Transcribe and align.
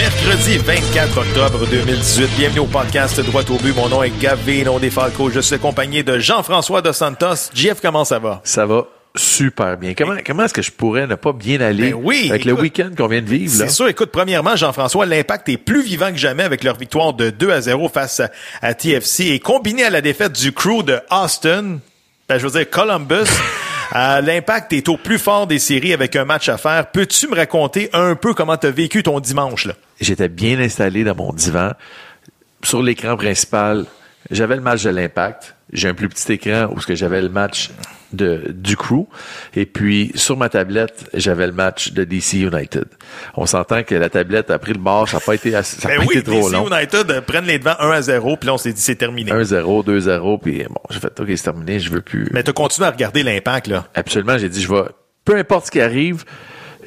Mercredi 0.00 0.56
24 0.56 1.18
octobre 1.18 1.66
2018. 1.70 2.30
Bienvenue 2.38 2.60
au 2.60 2.64
podcast 2.64 3.20
Droit 3.20 3.42
au 3.50 3.58
but. 3.58 3.76
Mon 3.76 3.90
nom 3.90 4.02
est 4.02 4.18
Gavino 4.18 4.80
Defalco. 4.80 5.28
Je 5.28 5.40
suis 5.40 5.56
accompagné 5.56 6.02
de 6.02 6.18
Jean-François 6.18 6.80
Dos 6.80 6.94
Santos. 6.94 7.50
JF, 7.52 7.82
comment 7.82 8.06
ça 8.06 8.18
va? 8.18 8.40
Ça 8.42 8.64
va 8.64 8.86
super 9.14 9.76
bien. 9.76 9.92
Comment, 9.92 10.14
comment 10.24 10.44
est-ce 10.44 10.54
que 10.54 10.62
je 10.62 10.70
pourrais 10.70 11.06
ne 11.06 11.16
pas 11.16 11.34
bien 11.34 11.60
aller 11.60 11.90
Ben 11.90 12.00
oui, 12.02 12.28
avec 12.30 12.46
le 12.46 12.54
week-end 12.54 12.88
qu'on 12.96 13.08
vient 13.08 13.20
de 13.20 13.28
vivre? 13.28 13.52
C'est 13.52 13.68
sûr. 13.68 13.88
Écoute, 13.88 14.08
premièrement, 14.10 14.56
Jean-François, 14.56 15.04
l'impact 15.04 15.50
est 15.50 15.58
plus 15.58 15.82
vivant 15.82 16.10
que 16.10 16.16
jamais 16.16 16.44
avec 16.44 16.64
leur 16.64 16.78
victoire 16.78 17.12
de 17.12 17.28
2 17.28 17.50
à 17.50 17.60
0 17.60 17.90
face 17.90 18.20
à, 18.20 18.30
à 18.62 18.72
TFC 18.72 19.26
et 19.26 19.38
combiné 19.38 19.84
à 19.84 19.90
la 19.90 20.00
défaite 20.00 20.32
du 20.32 20.52
crew 20.52 20.82
de 20.82 20.98
Austin, 21.10 21.76
ben, 22.26 22.38
je 22.38 22.46
veux 22.46 22.52
dire 22.58 22.70
Columbus. 22.70 23.28
euh, 23.94 24.20
L'impact 24.20 24.72
est 24.72 24.88
au 24.88 24.96
plus 24.96 25.18
fort 25.18 25.46
des 25.46 25.58
séries 25.58 25.92
avec 25.92 26.16
un 26.16 26.24
match 26.24 26.48
à 26.48 26.58
faire. 26.58 26.90
Peux-tu 26.90 27.28
me 27.28 27.36
raconter 27.36 27.90
un 27.92 28.14
peu 28.14 28.34
comment 28.34 28.56
tu 28.56 28.66
as 28.66 28.70
vécu 28.70 29.02
ton 29.02 29.20
dimanche? 29.20 29.68
J'étais 30.00 30.28
bien 30.28 30.58
installé 30.60 31.04
dans 31.04 31.14
mon 31.14 31.32
divan. 31.32 31.72
Sur 32.62 32.82
l'écran 32.82 33.16
principal, 33.16 33.86
j'avais 34.30 34.56
le 34.56 34.62
match 34.62 34.82
de 34.82 34.90
l'Impact. 34.90 35.54
J'ai 35.72 35.88
un 35.88 35.94
plus 35.94 36.08
petit 36.08 36.32
écran 36.32 36.68
où 36.74 36.80
j'avais 36.88 37.22
le 37.22 37.28
match 37.28 37.70
de, 38.12 38.42
du 38.50 38.76
crew. 38.76 39.06
Et 39.54 39.66
puis, 39.66 40.12
sur 40.14 40.36
ma 40.36 40.48
tablette, 40.48 41.08
j'avais 41.14 41.46
le 41.46 41.52
match 41.52 41.92
de 41.92 42.04
DC 42.04 42.34
United. 42.34 42.86
On 43.36 43.46
s'entend 43.46 43.82
que 43.82 43.94
la 43.94 44.08
tablette 44.08 44.50
a 44.50 44.58
pris 44.58 44.72
le 44.72 44.78
bord. 44.80 45.08
Ça 45.08 45.18
n'a 45.18 45.20
pas 45.20 45.34
été, 45.34 45.54
assez- 45.54 45.80
ça 45.80 45.88
a 45.88 45.92
Ben 45.92 45.98
pas 45.98 46.04
oui, 46.08 46.18
été 46.18 46.30
trop 46.30 46.48
DC 46.48 46.52
long. 46.52 46.68
United 46.68 47.10
euh, 47.10 47.20
prennent 47.20 47.44
les 47.46 47.58
devants 47.58 47.76
1 47.78 47.90
à 47.90 48.02
0, 48.02 48.36
puis 48.36 48.46
là, 48.46 48.54
on 48.54 48.58
s'est 48.58 48.72
dit 48.72 48.80
c'est 48.80 48.96
terminé. 48.96 49.30
1-0, 49.32 49.84
2-0, 49.84 50.40
puis 50.40 50.64
bon, 50.68 50.74
j'ai 50.90 51.00
fait, 51.00 51.18
OK, 51.20 51.26
c'est 51.28 51.42
terminé, 51.42 51.78
je 51.80 51.90
veux 51.90 52.00
plus. 52.00 52.28
Mais 52.32 52.42
tu 52.42 52.52
continué 52.52 52.86
à 52.88 52.90
regarder 52.90 53.22
l'impact, 53.22 53.66
là. 53.68 53.86
Absolument, 53.94 54.36
j'ai 54.38 54.48
dit, 54.48 54.60
je 54.62 54.68
vais, 54.72 54.82
peu 55.24 55.36
importe 55.36 55.66
ce 55.66 55.70
qui 55.70 55.80
arrive, 55.80 56.24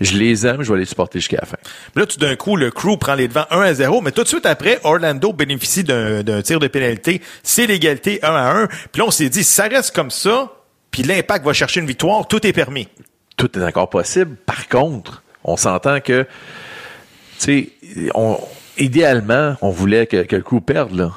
je 0.02 0.17
les 0.17 0.45
aime, 0.47 0.63
je 0.63 0.73
vais 0.73 0.80
les 0.80 0.85
supporter 0.85 1.19
jusqu'à 1.19 1.37
la 1.39 1.45
fin. 1.45 1.58
Là, 1.95 2.05
tout 2.05 2.17
d'un 2.17 2.35
coup, 2.35 2.55
le 2.58 2.71
crew 2.71 2.97
prend 2.99 3.13
les 3.13 3.27
devants 3.27 3.45
1 3.52 3.61
à 3.61 3.73
0, 3.73 4.02
mais 4.02 4.11
tout 4.11 4.23
de 4.23 4.27
suite 4.27 4.45
après, 4.45 4.80
Orlando 4.83 5.31
bénéficie 5.33 5.83
d'un 5.83 6.23
d'un 6.23 6.41
tir 6.41 6.59
de 6.59 6.67
pénalité. 6.67 7.21
C'est 7.43 7.67
l'égalité 7.67 8.19
1 8.23 8.27
à 8.33 8.52
1. 8.63 8.67
Puis 8.91 8.99
là, 8.99 9.05
on 9.05 9.11
s'est 9.11 9.30
dit, 9.30 9.43
ça 9.43 9.63
reste 9.65 9.95
comme 9.95 10.09
ça, 10.11 10.52
puis 10.94 11.02
l'impact 11.02 11.44
va 11.44 11.53
chercher 11.53 11.80
une 11.80 11.88
victoire, 11.88 12.27
tout 12.27 12.45
est 12.45 12.53
permis. 12.53 12.88
Tout 13.36 13.58
est 13.58 13.63
encore 13.63 13.89
possible. 13.89 14.36
Par 14.36 14.69
contre, 14.69 15.23
on 15.44 15.58
s'entend 15.58 15.99
que, 16.02 16.27
tu 17.39 17.73
sais, 17.80 18.09
on, 18.13 18.38
idéalement, 18.77 19.58
on 19.64 19.71
voulait 19.71 20.05
que, 20.05 20.21
que 20.21 20.36
le 20.36 20.44
coup 20.44 20.61
perde, 20.61 20.95
là. 20.95 21.11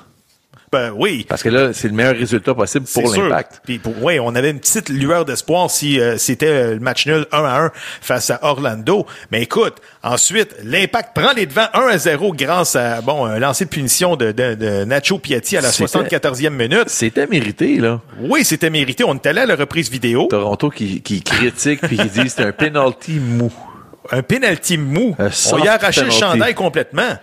Ben 0.73 0.93
oui. 0.97 1.25
Parce 1.29 1.43
que 1.43 1.49
là, 1.49 1.73
c'est 1.73 1.89
le 1.89 1.95
meilleur 1.95 2.17
résultat 2.17 2.55
possible 2.55 2.87
pour 2.93 3.15
l'impact. 3.15 3.61
Puis 3.65 3.81
ouais, 4.03 4.19
on 4.19 4.35
avait 4.35 4.51
une 4.51 4.59
petite 4.59 4.89
lueur 4.89 5.25
d'espoir 5.25 5.71
si 5.71 6.01
euh, 6.01 6.19
c'était 6.19 6.47
euh, 6.49 6.75
le 6.75 6.81
match 6.81 7.07
nul 7.07 7.25
1 7.31 7.45
à 7.45 7.61
1 7.67 7.73
face 8.01 8.31
à 8.31 8.41
Orlando. 8.43 9.07
Mais 9.31 9.43
écoute, 9.43 9.75
ensuite, 10.03 10.57
l'impact 10.65 11.15
prend 11.15 11.33
les 11.33 11.47
devants 11.47 11.69
1 11.73 11.81
à 11.87 11.99
0 11.99 12.33
grâce 12.35 12.75
à 12.75 13.01
bon 13.01 13.25
un 13.27 13.39
lancer 13.39 13.65
de 13.67 13.71
punition 13.71 14.17
de, 14.17 14.33
de, 14.33 14.55
de 14.55 14.85
Nacho 14.85 15.19
Piatti 15.19 15.57
à 15.57 15.61
la 15.61 15.71
C'était- 15.71 15.87
74e 16.19 16.51
minute. 16.51 16.89
C'était 16.89 17.27
mérité, 17.29 17.77
là. 17.77 18.01
Oui, 18.21 18.45
c'était 18.45 18.71
mérité. 18.71 19.05
On 19.05 19.15
est 19.15 19.27
allé 19.27 19.43
à 19.43 19.47
la 19.47 19.55
reprise 19.57 19.89
vidéo. 19.91 20.27
Toronto 20.29 20.69
qui, 20.71 21.01
qui 21.01 21.23
critique 21.23 21.81
puis 21.83 21.97
qui 21.97 22.09
dit 22.09 22.29
c'est 22.29 22.43
un 22.45 22.53
penalty 22.53 23.21
mou. 23.21 23.53
un 24.11 24.23
penalty 24.23 24.79
mou. 24.79 25.15
Un 25.19 25.29
On 25.53 25.59
y 25.59 25.69
a 25.69 25.75
arraché 25.75 26.01
penalty. 26.01 26.21
le 26.21 26.27
chandail 26.27 26.55
complètement. 26.55 27.17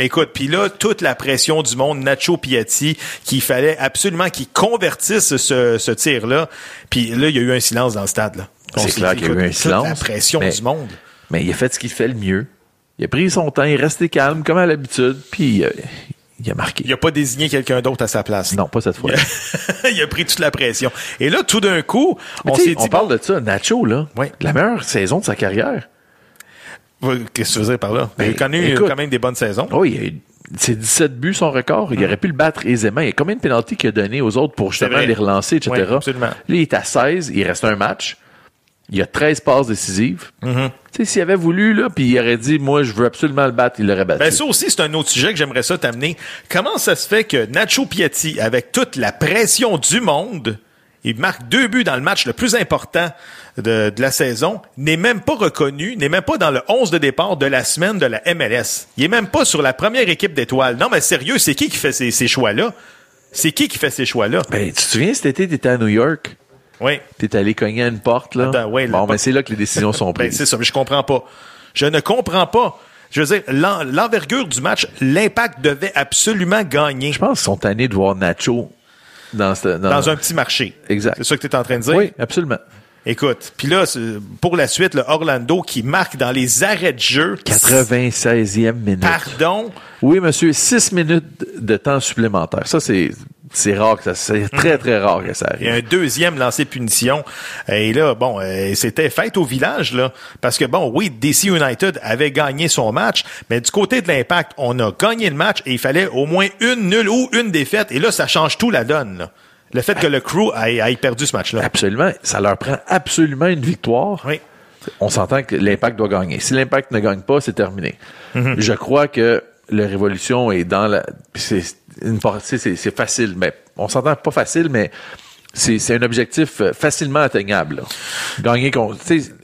Écoute, 0.00 0.30
puis 0.34 0.48
là, 0.48 0.68
toute 0.68 1.00
la 1.02 1.14
pression 1.14 1.62
du 1.62 1.76
monde, 1.76 2.00
Nacho 2.00 2.36
Piatti, 2.36 2.96
qu'il 3.24 3.40
fallait 3.42 3.76
absolument 3.78 4.30
qu'il 4.30 4.48
convertisse 4.48 5.36
ce, 5.36 5.78
ce 5.78 5.90
tir-là. 5.92 6.48
Puis 6.90 7.10
là, 7.10 7.28
il 7.28 7.36
y 7.36 7.38
a 7.38 7.42
eu 7.42 7.52
un 7.52 7.60
silence 7.60 7.94
dans 7.94 8.00
le 8.02 8.06
stade. 8.06 8.36
là. 8.36 8.48
C'est 8.76 8.94
clair 8.94 9.14
qu'il 9.14 9.26
y 9.26 9.30
a 9.30 9.34
eu 9.34 9.40
un 9.42 9.46
toute 9.46 9.52
silence, 9.54 9.88
La 9.88 9.94
pression 9.94 10.40
mais- 10.40 10.50
du 10.50 10.62
monde. 10.62 10.88
Mais 11.30 11.44
il 11.44 11.50
a 11.50 11.54
fait 11.54 11.72
ce 11.72 11.78
qu'il 11.78 11.90
fait 11.90 12.08
le 12.08 12.14
mieux. 12.14 12.46
Il 12.98 13.04
a 13.04 13.08
pris 13.08 13.30
son 13.30 13.50
temps, 13.50 13.62
il 13.64 13.72
est 13.72 13.76
resté 13.76 14.08
calme, 14.08 14.42
comme 14.42 14.58
à 14.58 14.66
l'habitude, 14.66 15.16
puis 15.30 15.64
euh, 15.64 15.70
il 16.44 16.50
a 16.50 16.54
marqué. 16.54 16.82
Il 16.86 16.92
a 16.92 16.96
pas 16.96 17.10
désigné 17.10 17.48
quelqu'un 17.48 17.80
d'autre 17.82 18.04
à 18.04 18.08
sa 18.08 18.22
place. 18.22 18.54
Non, 18.54 18.66
pas 18.68 18.80
cette 18.80 18.96
fois. 18.96 19.12
il 19.90 20.02
a 20.02 20.06
pris 20.08 20.24
toute 20.26 20.38
la 20.38 20.50
pression. 20.50 20.90
Et 21.18 21.30
là, 21.30 21.42
tout 21.42 21.60
d'un 21.60 21.82
coup, 21.82 22.18
Mais 22.44 22.52
on 22.52 22.54
s'est 22.56 22.66
dit... 22.68 22.74
on 22.78 22.88
parle 22.88 23.08
de 23.16 23.22
ça, 23.22 23.40
Nacho, 23.40 23.84
là. 23.86 24.08
Oui. 24.16 24.26
La 24.40 24.52
meilleure 24.52 24.82
saison 24.84 25.18
de 25.20 25.24
sa 25.24 25.34
carrière. 25.36 25.88
Qu'est-ce 27.32 27.48
que 27.50 27.52
tu 27.54 27.58
veux 27.60 27.70
dire 27.70 27.78
par 27.78 27.92
là? 27.92 28.10
il 28.18 28.24
a 28.24 28.26
Ben, 28.28 28.34
connu 28.34 28.64
écoute. 28.72 28.88
quand 28.88 28.96
même 28.96 29.10
des 29.10 29.18
bonnes 29.18 29.34
saisons. 29.34 29.68
Oh, 29.72 29.84
il 29.84 29.98
a 29.98 30.02
eu 30.04 30.14
c'est 30.56 30.76
17 30.76 31.20
buts 31.20 31.34
son 31.34 31.50
record. 31.50 31.94
Il 31.94 32.04
aurait 32.04 32.16
pu 32.16 32.26
le 32.26 32.32
battre 32.32 32.66
aisément. 32.66 33.00
Il 33.02 33.06
y 33.06 33.10
a 33.10 33.12
combien 33.12 33.36
de 33.36 33.40
pénalties 33.40 33.76
qu'il 33.76 33.88
a 33.88 33.92
donné 33.92 34.20
aux 34.20 34.36
autres 34.36 34.54
pour 34.54 34.72
justement 34.72 34.98
les 34.98 35.14
relancer, 35.14 35.56
etc. 35.56 35.70
Oui, 35.88 35.94
absolument. 35.94 36.26
Là, 36.26 36.34
il 36.48 36.60
est 36.60 36.74
à 36.74 36.82
16. 36.82 37.30
Il 37.32 37.44
reste 37.44 37.64
un 37.64 37.76
match. 37.76 38.16
Il 38.92 39.00
a 39.00 39.06
13 39.06 39.40
passes 39.40 39.68
décisives. 39.68 40.32
Mm-hmm. 40.42 40.70
Tu 40.92 40.96
sais, 40.96 41.04
s'il 41.04 41.22
avait 41.22 41.36
voulu, 41.36 41.72
là, 41.74 41.88
puis 41.88 42.04
il 42.08 42.18
aurait 42.18 42.36
dit, 42.36 42.58
moi, 42.58 42.82
je 42.82 42.92
veux 42.92 43.06
absolument 43.06 43.46
le 43.46 43.52
battre, 43.52 43.76
il 43.78 43.86
l'aurait 43.86 44.04
battu. 44.04 44.18
Ben 44.18 44.32
ça 44.32 44.44
aussi, 44.44 44.68
c'est 44.68 44.80
un 44.80 44.92
autre 44.94 45.08
sujet 45.10 45.30
que 45.30 45.36
j'aimerais 45.38 45.62
ça 45.62 45.78
t'amener. 45.78 46.16
Comment 46.48 46.76
ça 46.78 46.96
se 46.96 47.06
fait 47.06 47.22
que 47.22 47.46
Nacho 47.46 47.86
Piatti, 47.86 48.40
avec 48.40 48.72
toute 48.72 48.96
la 48.96 49.12
pression 49.12 49.78
du 49.78 50.00
monde, 50.00 50.58
il 51.04 51.16
marque 51.18 51.48
deux 51.48 51.66
buts 51.68 51.84
dans 51.84 51.96
le 51.96 52.02
match 52.02 52.26
le 52.26 52.32
plus 52.32 52.54
important 52.54 53.10
de, 53.56 53.90
de 53.90 54.02
la 54.02 54.10
saison, 54.10 54.60
n'est 54.76 54.96
même 54.96 55.20
pas 55.20 55.34
reconnu, 55.34 55.96
n'est 55.96 56.08
même 56.08 56.22
pas 56.22 56.36
dans 56.36 56.50
le 56.50 56.60
11 56.68 56.90
de 56.90 56.98
départ 56.98 57.36
de 57.36 57.46
la 57.46 57.64
semaine 57.64 57.98
de 57.98 58.06
la 58.06 58.20
MLS. 58.34 58.86
Il 58.96 59.04
est 59.04 59.08
même 59.08 59.28
pas 59.28 59.44
sur 59.44 59.62
la 59.62 59.72
première 59.72 60.08
équipe 60.08 60.34
d'étoiles. 60.34 60.76
Non, 60.76 60.88
mais 60.90 61.00
sérieux, 61.00 61.38
c'est 61.38 61.54
qui 61.54 61.68
qui 61.68 61.76
fait 61.78 61.92
ces, 61.92 62.10
ces 62.10 62.28
choix-là? 62.28 62.72
C'est 63.32 63.52
qui 63.52 63.68
qui 63.68 63.78
fait 63.78 63.90
ces 63.90 64.04
choix-là? 64.06 64.42
Ben, 64.50 64.68
tu 64.68 64.74
te 64.74 64.80
souviens, 64.80 65.14
cet 65.14 65.26
été, 65.26 65.48
t'étais 65.48 65.68
à 65.70 65.78
New 65.78 65.88
York? 65.88 66.36
Oui. 66.80 66.98
T'es 67.18 67.36
allé 67.36 67.54
cogner 67.54 67.82
à 67.84 67.88
une 67.88 68.00
porte, 68.00 68.34
là? 68.34 68.48
Attends, 68.48 68.68
ouais, 68.70 68.86
bon, 68.86 69.06
ben, 69.06 69.16
c'est 69.18 69.32
là 69.32 69.42
que 69.42 69.50
les 69.50 69.56
décisions 69.56 69.92
sont 69.92 70.06
Ben, 70.12 70.26
prises. 70.28 70.36
c'est 70.38 70.46
ça, 70.46 70.56
mais 70.58 70.64
je 70.64 70.72
comprends 70.72 71.02
pas. 71.02 71.24
Je 71.74 71.86
ne 71.86 72.00
comprends 72.00 72.46
pas. 72.46 72.78
Je 73.10 73.22
veux 73.22 73.26
dire, 73.26 73.42
l'en- 73.48 73.84
l'envergure 73.84 74.46
du 74.48 74.60
match, 74.60 74.86
l'impact 75.00 75.60
devait 75.60 75.92
absolument 75.94 76.62
gagner 76.62 77.12
je 77.12 77.18
pense 77.18 77.38
qu'ils 77.40 77.44
sont 77.44 77.56
tannés 77.56 77.88
de 77.88 77.94
voir 77.94 78.14
Nacho 78.14 78.70
dans, 79.32 79.54
ce- 79.54 79.68
dans, 79.78 79.90
dans 79.90 80.08
un 80.10 80.16
petit 80.16 80.34
marché. 80.34 80.74
Exact. 80.88 81.14
C'est 81.18 81.24
ça 81.24 81.36
que 81.36 81.40
tu 81.42 81.46
es 81.48 81.54
en 81.56 81.62
train 81.62 81.78
de 81.78 81.82
dire? 81.82 81.94
Oui, 81.94 82.12
absolument. 82.18 82.58
Écoute, 83.06 83.54
puis 83.56 83.66
là, 83.66 83.84
pour 84.42 84.56
la 84.58 84.68
suite, 84.68 84.94
le 84.94 85.02
Orlando 85.06 85.62
qui 85.62 85.82
marque 85.82 86.16
dans 86.18 86.32
les 86.32 86.62
arrêts 86.64 86.92
de 86.92 86.98
jeu. 87.00 87.36
96e 87.46 88.72
minute. 88.74 89.00
Pardon? 89.00 89.70
Oui, 90.02 90.20
monsieur, 90.20 90.52
6 90.52 90.92
minutes 90.92 91.46
de 91.58 91.76
temps 91.78 91.98
supplémentaire. 92.00 92.66
Ça, 92.66 92.78
c'est, 92.78 93.10
c'est 93.52 93.76
rare 93.76 93.96
que 93.96 94.04
ça, 94.04 94.14
c'est 94.14 94.48
très, 94.48 94.78
très 94.78 94.98
rare 94.98 95.24
que 95.24 95.34
ça 95.34 95.54
Il 95.58 95.66
y 95.66 95.68
a 95.68 95.72
arrive. 95.72 95.84
un 95.84 95.88
deuxième 95.88 96.38
lancé 96.38 96.64
punition. 96.64 97.24
Et 97.68 97.92
là, 97.92 98.14
bon, 98.14 98.38
euh, 98.40 98.74
c'était 98.74 99.10
fête 99.10 99.36
au 99.36 99.44
village, 99.44 99.92
là. 99.92 100.12
Parce 100.40 100.56
que, 100.56 100.64
bon, 100.64 100.90
oui, 100.94 101.10
DC 101.10 101.44
United 101.44 101.98
avait 102.02 102.30
gagné 102.30 102.68
son 102.68 102.92
match, 102.92 103.24
mais 103.50 103.60
du 103.60 103.70
côté 103.70 104.02
de 104.02 104.08
l'impact, 104.08 104.52
on 104.56 104.78
a 104.78 104.92
gagné 104.92 105.28
le 105.28 105.36
match 105.36 105.62
et 105.66 105.72
il 105.72 105.78
fallait 105.78 106.06
au 106.06 106.26
moins 106.26 106.46
une 106.60 106.88
nulle 106.88 107.08
ou 107.08 107.28
une 107.32 107.50
défaite. 107.50 107.90
Et 107.90 107.98
là, 107.98 108.12
ça 108.12 108.26
change 108.26 108.56
tout 108.56 108.70
la 108.70 108.84
donne, 108.84 109.18
là. 109.18 109.30
Le 109.72 109.82
fait 109.82 109.94
que 109.94 110.06
le 110.08 110.18
crew 110.20 110.52
ait, 110.56 110.96
perdu 110.96 111.26
ce 111.26 111.36
match-là. 111.36 111.62
Absolument. 111.64 112.10
Ça 112.24 112.40
leur 112.40 112.56
prend 112.58 112.78
absolument 112.88 113.46
une 113.46 113.60
victoire. 113.60 114.20
Oui. 114.26 114.40
On 114.98 115.10
s'entend 115.10 115.44
que 115.44 115.54
l'impact 115.54 115.96
doit 115.96 116.08
gagner. 116.08 116.40
Si 116.40 116.54
l'impact 116.54 116.90
ne 116.90 116.98
gagne 116.98 117.20
pas, 117.20 117.40
c'est 117.40 117.52
terminé. 117.52 117.96
Mm-hmm. 118.34 118.58
Je 118.58 118.72
crois 118.72 119.06
que 119.06 119.44
la 119.68 119.86
révolution 119.86 120.50
est 120.50 120.64
dans 120.64 120.88
la, 120.88 121.04
c'est 121.34 121.62
une 122.02 122.18
partie, 122.18 122.58
c'est, 122.58 122.96
facile, 122.96 123.34
mais 123.36 123.52
on 123.76 123.88
s'entend 123.88 124.14
pas 124.16 124.30
facile, 124.30 124.68
mais 124.70 124.90
c'est, 125.52 125.94
un 125.94 126.02
objectif 126.02 126.60
euh, 126.60 126.72
facilement 126.72 127.20
atteignable. 127.20 127.76
là. 127.76 127.82
Gagner 128.40 128.70
contre, 128.70 128.98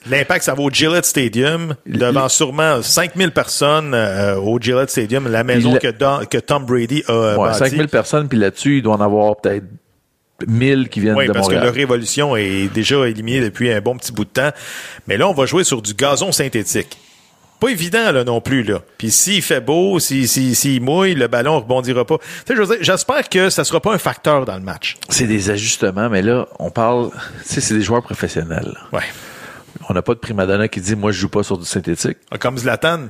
L'impact, 0.08 0.44
ça 0.44 0.54
va 0.54 0.62
au 0.62 0.70
Gillette 0.70 1.04
Stadium, 1.04 1.74
devant 1.86 2.28
sûrement 2.28 2.80
5000 2.80 3.32
personnes 3.32 3.92
euh, 3.94 4.36
au 4.36 4.60
Gillette 4.60 4.90
Stadium, 4.90 5.28
la 5.28 5.42
maison 5.42 5.76
que, 5.76 5.90
Don- 5.90 6.24
que 6.30 6.38
Tom 6.38 6.64
Brady 6.64 7.02
a 7.08 7.36
ouais, 7.36 7.48
bâtie. 7.48 7.58
5000 7.70 7.88
personnes, 7.88 8.28
puis 8.28 8.38
là-dessus, 8.38 8.76
il 8.78 8.82
doit 8.82 8.94
en 8.94 9.00
avoir 9.00 9.36
peut-être 9.36 9.64
1000 10.46 10.88
qui 10.88 11.00
viennent 11.00 11.16
Oui, 11.16 11.26
de 11.26 11.32
parce 11.32 11.46
Montréal. 11.46 11.62
que 11.62 11.66
la 11.66 11.72
Révolution 11.72 12.36
est 12.36 12.72
déjà 12.72 13.06
éliminée 13.08 13.40
depuis 13.40 13.72
un 13.72 13.80
bon 13.80 13.96
petit 13.96 14.12
bout 14.12 14.24
de 14.24 14.30
temps. 14.30 14.50
Mais 15.08 15.16
là, 15.16 15.28
on 15.28 15.32
va 15.34 15.46
jouer 15.46 15.64
sur 15.64 15.82
du 15.82 15.94
gazon 15.94 16.30
synthétique. 16.30 16.98
Pas 17.58 17.68
évident, 17.68 18.12
là, 18.12 18.22
non 18.24 18.40
plus, 18.40 18.62
là. 18.62 18.80
Puis 18.98 19.10
s'il 19.10 19.42
fait 19.42 19.60
beau, 19.60 19.98
s'il 19.98 20.28
si, 20.28 20.54
s'il 20.54 20.82
mouille, 20.82 21.14
le 21.14 21.26
ballon 21.26 21.60
rebondira 21.60 22.04
pas. 22.04 22.18
Tu 22.46 22.54
sais, 22.56 22.78
j'espère 22.80 23.28
que 23.28 23.48
ça 23.48 23.64
sera 23.64 23.80
pas 23.80 23.94
un 23.94 23.98
facteur 23.98 24.44
dans 24.44 24.56
le 24.56 24.62
match. 24.62 24.96
C'est 25.08 25.26
des 25.26 25.50
ajustements, 25.50 26.10
mais 26.10 26.22
là, 26.22 26.46
on 26.58 26.70
parle, 26.70 27.10
tu 27.46 27.54
sais, 27.54 27.60
c'est 27.60 27.74
des 27.74 27.82
joueurs 27.82 28.02
professionnels. 28.02 28.74
là. 28.74 28.98
Ouais. 28.98 29.04
On 29.88 29.94
n'a 29.94 30.02
pas 30.02 30.14
de 30.14 30.18
primadonna 30.18 30.68
qui 30.68 30.80
dit, 30.80 30.96
moi, 30.96 31.12
je 31.12 31.20
joue 31.20 31.28
pas 31.28 31.42
sur 31.42 31.56
du 31.58 31.64
synthétique. 31.64 32.18
Comme 32.40 32.58
Zlatan. 32.58 33.08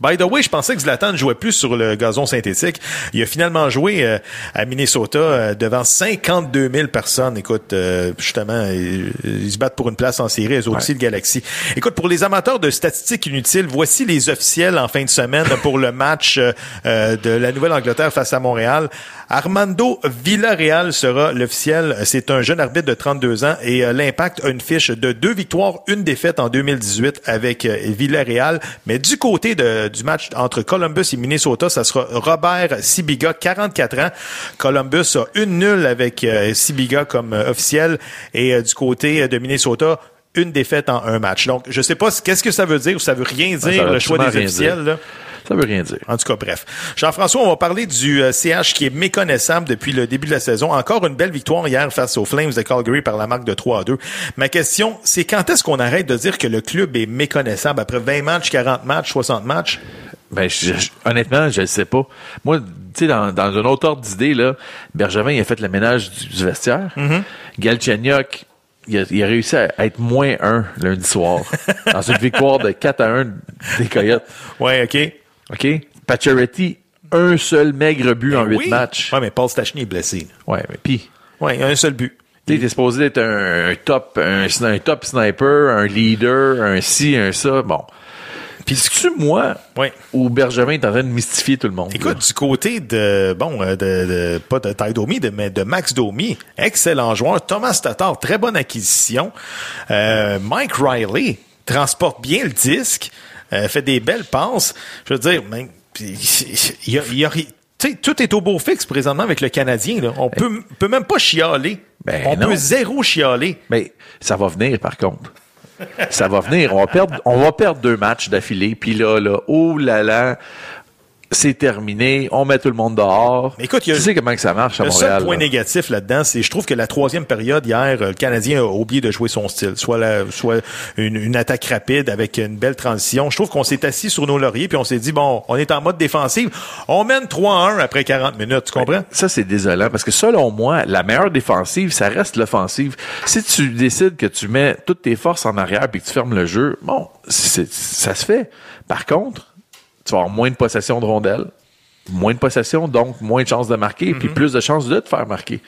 By 0.00 0.16
the 0.16 0.22
way, 0.22 0.42
je 0.42 0.48
pensais 0.48 0.76
que 0.76 0.80
Zlatan 0.80 1.10
ne 1.10 1.16
jouait 1.16 1.34
plus 1.34 1.50
sur 1.50 1.76
le 1.76 1.96
gazon 1.96 2.24
synthétique. 2.24 2.80
Il 3.12 3.20
a 3.20 3.26
finalement 3.26 3.68
joué 3.68 4.04
euh, 4.04 4.18
à 4.54 4.64
Minnesota 4.64 5.18
euh, 5.18 5.54
devant 5.54 5.82
52 5.82 6.70
000 6.72 6.86
personnes. 6.86 7.36
Écoute, 7.36 7.72
euh, 7.72 8.12
justement, 8.16 8.64
ils, 8.66 9.12
ils, 9.24 9.50
se 9.50 9.58
battent 9.58 9.74
pour 9.74 9.88
une 9.88 9.96
place 9.96 10.20
en 10.20 10.28
série, 10.28 10.54
eux 10.54 10.68
aussi, 10.68 10.92
le 10.92 11.00
Galaxy. 11.00 11.42
Écoute, 11.74 11.94
pour 11.94 12.06
les 12.06 12.22
amateurs 12.22 12.60
de 12.60 12.70
statistiques 12.70 13.26
inutiles, 13.26 13.66
voici 13.68 14.04
les 14.04 14.28
officiels 14.28 14.78
en 14.78 14.86
fin 14.86 15.02
de 15.02 15.10
semaine 15.10 15.46
pour 15.62 15.78
le 15.78 15.90
match 15.90 16.38
de 16.38 17.30
la 17.30 17.50
Nouvelle-Angleterre 17.50 18.12
face 18.12 18.32
à 18.32 18.38
Montréal. 18.38 18.88
Armando 19.28 20.00
Villarreal 20.04 20.92
sera 20.92 21.32
l'officiel. 21.32 21.96
C'est 22.04 22.30
un 22.30 22.42
jeune 22.42 22.60
arbitre 22.60 22.86
de 22.86 22.94
32 22.94 23.44
ans 23.44 23.56
et 23.62 23.80
l'Impact 23.92 24.44
a 24.44 24.48
une 24.48 24.60
fiche 24.60 24.90
de 24.90 25.12
deux 25.12 25.34
victoires, 25.34 25.80
une 25.86 26.04
défaite 26.04 26.40
en 26.40 26.48
2018 26.48 27.22
avec 27.26 27.64
Villarreal. 27.66 28.60
Mais 28.86 28.98
du 28.98 29.18
côté 29.18 29.54
de 29.54 29.87
du 29.88 30.04
match 30.04 30.28
entre 30.34 30.62
Columbus 30.62 31.10
et 31.12 31.16
Minnesota, 31.16 31.68
ça 31.68 31.84
sera 31.84 32.06
Robert 32.10 32.78
Sibiga, 32.80 33.32
44 33.34 33.98
ans. 33.98 34.10
Columbus 34.58 35.16
a 35.16 35.24
une 35.34 35.58
nulle 35.58 35.86
avec 35.86 36.24
euh, 36.24 36.54
Sibiga 36.54 37.04
comme 37.04 37.32
euh, 37.32 37.50
officiel 37.50 37.98
et 38.34 38.54
euh, 38.54 38.62
du 38.62 38.74
côté 38.74 39.28
de 39.28 39.38
Minnesota, 39.38 40.00
une 40.34 40.52
défaite 40.52 40.88
en 40.88 41.04
un 41.04 41.18
match. 41.18 41.46
Donc, 41.46 41.64
je 41.68 41.82
sais 41.82 41.94
pas 41.94 42.10
qu'est-ce 42.24 42.42
que 42.42 42.50
ça 42.50 42.64
veut 42.64 42.78
dire 42.78 42.96
ou 42.96 43.00
ça 43.00 43.14
veut 43.14 43.24
rien 43.24 43.56
dire 43.56 43.90
le 43.90 43.98
choix 43.98 44.18
des 44.18 44.36
officiels. 44.36 44.84
Là? 44.84 44.98
Ça 45.48 45.54
veut 45.54 45.64
rien 45.64 45.82
dire. 45.82 45.98
En 46.06 46.16
tout 46.18 46.26
cas, 46.26 46.36
bref. 46.36 46.66
Jean-François, 46.96 47.40
on 47.40 47.48
va 47.48 47.56
parler 47.56 47.86
du 47.86 48.22
CH 48.32 48.74
qui 48.74 48.84
est 48.84 48.94
méconnaissable 48.94 49.66
depuis 49.66 49.92
le 49.92 50.06
début 50.06 50.26
de 50.26 50.32
la 50.32 50.40
saison. 50.40 50.72
Encore 50.72 51.06
une 51.06 51.14
belle 51.14 51.30
victoire 51.30 51.66
hier 51.66 51.90
face 51.90 52.18
aux 52.18 52.26
Flames 52.26 52.52
de 52.52 52.62
Calgary 52.62 53.00
par 53.00 53.16
la 53.16 53.26
marque 53.26 53.44
de 53.44 53.54
3 53.54 53.80
à 53.80 53.84
2. 53.84 53.96
Ma 54.36 54.48
question, 54.48 54.98
c'est 55.04 55.24
quand 55.24 55.48
est-ce 55.48 55.64
qu'on 55.64 55.78
arrête 55.78 56.06
de 56.06 56.16
dire 56.16 56.36
que 56.36 56.46
le 56.46 56.60
club 56.60 56.96
est 56.96 57.06
méconnaissable? 57.06 57.80
Après 57.80 57.98
20 57.98 58.22
matchs, 58.22 58.50
40 58.50 58.84
matchs, 58.84 59.10
60 59.12 59.44
matchs? 59.44 59.80
Ben, 60.30 60.48
honnêtement, 61.06 61.48
je 61.48 61.62
ne 61.62 61.66
sais 61.66 61.86
pas. 61.86 62.06
Moi, 62.44 62.58
tu 62.58 62.64
sais, 62.94 63.06
dans, 63.06 63.32
dans 63.32 63.56
un 63.56 63.64
autre 63.64 63.88
ordre 63.88 64.02
d'idée, 64.02 64.34
là, 64.34 64.54
Bergevin, 64.94 65.32
il 65.32 65.40
a 65.40 65.44
fait 65.44 65.60
le 65.60 65.68
ménage 65.68 66.10
du, 66.10 66.44
vestiaire. 66.44 66.90
Mm 66.96 67.20
Galchenyuk, 67.58 68.44
il 68.86 68.98
a, 68.98 69.04
il 69.10 69.22
a, 69.22 69.26
réussi 69.26 69.56
à 69.56 69.72
être 69.78 69.98
moins 69.98 70.36
un 70.40 70.66
lundi 70.76 71.06
soir. 71.06 71.40
dans 71.92 72.02
une 72.02 72.18
victoire 72.18 72.58
de 72.58 72.70
4 72.70 73.00
à 73.00 73.08
1 73.08 73.24
des 73.78 73.86
Coyotes. 73.86 74.24
Ouais, 74.60 74.84
OK. 74.84 75.12
OK? 75.50 75.66
Pacioretty, 76.06 76.78
un 77.12 77.36
seul 77.36 77.72
maigre 77.72 78.14
but 78.14 78.36
en 78.36 78.44
ben 78.44 78.58
huit 78.58 78.68
matchs. 78.68 79.12
Ouais, 79.12 79.20
mais 79.20 79.30
Paul 79.30 79.48
Stachny 79.48 79.82
est 79.82 79.86
blessé. 79.86 80.26
Ouais, 80.46 80.64
mais 80.68 80.78
puis. 80.82 81.10
A 81.40 81.46
un 81.46 81.76
seul 81.76 81.92
but. 81.94 82.16
Tu 82.46 82.64
es 82.64 82.68
supposé 82.68 83.04
être 83.04 83.18
un, 83.18 83.74
top, 83.84 84.18
un, 84.20 84.46
un, 84.46 84.78
top 84.78 85.04
sniper, 85.04 85.76
un 85.76 85.86
leader, 85.86 86.62
un 86.62 86.80
ci, 86.80 87.14
un 87.14 87.30
ça. 87.30 87.62
Bon. 87.62 87.84
Puis 88.64 88.76
c'est-tu 88.76 89.10
moi 89.16 89.54
oui. 89.76 89.88
ou 90.12 90.28
Bergevin 90.28 90.72
est 90.72 90.84
en 90.84 90.90
train 90.90 91.02
de 91.02 91.08
mystifier 91.08 91.56
tout 91.56 91.68
le 91.68 91.74
monde? 91.74 91.90
Écoute, 91.94 92.26
du 92.26 92.34
côté 92.34 92.80
de, 92.80 93.34
bon, 93.38 93.62
euh, 93.62 93.76
de, 93.76 94.34
de 94.34 94.38
pas 94.38 94.60
de 94.60 94.72
Ty 94.72 94.92
Domi, 94.92 95.20
de, 95.20 95.30
mais 95.30 95.48
de 95.48 95.62
Max 95.62 95.94
Domi, 95.94 96.36
excellent 96.56 97.14
joueur. 97.14 97.44
Thomas 97.44 97.80
Tatar, 97.82 98.18
très 98.18 98.36
bonne 98.36 98.56
acquisition. 98.56 99.32
Euh, 99.90 100.38
Mike 100.38 100.72
Riley 100.74 101.38
transporte 101.64 102.20
bien 102.20 102.44
le 102.44 102.50
disque, 102.50 103.10
fait 103.50 103.82
des 103.82 104.00
belles 104.00 104.24
passes. 104.24 104.74
Je 105.06 105.14
veux 105.14 105.20
dire, 105.20 105.42
il 106.00 106.94
y 106.94 106.98
a, 106.98 107.02
y 107.12 107.24
a 107.24 107.30
tout 108.02 108.22
est 108.22 108.34
au 108.34 108.40
beau 108.40 108.58
fixe 108.58 108.86
présentement 108.86 109.22
avec 109.22 109.40
le 109.40 109.48
Canadien. 109.48 110.00
Là. 110.00 110.12
On 110.16 110.30
peut, 110.30 110.62
peut 110.78 110.88
même 110.88 111.04
pas 111.04 111.18
chialer. 111.18 111.78
Ben 112.04 112.22
on 112.26 112.36
peut 112.36 112.56
zéro 112.56 113.02
chialer. 113.02 113.58
Mais 113.70 113.92
ça 114.20 114.36
va 114.36 114.48
venir, 114.48 114.78
par 114.80 114.96
contre 114.96 115.32
ça 116.10 116.28
va 116.28 116.40
venir. 116.40 116.74
On 116.74 116.80
va 116.80 116.86
perdre, 116.86 117.20
on 117.24 117.38
va 117.38 117.52
perdre 117.52 117.80
deux 117.80 117.96
matchs 117.96 118.28
d'affilée. 118.28 118.74
Puis 118.74 118.94
là, 118.94 119.20
là, 119.20 119.40
oh 119.46 119.78
là 119.78 120.02
là, 120.02 120.38
c'est 121.30 121.54
terminé, 121.54 122.28
on 122.32 122.44
met 122.44 122.58
tout 122.58 122.68
le 122.68 122.74
monde 122.74 122.94
dehors. 122.94 123.54
Mais 123.58 123.64
écoute, 123.64 123.86
il 123.86 123.90
y 123.90 123.92
a, 123.92 123.96
tu 123.96 124.02
sais 124.02 124.14
comment 124.14 124.34
que 124.34 124.40
ça 124.40 124.54
marche 124.54 124.80
à 124.80 124.84
le 124.84 124.90
Montréal. 124.90 125.10
Le 125.12 125.18
seul 125.18 125.26
point 125.26 125.36
négatif 125.36 125.90
là-dedans, 125.90 126.24
c'est 126.24 126.42
je 126.42 126.50
trouve 126.50 126.64
que 126.64 126.74
la 126.74 126.86
troisième 126.86 127.26
période 127.26 127.66
hier, 127.66 127.98
le 128.00 128.12
Canadien 128.14 128.60
a 128.60 128.64
oublié 128.64 129.00
de 129.00 129.10
jouer 129.10 129.28
son 129.28 129.48
style, 129.48 129.76
soit 129.76 129.98
la, 129.98 130.30
soit 130.30 130.64
une, 130.96 131.16
une, 131.16 131.36
attaque 131.36 131.64
rapide 131.66 132.08
avec 132.08 132.38
une 132.38 132.56
belle 132.56 132.76
transition. 132.76 133.30
Je 133.30 133.36
trouve 133.36 133.50
qu'on 133.50 133.64
s'est 133.64 133.84
assis 133.84 134.10
sur 134.10 134.26
nos 134.26 134.38
lauriers 134.38 134.68
puis 134.68 134.78
on 134.78 134.84
s'est 134.84 134.98
dit 134.98 135.12
bon, 135.12 135.42
on 135.48 135.56
est 135.56 135.70
en 135.70 135.82
mode 135.82 135.98
défensif, 135.98 136.82
on 136.88 137.04
mène 137.04 137.24
3-1 137.24 137.78
après 137.78 138.04
40 138.04 138.38
minutes, 138.38 138.64
tu 138.64 138.72
comprends? 138.72 139.04
Ça 139.10 139.28
c'est 139.28 139.44
désolant 139.44 139.90
parce 139.90 140.04
que 140.04 140.10
selon 140.10 140.50
moi, 140.50 140.84
la 140.86 141.02
meilleure 141.02 141.30
défensive, 141.30 141.92
ça 141.92 142.08
reste 142.08 142.36
l'offensive. 142.36 142.96
Si 143.26 143.42
tu 143.42 143.68
décides 143.70 144.16
que 144.16 144.26
tu 144.26 144.48
mets 144.48 144.76
toutes 144.86 145.02
tes 145.02 145.16
forces 145.16 145.44
en 145.44 145.58
arrière 145.58 145.88
puis 145.90 146.00
que 146.00 146.06
tu 146.06 146.12
fermes 146.12 146.34
le 146.34 146.46
jeu, 146.46 146.78
bon, 146.82 147.08
ça 147.28 148.14
se 148.14 148.24
fait. 148.24 148.50
Par 148.86 149.04
contre, 149.04 149.54
tu 150.08 150.12
vas 150.14 150.20
avoir 150.20 150.34
moins 150.34 150.50
de 150.50 150.56
possession 150.56 151.00
de 151.00 151.04
rondelles, 151.04 151.46
moins 152.10 152.32
de 152.32 152.38
possession, 152.38 152.88
donc 152.88 153.20
moins 153.20 153.42
de 153.42 153.48
chances 153.48 153.68
de 153.68 153.76
marquer, 153.76 154.14
puis 154.14 154.28
mhm. 154.28 154.34
plus 154.34 154.52
de 154.52 154.60
chances 154.60 154.88
de 154.88 155.00
te 155.00 155.08
faire 155.08 155.26
marquer. 155.26 155.60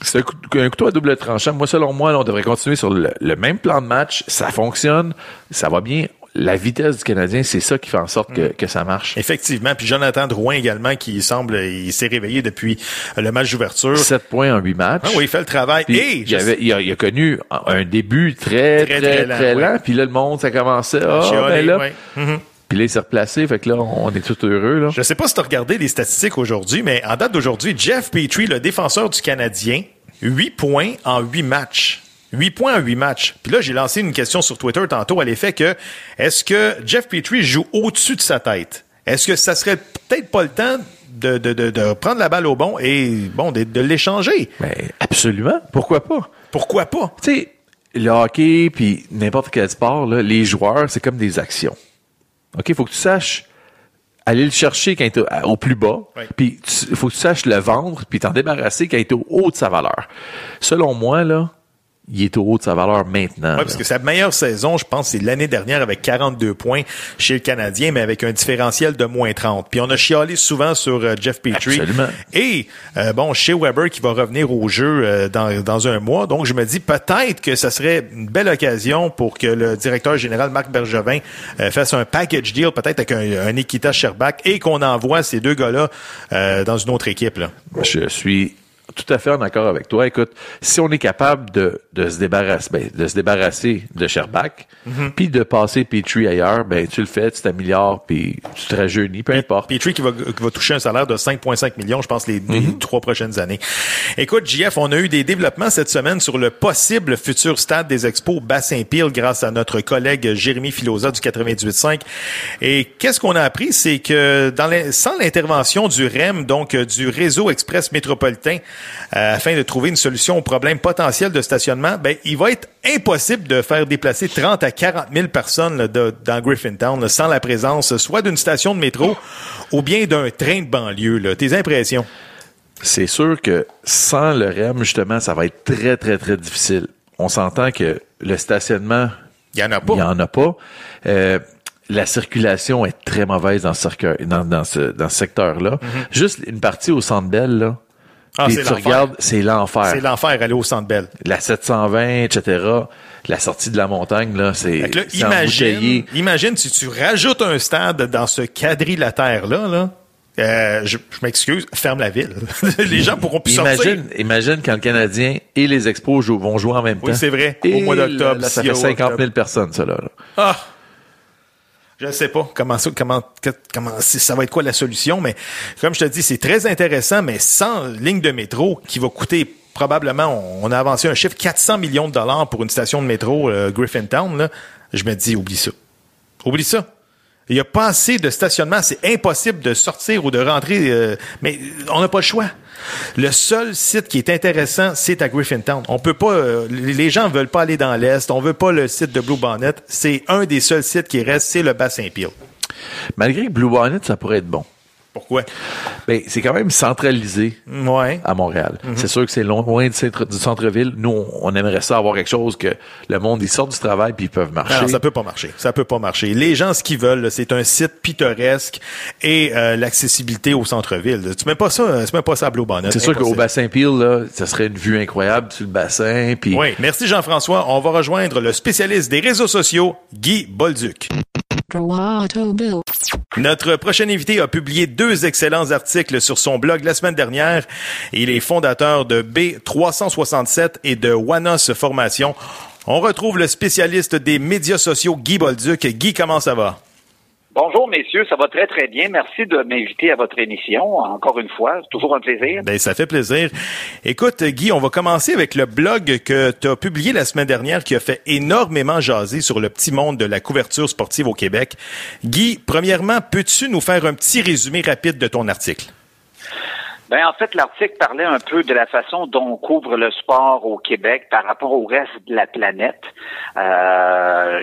C'est 0.00 0.18
un, 0.18 0.70
couteau 0.70 0.86
à 0.86 0.90
double 0.92 1.16
tranchant. 1.16 1.52
Moi, 1.52 1.66
selon 1.66 1.92
moi, 1.92 2.16
on 2.16 2.22
devrait 2.22 2.44
continuer 2.44 2.76
sur 2.76 2.90
le, 2.90 3.36
même 3.36 3.58
plan 3.58 3.82
de 3.82 3.86
match. 3.86 4.22
Ça 4.28 4.48
fonctionne, 4.50 5.12
ça 5.50 5.68
va 5.68 5.80
bien 5.80 6.06
la 6.34 6.54
vitesse 6.54 6.98
du 6.98 7.04
Canadien, 7.04 7.42
c'est 7.42 7.58
ça 7.58 7.78
qui 7.78 7.90
fait 7.90 7.98
en 7.98 8.06
sorte 8.06 8.32
que, 8.32 8.42
mhm. 8.42 8.52
que 8.52 8.66
ça 8.68 8.84
marche. 8.84 9.16
Effectivement. 9.18 9.74
Puis 9.74 9.86
Jonathan 9.86 10.28
Drouin 10.28 10.54
également, 10.54 10.94
qui 10.94 11.20
semble, 11.20 11.56
il 11.56 11.92
s'est 11.92 12.06
réveillé 12.06 12.42
depuis 12.42 12.78
le 13.16 13.32
match 13.32 13.50
d'ouverture. 13.50 13.98
7 13.98 14.28
points 14.28 14.54
en 14.54 14.60
8 14.60 14.74
matchs. 14.74 15.02
Ah 15.04 15.08
oui, 15.16 15.24
il 15.24 15.28
fait 15.28 15.40
le 15.40 15.46
travail. 15.46 15.84
Et 15.88 16.18
il, 16.18 16.34
avait, 16.36 16.58
il, 16.60 16.72
a, 16.72 16.80
il, 16.80 16.92
a, 16.92 16.96
connu 16.96 17.40
un 17.50 17.84
début 17.84 18.36
très, 18.36 18.84
très, 18.84 19.26
très, 19.26 19.54
lent. 19.54 19.78
Puis 19.82 19.94
là, 19.94 20.04
le 20.04 20.12
monde, 20.12 20.40
ça 20.40 20.52
commençait. 20.52 21.02
Ah, 21.02 21.28
ben 21.48 21.66
là, 21.66 21.78
mhm. 22.14 22.38
Puis 22.68 22.76
là, 22.76 22.84
il 22.84 22.90
s'est 22.90 22.98
replacé, 22.98 23.46
fait 23.46 23.58
que 23.58 23.70
là, 23.70 23.76
on 23.76 24.10
est 24.10 24.20
tout 24.20 24.36
heureux. 24.44 24.78
Là. 24.78 24.88
Je 24.90 25.00
sais 25.02 25.14
pas 25.14 25.26
si 25.26 25.34
tu 25.34 25.40
as 25.40 25.42
regardé 25.42 25.78
les 25.78 25.88
statistiques 25.88 26.36
aujourd'hui, 26.36 26.82
mais 26.82 27.02
en 27.06 27.16
date 27.16 27.32
d'aujourd'hui, 27.32 27.74
Jeff 27.76 28.10
Petrie, 28.10 28.46
le 28.46 28.60
défenseur 28.60 29.08
du 29.08 29.22
Canadien, 29.22 29.82
8 30.20 30.50
points 30.50 30.92
en 31.04 31.20
8 31.20 31.42
matchs. 31.42 32.02
8 32.34 32.50
points 32.50 32.76
en 32.76 32.80
8 32.80 32.94
matchs. 32.96 33.34
Puis 33.42 33.52
là, 33.52 33.62
j'ai 33.62 33.72
lancé 33.72 34.00
une 34.00 34.12
question 34.12 34.42
sur 34.42 34.58
Twitter 34.58 34.82
tantôt 34.88 35.18
à 35.20 35.24
l'effet 35.24 35.54
que 35.54 35.74
est-ce 36.18 36.44
que 36.44 36.76
Jeff 36.84 37.08
Petrie 37.08 37.42
joue 37.42 37.66
au-dessus 37.72 38.16
de 38.16 38.20
sa 38.20 38.38
tête? 38.38 38.84
Est-ce 39.06 39.26
que 39.26 39.36
ça 39.36 39.54
serait 39.54 39.76
peut-être 39.76 40.30
pas 40.30 40.42
le 40.42 40.50
temps 40.50 40.76
de, 41.10 41.38
de, 41.38 41.54
de, 41.54 41.70
de, 41.70 41.94
prendre 41.94 42.18
la 42.18 42.28
balle 42.28 42.46
au 42.46 42.54
bon 42.54 42.78
et 42.78 43.08
bon 43.34 43.50
de, 43.50 43.64
de 43.64 43.80
l'échanger? 43.80 44.50
Mais 44.60 44.74
ben, 44.76 44.88
absolument. 45.00 45.60
Pourquoi 45.72 46.04
pas? 46.04 46.28
Pourquoi 46.50 46.84
pas? 46.84 47.14
Tu 47.22 47.34
sais, 47.34 47.52
le 47.94 48.10
hockey 48.10 48.68
puis 48.68 49.06
n'importe 49.10 49.48
quel 49.48 49.70
sport, 49.70 50.06
là, 50.06 50.20
les 50.20 50.44
joueurs, 50.44 50.90
c'est 50.90 51.00
comme 51.00 51.16
des 51.16 51.38
actions. 51.38 51.76
OK, 52.56 52.68
il 52.68 52.74
faut 52.74 52.84
que 52.84 52.90
tu 52.90 52.96
saches 52.96 53.44
aller 54.26 54.44
le 54.44 54.50
chercher 54.50 54.94
quand 54.94 55.04
il 55.04 55.18
est 55.18 55.44
au, 55.44 55.56
plus 55.56 55.74
bas, 55.74 56.00
puis 56.36 56.60
il 56.90 56.96
faut 56.96 57.08
que 57.08 57.14
tu 57.14 57.18
saches 57.18 57.46
le 57.46 57.56
vendre, 57.56 58.04
puis 58.08 58.20
t'en 58.20 58.30
débarrasser 58.30 58.86
quand 58.86 58.98
il 58.98 59.00
est 59.00 59.12
au 59.12 59.24
haut 59.30 59.50
de 59.50 59.56
sa 59.56 59.70
valeur. 59.70 60.06
Selon 60.60 60.92
moi, 60.92 61.24
là, 61.24 61.50
il 62.10 62.24
est 62.24 62.36
au 62.36 62.42
haut 62.42 62.58
de 62.58 62.62
sa 62.62 62.74
valeur 62.74 63.06
maintenant. 63.06 63.56
Oui, 63.56 63.64
parce 63.64 63.76
que 63.76 63.84
sa 63.84 63.98
meilleure 63.98 64.32
saison, 64.32 64.78
je 64.78 64.84
pense, 64.84 65.10
c'est 65.10 65.22
l'année 65.22 65.48
dernière 65.48 65.82
avec 65.82 66.02
42 66.02 66.54
points 66.54 66.82
chez 67.18 67.34
le 67.34 67.40
Canadien, 67.40 67.92
mais 67.92 68.00
avec 68.00 68.24
un 68.24 68.32
différentiel 68.32 68.96
de 68.96 69.04
moins 69.04 69.32
30. 69.32 69.66
Puis 69.70 69.80
on 69.80 69.90
a 69.90 69.96
chialé 69.96 70.36
souvent 70.36 70.74
sur 70.74 71.02
euh, 71.02 71.14
Jeff 71.20 71.40
Petrie. 71.40 71.80
Absolument. 71.80 72.08
Et 72.32 72.66
euh, 72.96 73.12
bon, 73.12 73.32
chez 73.34 73.54
Weber 73.54 73.90
qui 73.90 74.00
va 74.00 74.12
revenir 74.12 74.50
au 74.50 74.68
jeu 74.68 75.02
euh, 75.04 75.28
dans, 75.28 75.62
dans 75.62 75.88
un 75.88 76.00
mois. 76.00 76.26
Donc 76.26 76.46
je 76.46 76.54
me 76.54 76.64
dis 76.64 76.80
peut-être 76.80 77.40
que 77.40 77.54
ça 77.54 77.70
serait 77.70 78.08
une 78.12 78.26
belle 78.26 78.48
occasion 78.48 79.10
pour 79.10 79.36
que 79.36 79.46
le 79.46 79.76
directeur 79.76 80.16
général 80.16 80.50
Marc 80.50 80.70
Bergevin 80.70 81.18
fasse 81.70 81.94
un 81.94 82.04
package 82.04 82.52
deal, 82.52 82.70
peut-être 82.72 83.00
avec 83.00 83.12
un, 83.12 83.46
un 83.46 83.52
Nikita 83.52 83.92
Sherbach, 83.92 84.36
et 84.44 84.58
qu'on 84.58 84.82
envoie 84.82 85.22
ces 85.22 85.40
deux 85.40 85.54
gars-là 85.54 85.90
dans 86.64 86.78
une 86.78 86.90
autre 86.90 87.08
équipe. 87.08 87.38
Là. 87.38 87.50
Je 87.82 88.08
suis 88.08 88.54
tout 88.94 89.12
à 89.12 89.18
fait 89.18 89.30
en 89.30 89.40
accord 89.40 89.66
avec 89.66 89.88
toi. 89.88 90.06
Écoute, 90.06 90.30
si 90.60 90.80
on 90.80 90.90
est 90.90 90.98
capable 90.98 91.50
de, 91.50 91.80
de 91.92 92.08
se 92.08 92.18
débarrasser, 92.18 92.70
ben, 92.72 92.90
de 92.92 93.06
se 93.06 93.14
débarrasser 93.14 93.84
de 93.94 94.06
Sherbach, 94.06 94.66
mhm. 94.86 95.12
puis 95.14 95.28
de 95.28 95.42
passer 95.42 95.84
Petrie 95.84 96.26
ailleurs, 96.26 96.64
ben 96.64 96.86
tu 96.86 97.00
le 97.00 97.06
fais, 97.06 97.30
tu 97.30 97.42
t'améliores, 97.42 98.04
puis 98.06 98.40
tu 98.54 98.66
te 98.66 98.74
rajeunis, 98.74 99.22
peu 99.22 99.34
importe. 99.34 99.68
Petrie 99.68 99.92
qui 99.92 100.02
va, 100.02 100.12
qui 100.12 100.42
va 100.42 100.50
toucher 100.50 100.74
un 100.74 100.78
salaire 100.78 101.06
de 101.06 101.16
5,5 101.16 101.72
millions, 101.76 102.00
je 102.02 102.08
pense, 102.08 102.26
les, 102.26 102.40
les, 102.48 102.60
mhm. 102.60 102.78
trois 102.78 103.00
prochaines 103.00 103.38
années. 103.38 103.60
Écoute, 104.16 104.46
JF, 104.46 104.78
on 104.78 104.90
a 104.90 104.98
eu 104.98 105.08
des 105.08 105.22
développements 105.22 105.70
cette 105.70 105.90
semaine 105.90 106.20
sur 106.20 106.38
le 106.38 106.50
possible 106.50 107.16
futur 107.16 107.58
stade 107.58 107.88
des 107.88 108.06
Expos 108.06 108.40
Bassin-Pile 108.40 109.12
grâce 109.12 109.44
à 109.44 109.50
notre 109.50 109.80
collègue 109.80 110.34
Jérémy 110.34 110.72
Filosa 110.72 111.10
du 111.10 111.20
98.5. 111.20 112.00
Et 112.62 112.86
qu'est-ce 112.98 113.20
qu'on 113.20 113.36
a 113.36 113.42
appris? 113.42 113.72
C'est 113.72 113.98
que 113.98 114.50
dans 114.50 114.66
les, 114.66 114.92
sans 114.92 115.16
l'intervention 115.18 115.88
du 115.88 116.06
REM, 116.06 116.44
donc 116.44 116.74
du 116.74 117.08
réseau 117.08 117.50
express 117.50 117.92
métropolitain, 117.92 118.58
euh, 119.16 119.36
afin 119.36 119.56
de 119.56 119.62
trouver 119.62 119.88
une 119.88 119.96
solution 119.96 120.38
au 120.38 120.42
problème 120.42 120.78
potentiel 120.78 121.32
de 121.32 121.40
stationnement, 121.40 121.96
ben, 122.02 122.16
il 122.24 122.36
va 122.36 122.50
être 122.50 122.68
impossible 122.84 123.48
de 123.48 123.62
faire 123.62 123.86
déplacer 123.86 124.28
30 124.28 124.62
à 124.62 124.70
40 124.70 125.06
000 125.14 125.28
personnes 125.28 125.78
là, 125.78 125.88
de, 125.88 126.14
dans 126.24 126.40
Griffintown 126.40 127.08
sans 127.08 127.28
la 127.28 127.40
présence 127.40 127.96
soit 127.96 128.22
d'une 128.22 128.36
station 128.36 128.74
de 128.74 128.80
métro 128.80 129.16
ou 129.72 129.82
bien 129.82 130.06
d'un 130.06 130.30
train 130.30 130.60
de 130.60 130.66
banlieue. 130.66 131.18
Là. 131.18 131.36
Tes 131.36 131.54
impressions? 131.54 132.04
C'est 132.82 133.06
sûr 133.06 133.40
que 133.40 133.66
sans 133.84 134.32
le 134.32 134.48
REM, 134.48 134.78
justement, 134.78 135.20
ça 135.20 135.34
va 135.34 135.46
être 135.46 135.64
très, 135.64 135.96
très, 135.96 136.18
très 136.18 136.36
difficile. 136.36 136.86
On 137.18 137.28
s'entend 137.28 137.72
que 137.72 138.00
le 138.20 138.36
stationnement, 138.36 139.10
il 139.54 139.60
y 139.60 139.64
en 139.64 139.72
a 139.72 139.80
pas. 139.80 139.94
Il 139.94 140.02
en 140.02 140.18
a 140.18 140.26
pas. 140.26 140.56
Euh, 141.06 141.38
la 141.88 142.06
circulation 142.06 142.86
est 142.86 142.96
très 143.04 143.26
mauvaise 143.26 143.62
dans 143.62 143.74
ce, 143.74 143.88
dans, 144.24 144.44
dans 144.44 144.64
ce, 144.64 144.92
dans 144.92 145.08
ce 145.08 145.16
secteur-là. 145.16 145.72
Mm-hmm. 145.72 146.06
Juste 146.10 146.40
une 146.46 146.60
partie 146.60 146.90
au 146.90 147.00
Centre 147.00 147.28
Bell, 147.28 147.58
là. 147.58 147.78
Ah, 148.38 148.46
tu 148.48 148.60
regardes, 148.72 149.14
c'est 149.18 149.42
l'enfer. 149.42 149.86
C'est 149.92 150.00
l'enfer 150.00 150.30
aller 150.40 150.52
au 150.52 150.62
Centre 150.62 150.86
Bell. 150.86 151.08
La 151.26 151.40
720, 151.40 152.22
etc. 152.24 152.64
La 153.26 153.38
sortie 153.38 153.70
de 153.70 153.76
la 153.76 153.86
montagne, 153.88 154.36
là, 154.36 154.54
c'est 154.54 154.78
là, 154.94 155.02
imagine, 155.12 156.04
imagine 156.14 156.56
si 156.56 156.70
tu 156.70 156.88
rajoutes 156.88 157.42
un 157.42 157.58
stade 157.58 158.00
dans 158.10 158.26
ce 158.28 158.42
quadrilatère-là, 158.42 159.68
là, 159.68 159.90
euh, 160.38 160.82
je, 160.84 160.98
je 161.10 161.18
m'excuse, 161.22 161.66
ferme 161.74 161.98
la 161.98 162.10
ville. 162.10 162.32
les 162.78 163.02
gens 163.02 163.16
pourront 163.16 163.40
plus 163.40 163.54
sortir. 163.54 163.96
Imagine, 164.16 164.58
quand 164.64 164.74
le 164.74 164.78
Canadien 164.78 165.36
et 165.56 165.66
les 165.66 165.88
Expos 165.88 166.24
jouent- 166.24 166.38
vont 166.38 166.58
jouer 166.58 166.74
en 166.74 166.82
même 166.82 167.00
Oui, 167.02 167.10
temps. 167.10 167.18
c'est 167.18 167.28
vrai. 167.28 167.58
Au 167.64 167.80
mois 167.80 167.96
d'octobre, 167.96 168.34
là, 168.36 168.42
là, 168.42 168.48
ça 168.48 168.60
si, 168.62 168.68
fait 168.68 168.72
au 168.72 168.76
50 168.76 168.96
000 168.98 169.10
octobre. 169.14 169.32
personnes, 169.32 169.72
ça, 169.72 169.84
là. 169.84 169.94
là. 170.00 170.08
Ah! 170.36 170.56
Je 171.98 172.12
sais 172.12 172.28
pas 172.28 172.48
comment 172.54 172.78
ça, 172.78 172.90
comment, 172.96 173.22
comment, 173.74 173.90
ça 173.98 174.34
va 174.36 174.44
être 174.44 174.50
quoi 174.50 174.62
la 174.62 174.72
solution, 174.72 175.20
mais 175.20 175.34
comme 175.80 175.94
je 175.94 176.00
te 176.00 176.04
dis, 176.04 176.22
c'est 176.22 176.38
très 176.38 176.66
intéressant, 176.66 177.22
mais 177.22 177.40
sans 177.40 177.88
ligne 177.88 178.20
de 178.20 178.30
métro 178.30 178.80
qui 178.86 179.00
va 179.00 179.08
coûter 179.08 179.52
probablement, 179.74 180.26
on, 180.26 180.66
on 180.66 180.70
a 180.70 180.78
avancé 180.78 181.08
un 181.08 181.14
chiffre 181.14 181.36
400 181.36 181.78
millions 181.78 182.06
de 182.06 182.12
dollars 182.12 182.48
pour 182.48 182.62
une 182.62 182.70
station 182.70 183.02
de 183.02 183.06
métro 183.08 183.50
euh, 183.50 183.70
Griffintown, 183.72 184.38
là, 184.38 184.48
je 184.92 185.02
me 185.04 185.14
dis, 185.14 185.34
oublie 185.34 185.56
ça. 185.56 185.72
Oublie 186.44 186.64
ça. 186.64 186.86
Il 187.48 187.54
n'y 187.54 187.60
a 187.60 187.64
pas 187.64 187.86
assez 187.86 188.18
de 188.18 188.30
stationnement. 188.30 188.82
C'est 188.82 189.04
impossible 189.04 189.60
de 189.60 189.74
sortir 189.74 190.24
ou 190.24 190.30
de 190.30 190.38
rentrer. 190.38 190.90
euh, 190.90 191.16
mais 191.42 191.58
on 191.90 192.00
n'a 192.00 192.08
pas 192.08 192.18
le 192.18 192.22
choix. 192.22 192.50
Le 193.16 193.30
seul 193.30 193.74
site 193.74 194.08
qui 194.08 194.18
est 194.18 194.30
intéressant, 194.30 194.92
c'est 194.94 195.22
à 195.22 195.28
Griffintown. 195.28 195.82
On 195.88 195.98
peut 195.98 196.14
pas. 196.14 196.32
euh, 196.32 196.66
les 196.70 197.10
gens 197.10 197.28
veulent 197.28 197.48
pas 197.48 197.62
aller 197.62 197.76
dans 197.76 197.94
l'est. 197.96 198.30
On 198.30 198.40
veut 198.40 198.52
pas 198.54 198.72
le 198.72 198.88
site 198.88 199.12
de 199.12 199.20
Blue 199.20 199.36
Bonnet. 199.36 199.74
C'est 199.86 200.22
un 200.28 200.44
des 200.44 200.60
seuls 200.60 200.82
sites 200.82 201.08
qui 201.08 201.22
reste, 201.22 201.48
c'est 201.48 201.62
le 201.62 201.72
bassin 201.72 202.08
Peel. 202.14 202.28
Malgré 203.16 203.46
que 203.46 203.50
Blue 203.50 203.68
Bonnet, 203.68 203.98
ça 204.02 204.16
pourrait 204.16 204.38
être 204.38 204.46
bon. 204.48 204.64
Pourquoi? 205.12 205.42
Ben, 206.06 206.20
c'est 206.28 206.42
quand 206.42 206.52
même 206.52 206.70
centralisé 206.70 207.58
Ouais. 207.66 208.20
à 208.24 208.34
Montréal. 208.34 208.78
Mhm. 208.84 208.96
C'est 208.96 209.08
sûr 209.08 209.24
que 209.26 209.32
c'est 209.32 209.42
loin 209.42 209.88
du 209.88 209.92
centre- 209.92 210.24
du 210.26 210.36
centre-ville. 210.36 210.92
Nous, 210.96 211.24
on, 211.42 211.54
aimerait 211.54 211.80
ça 211.80 211.96
avoir 211.96 212.14
quelque 212.14 212.28
chose 212.28 212.56
que 212.56 212.76
le 213.08 213.18
monde, 213.18 213.42
ils 213.42 213.48
sortent 213.48 213.72
du 213.72 213.78
travail 213.78 214.12
puis 214.12 214.26
ils 214.26 214.30
peuvent 214.30 214.52
marcher. 214.52 214.82
Non, 214.82 214.88
ça 214.88 215.00
peut 215.00 215.10
pas 215.10 215.22
marcher. 215.22 215.50
Ça 215.56 215.72
peut 215.72 215.84
pas 215.84 215.98
marcher. 215.98 216.34
Les 216.34 216.54
gens, 216.54 216.72
ce 216.74 216.82
qu'ils 216.84 216.98
veulent, 216.98 217.30
c'est 217.30 217.52
un 217.52 217.64
site 217.64 218.00
pittoresque 218.02 218.80
et 219.22 219.52
euh, 219.56 219.76
l'accessibilité 219.76 220.54
au 220.54 220.64
centre-ville. 220.64 221.34
Tu 221.36 221.44
mets 221.46 221.54
pas 221.54 221.70
ça, 221.70 221.82
euh, 221.82 222.04
tu 222.06 222.14
mets 222.14 222.22
pas 222.22 222.36
ça 222.36 222.46
à 222.46 222.50
Blue 222.50 222.66
Bonnet. 222.66 222.90
c'est 222.92 222.98
sûr 223.00 223.16
qu'au 223.16 223.34
bassin 223.34 223.66
Peel, 223.68 223.98
là, 223.98 224.20
ça 224.32 224.46
serait 224.46 224.66
une 224.66 224.78
vue 224.78 225.00
incroyable 225.00 225.50
sur 225.52 225.64
le 225.66 225.72
bassin. 225.72 226.34
Puis 226.40 226.54
Oui, 226.54 226.74
merci 226.78 227.06
Jean-François. 227.08 227.64
On 227.68 227.80
va 227.80 227.90
rejoindre 227.90 228.40
le 228.40 228.52
spécialiste 228.52 229.10
des 229.10 229.20
réseaux 229.20 229.48
sociaux, 229.48 229.96
Guy 230.14 230.46
Bolduc. 230.48 231.08
Notre 233.36 233.76
prochain 233.76 234.08
invité 234.08 234.40
a 234.40 234.48
publié 234.48 234.86
deux 234.86 235.26
excellents 235.26 235.70
articles 235.70 236.18
sur 236.22 236.38
son 236.38 236.58
blog 236.58 236.82
la 236.82 236.94
semaine 236.94 237.14
dernière. 237.14 237.66
Il 238.14 238.30
est 238.30 238.40
fondateur 238.40 239.04
de 239.04 239.20
B367 239.20 240.76
et 240.84 240.96
de 240.96 241.12
Wanos 241.12 241.74
Formation. 241.74 242.34
On 242.86 243.00
retrouve 243.00 243.36
le 243.36 243.46
spécialiste 243.46 244.14
des 244.16 244.38
médias 244.38 244.78
sociaux, 244.78 245.14
Guy 245.14 245.36
Bolduc. 245.36 245.86
Guy, 245.86 246.14
comment 246.14 246.40
ça 246.40 246.54
va? 246.54 246.80
Bonjour, 247.60 247.88
messieurs, 247.88 248.24
ça 248.30 248.36
va 248.36 248.46
très, 248.46 248.68
très 248.68 248.86
bien. 248.86 249.08
Merci 249.08 249.44
de 249.44 249.56
m'inviter 249.64 250.12
à 250.12 250.14
votre 250.14 250.38
émission. 250.38 250.98
Encore 250.98 251.40
une 251.40 251.48
fois, 251.48 251.80
toujours 251.90 252.14
un 252.14 252.20
plaisir. 252.20 252.62
Ben, 252.62 252.78
ça 252.78 252.94
fait 252.94 253.08
plaisir. 253.08 253.50
Écoute, 254.04 254.44
Guy, 254.44 254.70
on 254.70 254.78
va 254.78 254.90
commencer 254.90 255.34
avec 255.34 255.56
le 255.56 255.66
blog 255.66 256.18
que 256.24 256.52
tu 256.52 256.68
as 256.68 256.76
publié 256.76 257.12
la 257.12 257.24
semaine 257.24 257.48
dernière 257.48 257.82
qui 257.82 257.96
a 257.96 258.00
fait 258.00 258.22
énormément 258.26 259.00
jaser 259.00 259.40
sur 259.40 259.58
le 259.58 259.70
petit 259.70 259.90
monde 259.90 260.16
de 260.16 260.24
la 260.24 260.38
couverture 260.38 260.88
sportive 260.88 261.26
au 261.26 261.34
Québec. 261.34 261.72
Guy, 262.24 262.62
premièrement, 262.64 263.18
peux-tu 263.28 263.68
nous 263.68 263.80
faire 263.80 264.06
un 264.06 264.14
petit 264.14 264.40
résumé 264.40 264.80
rapide 264.80 265.18
de 265.18 265.26
ton 265.26 265.48
article? 265.48 265.86
Ben, 267.10 267.26
en 267.26 267.32
fait, 267.32 267.56
l'article 267.56 267.96
parlait 267.98 268.24
un 268.24 268.38
peu 268.38 268.62
de 268.62 268.72
la 268.72 268.86
façon 268.86 269.26
dont 269.26 269.54
on 269.54 269.56
couvre 269.56 269.96
le 269.96 270.12
sport 270.12 270.64
au 270.64 270.78
Québec 270.78 271.26
par 271.28 271.42
rapport 271.42 271.72
au 271.72 271.86
reste 271.86 272.24
de 272.28 272.36
la 272.36 272.46
planète. 272.46 273.02
Euh, 273.56 274.60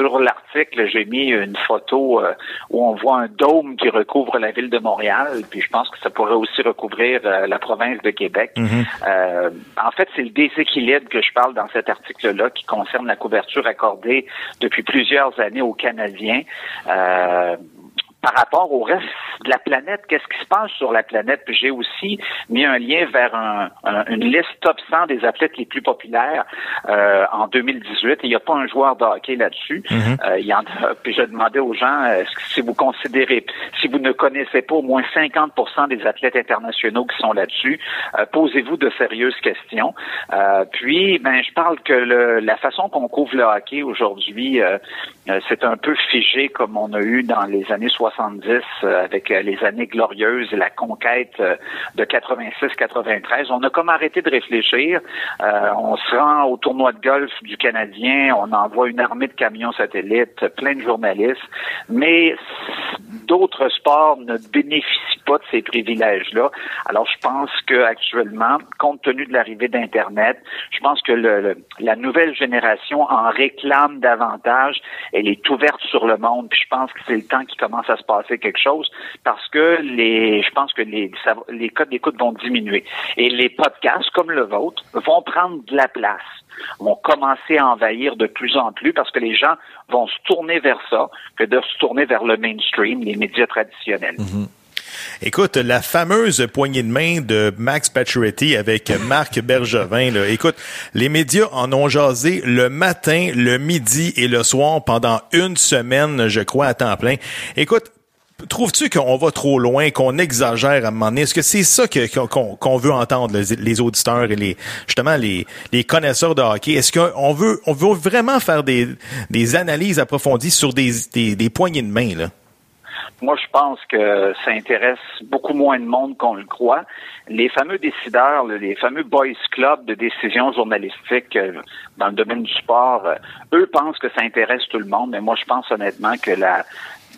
sur 0.00 0.18
l'article, 0.18 0.88
j'ai 0.90 1.04
mis 1.04 1.28
une 1.28 1.56
photo 1.56 2.20
euh, 2.20 2.32
où 2.70 2.86
on 2.86 2.94
voit 2.94 3.18
un 3.20 3.28
dôme 3.28 3.76
qui 3.76 3.90
recouvre 3.90 4.38
la 4.38 4.50
ville 4.50 4.70
de 4.70 4.78
Montréal, 4.78 5.42
puis 5.50 5.60
je 5.60 5.68
pense 5.68 5.90
que 5.90 5.98
ça 5.98 6.08
pourrait 6.08 6.34
aussi 6.34 6.62
recouvrir 6.62 7.20
euh, 7.24 7.46
la 7.46 7.58
province 7.58 8.00
de 8.02 8.10
Québec. 8.10 8.52
Euh, 8.56 9.50
en 9.76 9.90
fait, 9.90 10.08
c'est 10.16 10.22
le 10.22 10.30
déséquilibre 10.30 11.08
que 11.10 11.20
je 11.20 11.32
parle 11.34 11.54
dans 11.54 11.68
cet 11.72 11.90
article-là 11.90 12.48
qui 12.50 12.64
concerne 12.64 13.06
la 13.06 13.16
couverture 13.16 13.66
accordée 13.66 14.26
depuis 14.60 14.82
plusieurs 14.82 15.38
années 15.38 15.62
aux 15.62 15.74
Canadiens. 15.74 16.42
Euh, 18.22 18.30
par 18.30 18.34
rapport 18.34 18.72
au 18.72 18.82
reste 18.84 19.02
de 19.44 19.50
la 19.50 19.58
planète, 19.58 20.02
qu'est-ce 20.08 20.24
qui 20.32 20.40
se 20.42 20.46
passe 20.46 20.70
sur 20.72 20.92
la 20.92 21.02
planète? 21.02 21.42
Puis 21.46 21.54
j'ai 21.54 21.70
aussi 21.70 22.18
mis 22.48 22.64
un 22.64 22.78
lien 22.78 23.06
vers 23.12 23.34
un- 23.34 23.70
un- 23.84 24.04
une 24.06 24.24
liste 24.24 24.48
top 24.60 24.76
100 24.90 25.06
des 25.06 25.24
athlètes 25.24 25.56
les 25.56 25.64
plus 25.66 25.82
populaires 25.82 26.44
euh, 26.88 27.24
en 27.32 27.46
2018. 27.48 28.20
Il 28.22 28.28
n'y 28.28 28.34
a 28.34 28.40
pas 28.40 28.54
un 28.54 28.66
joueur 28.66 28.96
de 28.96 29.04
hockey 29.04 29.36
là-dessus. 29.36 29.82
Euh, 29.90 30.38
il 30.38 30.46
y 30.46 30.54
en 30.54 30.60
a, 30.60 30.94
puis 31.02 31.12
je 31.14 31.22
demandais 31.22 31.58
aux 31.58 31.72
gens 31.74 32.04
euh, 32.04 32.22
si 32.48 32.60
vous 32.60 32.74
considérez, 32.74 33.44
si 33.80 33.88
vous 33.88 33.98
ne 33.98 34.12
connaissez 34.12 34.62
pas 34.62 34.74
au 34.76 34.82
moins 34.82 35.02
50 35.14 35.88
des 35.88 36.06
athlètes 36.06 36.36
internationaux 36.36 37.06
qui 37.06 37.16
sont 37.18 37.32
là-dessus, 37.32 37.80
euh, 38.18 38.26
posez-vous 38.32 38.76
de 38.76 38.90
sérieuses 38.98 39.36
questions. 39.42 39.94
Euh, 40.32 40.64
puis, 40.70 41.18
ben, 41.18 41.42
je 41.42 41.52
parle 41.54 41.80
que 41.80 41.92
le- 41.94 42.40
la 42.40 42.56
façon 42.58 42.88
qu'on 42.88 43.08
couvre 43.08 43.34
le 43.34 43.44
hockey 43.44 43.82
aujourd'hui, 43.82 44.60
euh, 44.60 44.78
euh, 45.28 45.40
c'est 45.48 45.64
un 45.64 45.76
peu 45.76 45.94
figé 46.10 46.48
comme 46.48 46.76
on 46.76 46.92
a 46.92 47.00
eu 47.00 47.22
dans 47.22 47.44
les 47.46 47.70
années 47.72 47.88
70 48.10 48.62
euh, 48.84 49.04
avec 49.04 49.30
euh, 49.30 49.42
les 49.42 49.58
années 49.64 49.86
glorieuses 49.86 50.48
et 50.52 50.56
la 50.56 50.70
conquête 50.70 51.32
euh, 51.40 51.56
de 51.94 52.04
86-93. 52.04 53.46
On 53.50 53.62
a 53.62 53.70
comme 53.70 53.88
arrêté 53.88 54.22
de 54.22 54.30
réfléchir. 54.30 55.00
On 55.40 55.96
se 55.96 56.16
rend 56.16 56.44
au 56.44 56.56
tournoi 56.56 56.92
de 56.92 57.00
golf 57.00 57.30
du 57.42 57.56
Canadien, 57.56 58.34
on 58.36 58.52
envoie 58.52 58.88
une 58.88 59.00
armée 59.00 59.26
de 59.26 59.32
camions 59.32 59.72
satellites, 59.72 60.46
plein 60.56 60.74
de 60.74 60.80
journalistes, 60.80 61.40
mais 61.88 62.34
d'autres 63.26 63.68
sports 63.70 64.18
ne 64.18 64.36
bénéficient 64.52 65.22
pas 65.26 65.38
de 65.38 65.44
ces 65.50 65.62
privilèges-là. 65.62 66.50
Alors, 66.86 67.06
je 67.06 67.18
pense 67.20 67.50
que 67.66 67.82
actuellement, 67.82 68.58
compte 68.78 69.02
tenu 69.02 69.26
de 69.26 69.32
l'arrivée 69.32 69.68
d'Internet, 69.68 70.38
je 70.70 70.80
pense 70.80 71.00
que 71.02 71.12
la 71.78 71.96
nouvelle 71.96 72.34
génération 72.34 73.02
en 73.02 73.30
réclame 73.30 74.00
davantage. 74.00 74.80
Elle 75.12 75.28
est 75.28 75.48
ouverte 75.48 75.80
sur 75.82 76.06
le 76.06 76.16
monde. 76.16 76.48
Puis 76.50 76.60
je 76.62 76.68
pense 76.68 76.92
que 76.92 77.00
c'est 77.06 77.16
le 77.16 77.26
temps 77.26 77.44
qu'il 77.44 77.58
commence 77.58 77.88
à 77.88 77.96
se 78.00 78.04
passer 78.04 78.38
quelque 78.38 78.60
chose 78.60 78.90
parce 79.24 79.46
que 79.48 79.78
les, 79.82 80.42
je 80.42 80.50
pense 80.50 80.72
que 80.72 80.82
les, 80.82 81.10
les 81.48 81.68
codes 81.68 81.90
d'écoute 81.90 82.18
vont 82.18 82.32
diminuer. 82.32 82.84
Et 83.16 83.30
les 83.30 83.48
podcasts 83.48 84.10
comme 84.10 84.30
le 84.30 84.42
vôtre 84.42 84.82
vont 84.94 85.22
prendre 85.22 85.62
de 85.64 85.76
la 85.76 85.88
place. 85.88 86.20
Vont 86.78 86.96
commencer 86.96 87.56
à 87.56 87.68
envahir 87.68 88.16
de 88.16 88.26
plus 88.26 88.56
en 88.56 88.72
plus 88.72 88.92
parce 88.92 89.10
que 89.10 89.18
les 89.18 89.34
gens 89.34 89.54
vont 89.88 90.06
se 90.06 90.16
tourner 90.24 90.60
vers 90.60 90.80
ça 90.90 91.08
que 91.36 91.44
de 91.44 91.60
se 91.60 91.78
tourner 91.78 92.04
vers 92.04 92.24
le 92.24 92.36
mainstream, 92.36 93.02
les 93.02 93.16
médias 93.16 93.46
traditionnels. 93.46 94.16
Écoute, 95.22 95.56
la 95.56 95.82
fameuse 95.82 96.46
poignée 96.52 96.82
de 96.82 96.88
main 96.88 97.20
de 97.20 97.52
Max 97.58 97.88
Pacioretty 97.88 98.56
avec 98.56 98.90
Marc 99.06 99.40
Bergevin, 99.42 100.10
là, 100.10 100.28
écoute, 100.28 100.56
les 100.94 101.08
médias 101.08 101.46
en 101.52 101.72
ont 101.72 101.88
jasé 101.88 102.42
le 102.44 102.68
matin, 102.70 103.30
le 103.34 103.58
midi 103.58 104.12
et 104.16 104.28
le 104.28 104.42
soir 104.42 104.84
pendant 104.84 105.20
une 105.32 105.56
semaine, 105.56 106.28
je 106.28 106.40
crois, 106.40 106.66
à 106.66 106.74
temps 106.74 106.96
plein. 106.96 107.16
Écoute, 107.56 107.90
trouves-tu 108.48 108.88
qu'on 108.88 109.18
va 109.18 109.30
trop 109.30 109.58
loin, 109.58 109.90
qu'on 109.90 110.16
exagère 110.18 110.84
à 110.84 110.88
un 110.88 110.90
moment 110.90 111.06
donné? 111.10 111.22
Est-ce 111.22 111.34
que 111.34 111.42
c'est 111.42 111.62
ça 111.62 111.86
que- 111.88 112.06
qu'on 112.56 112.76
veut 112.78 112.92
entendre, 112.92 113.36
les, 113.38 113.54
les 113.56 113.80
auditeurs 113.82 114.30
et 114.32 114.36
les 114.36 114.56
justement 114.86 115.16
les, 115.16 115.46
les 115.72 115.84
connaisseurs 115.84 116.34
de 116.34 116.40
hockey? 116.40 116.72
Est-ce 116.72 116.90
qu'on 116.92 117.34
veut 117.34 117.60
on 117.66 117.74
veut 117.74 117.94
vraiment 117.94 118.40
faire 118.40 118.62
des, 118.64 118.88
des 119.28 119.56
analyses 119.56 119.98
approfondies 119.98 120.50
sur 120.50 120.72
des, 120.72 120.90
des, 121.12 121.36
des 121.36 121.50
poignées 121.50 121.82
de 121.82 121.88
main, 121.88 122.14
là? 122.16 122.30
Moi, 123.22 123.36
je 123.36 123.48
pense 123.52 123.78
que 123.88 124.32
ça 124.44 124.50
intéresse 124.50 124.98
beaucoup 125.24 125.52
moins 125.52 125.78
de 125.78 125.84
monde 125.84 126.16
qu'on 126.16 126.34
le 126.34 126.44
croit. 126.44 126.84
Les 127.28 127.48
fameux 127.48 127.78
décideurs, 127.78 128.46
les 128.46 128.74
fameux 128.76 129.02
boys 129.02 129.34
clubs 129.50 129.84
de 129.84 129.94
décision 129.94 130.52
journalistique 130.52 131.36
euh, 131.36 131.60
dans 131.98 132.06
le 132.06 132.14
domaine 132.14 132.42
du 132.42 132.52
sport, 132.54 133.06
euh, 133.06 133.14
eux 133.54 133.66
pensent 133.66 133.98
que 133.98 134.08
ça 134.10 134.22
intéresse 134.22 134.62
tout 134.70 134.78
le 134.78 134.86
monde, 134.86 135.10
mais 135.10 135.20
moi, 135.20 135.36
je 135.36 135.44
pense 135.44 135.70
honnêtement 135.70 136.14
que 136.16 136.30
la 136.30 136.64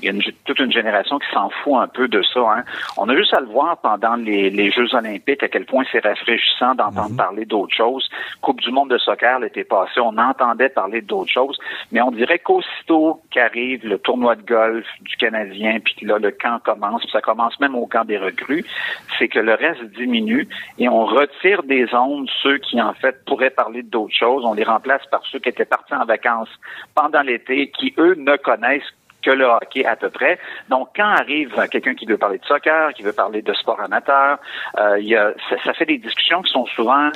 il 0.02 0.06
y 0.06 0.08
a 0.08 0.12
une, 0.12 0.22
toute 0.44 0.58
une 0.58 0.72
génération 0.72 1.18
qui 1.18 1.30
s'en 1.32 1.48
fout 1.62 1.74
un 1.76 1.86
peu 1.86 2.08
de 2.08 2.22
ça. 2.22 2.40
Hein. 2.40 2.64
On 2.96 3.08
a 3.08 3.16
juste 3.16 3.34
à 3.34 3.40
le 3.40 3.46
voir 3.46 3.78
pendant 3.78 4.16
les, 4.16 4.50
les 4.50 4.70
Jeux 4.70 4.92
olympiques, 4.94 5.42
à 5.42 5.48
quel 5.48 5.64
point 5.64 5.84
c'est 5.90 6.04
rafraîchissant 6.04 6.74
d'entendre 6.74 7.16
parler 7.16 7.44
d'autres 7.44 7.74
choses. 7.74 8.08
Coupe 8.40 8.60
du 8.60 8.70
monde 8.72 8.90
de 8.90 8.98
soccer 8.98 9.38
l'été 9.38 9.64
passé, 9.64 10.00
on 10.00 10.18
entendait 10.18 10.68
parler 10.68 11.00
d'autres 11.00 11.30
choses, 11.30 11.58
mais 11.92 12.00
on 12.02 12.10
dirait 12.10 12.38
qu'aussitôt 12.38 13.20
qu'arrive 13.30 13.86
le 13.86 13.98
tournoi 13.98 14.34
de 14.36 14.42
golf 14.42 14.86
du 15.00 15.16
Canadien, 15.16 15.78
puis 15.84 15.94
que 15.94 16.06
là, 16.06 16.18
le 16.18 16.30
camp 16.30 16.58
commence, 16.64 17.02
puis 17.02 17.10
ça 17.12 17.20
commence 17.20 17.58
même 17.60 17.74
au 17.74 17.86
camp 17.86 18.04
des 18.04 18.18
recrues, 18.18 18.64
c'est 19.18 19.28
que 19.28 19.38
le 19.38 19.54
reste 19.54 19.84
diminue 19.96 20.48
et 20.78 20.88
on 20.88 21.04
retire 21.04 21.62
des 21.62 21.86
ondes 21.94 22.28
ceux 22.42 22.58
qui, 22.58 22.80
en 22.80 22.94
fait, 22.94 23.24
pourraient 23.24 23.50
parler 23.50 23.82
d'autres 23.82 24.14
choses. 24.14 24.44
On 24.44 24.54
les 24.54 24.64
remplace 24.64 25.02
par 25.10 25.22
ceux 25.26 25.38
qui 25.38 25.48
étaient 25.48 25.64
partis 25.64 25.94
en 25.94 26.04
vacances 26.04 26.48
pendant 26.94 27.22
l'été, 27.22 27.70
qui, 27.70 27.94
eux, 27.98 28.14
ne 28.16 28.36
connaissent 28.36 28.82
que 29.22 29.30
le 29.30 29.44
hockey 29.44 29.84
à 29.84 29.96
peu 29.96 30.10
près. 30.10 30.38
Donc, 30.68 30.88
quand 30.96 31.08
arrive 31.08 31.54
quelqu'un 31.70 31.94
qui 31.94 32.06
veut 32.06 32.18
parler 32.18 32.38
de 32.38 32.44
soccer, 32.44 32.92
qui 32.94 33.02
veut 33.02 33.12
parler 33.12 33.42
de 33.42 33.52
sport 33.54 33.80
amateur, 33.80 34.38
euh, 34.78 35.32
ça, 35.64 35.72
fait 35.74 35.86
des 35.86 35.98
discussions 35.98 36.42
qui 36.42 36.52
sont 36.52 36.66
souvent 36.66 37.10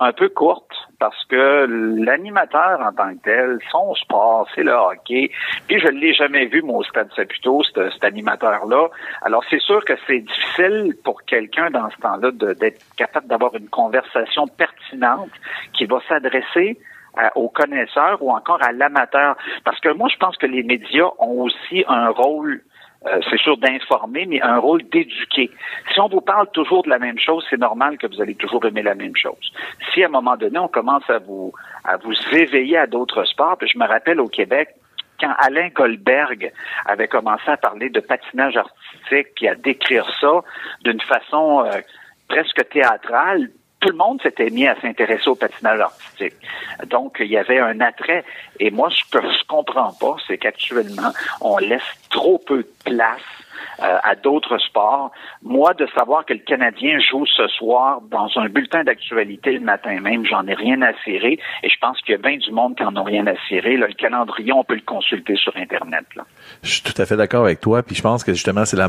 un 0.00 0.12
peu 0.12 0.28
courtes 0.28 0.74
parce 0.98 1.24
que 1.26 1.66
l'animateur 1.68 2.80
en 2.80 2.92
tant 2.92 3.14
que 3.14 3.22
tel, 3.22 3.58
son 3.70 3.94
sport, 3.94 4.48
c'est 4.54 4.62
le 4.62 4.72
hockey. 4.72 5.30
Puis 5.68 5.78
je 5.78 5.86
ne 5.86 6.00
l'ai 6.00 6.14
jamais 6.14 6.46
vu, 6.46 6.62
moi, 6.62 6.78
au 6.78 6.84
Stade 6.84 7.10
Saputo, 7.14 7.62
cet 7.62 8.02
animateur-là. 8.02 8.88
Alors, 9.22 9.44
c'est 9.50 9.60
sûr 9.60 9.84
que 9.84 9.92
c'est 10.06 10.20
difficile 10.20 10.94
pour 11.04 11.22
quelqu'un 11.24 11.70
dans 11.70 11.90
ce 11.90 11.96
temps-là 11.98 12.30
d'être 12.54 12.80
capable 12.96 13.28
d'avoir 13.28 13.54
une 13.54 13.68
conversation 13.68 14.46
pertinente 14.46 15.30
qui 15.74 15.84
va 15.84 16.00
s'adresser 16.08 16.78
aux 17.34 17.48
connaisseurs 17.48 18.22
ou 18.22 18.30
encore 18.30 18.62
à 18.62 18.72
l'amateur. 18.72 19.36
Parce 19.64 19.80
que 19.80 19.90
moi, 19.90 20.08
je 20.12 20.16
pense 20.16 20.36
que 20.36 20.46
les 20.46 20.62
médias 20.62 21.10
ont 21.18 21.42
aussi 21.42 21.84
un 21.88 22.08
rôle 22.08 22.62
euh, 23.06 23.20
c'est 23.28 23.38
sûr 23.38 23.58
d'informer, 23.58 24.24
mais 24.24 24.40
un 24.40 24.58
rôle 24.58 24.82
d'éduquer. 24.84 25.50
Si 25.92 26.00
on 26.00 26.08
vous 26.08 26.22
parle 26.22 26.50
toujours 26.52 26.82
de 26.84 26.88
la 26.88 26.98
même 26.98 27.18
chose, 27.18 27.44
c'est 27.50 27.60
normal 27.60 27.98
que 27.98 28.06
vous 28.06 28.22
allez 28.22 28.34
toujours 28.34 28.64
aimer 28.64 28.82
la 28.82 28.94
même 28.94 29.14
chose. 29.14 29.52
Si 29.92 30.02
à 30.02 30.06
un 30.06 30.10
moment 30.10 30.36
donné, 30.38 30.58
on 30.58 30.68
commence 30.68 31.08
à 31.10 31.18
vous 31.18 31.52
à 31.84 31.98
vous 31.98 32.14
éveiller 32.32 32.78
à 32.78 32.86
d'autres 32.86 33.24
sports, 33.24 33.58
puis 33.58 33.68
je 33.68 33.78
me 33.78 33.86
rappelle 33.86 34.20
au 34.20 34.28
Québec, 34.28 34.70
quand 35.20 35.34
Alain 35.38 35.68
Goldberg 35.68 36.50
avait 36.86 37.08
commencé 37.08 37.44
à 37.46 37.58
parler 37.58 37.90
de 37.90 38.00
patinage 38.00 38.56
artistique 38.56 39.42
et 39.42 39.50
à 39.50 39.54
décrire 39.54 40.06
ça 40.18 40.40
d'une 40.82 41.00
façon 41.02 41.62
euh, 41.66 41.80
presque 42.28 42.68
théâtrale, 42.70 43.50
tout 43.80 43.90
le 43.90 43.96
monde 43.96 44.20
s'était 44.22 44.50
mis 44.50 44.66
à 44.66 44.80
s'intéresser 44.80 45.28
au 45.28 45.34
patinage 45.34 45.80
artistique. 45.80 46.34
Donc, 46.86 47.16
il 47.20 47.26
y 47.26 47.36
avait 47.36 47.58
un 47.58 47.80
attrait. 47.80 48.24
Et 48.58 48.70
moi, 48.70 48.88
ce 48.90 49.02
que 49.10 49.20
je 49.20 49.44
comprends 49.46 49.92
pas, 49.92 50.16
c'est 50.26 50.38
qu'actuellement, 50.38 51.12
on 51.40 51.58
laisse 51.58 51.82
trop 52.10 52.38
peu 52.38 52.58
de 52.58 52.72
place 52.84 53.20
euh, 53.82 53.98
à 54.02 54.14
d'autres 54.14 54.58
sports. 54.58 55.10
Moi, 55.42 55.74
de 55.74 55.86
savoir 55.96 56.24
que 56.24 56.32
le 56.32 56.40
Canadien 56.40 56.98
joue 57.00 57.26
ce 57.26 57.46
soir 57.48 58.00
dans 58.10 58.28
un 58.36 58.48
bulletin 58.48 58.84
d'actualité 58.84 59.52
le 59.52 59.60
matin 59.60 60.00
même, 60.00 60.24
j'en 60.26 60.46
ai 60.46 60.54
rien 60.54 60.80
à 60.82 60.92
cirer. 61.04 61.38
Et 61.62 61.68
je 61.68 61.78
pense 61.80 62.00
qu'il 62.00 62.12
y 62.12 62.14
a 62.14 62.18
bien 62.18 62.36
du 62.36 62.52
monde 62.52 62.76
qui 62.76 62.84
en 62.84 62.96
ont 62.96 63.04
rien 63.04 63.26
à 63.26 63.34
cirer. 63.48 63.76
le 63.76 63.88
calendrier, 63.88 64.52
on 64.52 64.64
peut 64.64 64.74
le 64.74 64.82
consulter 64.82 65.36
sur 65.36 65.56
Internet. 65.56 66.04
Je 66.62 66.70
suis 66.70 66.82
tout 66.82 67.00
à 67.00 67.06
fait 67.06 67.16
d'accord 67.16 67.44
avec 67.44 67.60
toi. 67.60 67.82
Puis 67.82 67.96
je 67.96 68.02
pense 68.02 68.24
que 68.24 68.32
justement, 68.32 68.64
c'est 68.64 68.76
le 68.76 68.88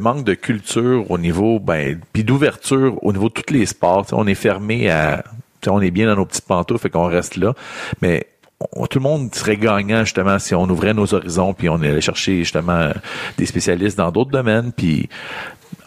manque 0.00 0.24
de 0.24 0.34
culture 0.34 1.10
au 1.10 1.18
niveau, 1.18 1.58
ben, 1.58 2.00
puis 2.12 2.24
d'ouverture 2.24 3.02
au 3.02 3.12
niveau 3.12 3.28
de 3.28 3.34
tous 3.34 3.52
les 3.52 3.66
sports. 3.66 4.06
on 4.12 4.26
est 4.26 4.34
fermé 4.34 4.90
à 4.90 5.22
on 5.68 5.80
est 5.80 5.90
bien 5.90 6.06
dans 6.06 6.16
nos 6.16 6.24
petites 6.24 6.46
pantoufles, 6.46 6.80
fait 6.80 6.90
qu'on 6.90 7.04
reste 7.04 7.36
là. 7.36 7.52
Mais 8.00 8.26
tout 8.90 8.98
le 8.98 9.02
monde 9.02 9.34
serait 9.34 9.56
gagnant 9.56 10.04
justement 10.04 10.38
si 10.38 10.54
on 10.54 10.64
ouvrait 10.64 10.94
nos 10.94 11.14
horizons 11.14 11.54
puis 11.54 11.68
on 11.68 11.76
allait 11.76 12.00
chercher 12.00 12.38
justement 12.38 12.90
des 13.38 13.46
spécialistes 13.46 13.96
dans 13.96 14.10
d'autres 14.10 14.30
domaines 14.30 14.72
puis 14.72 15.08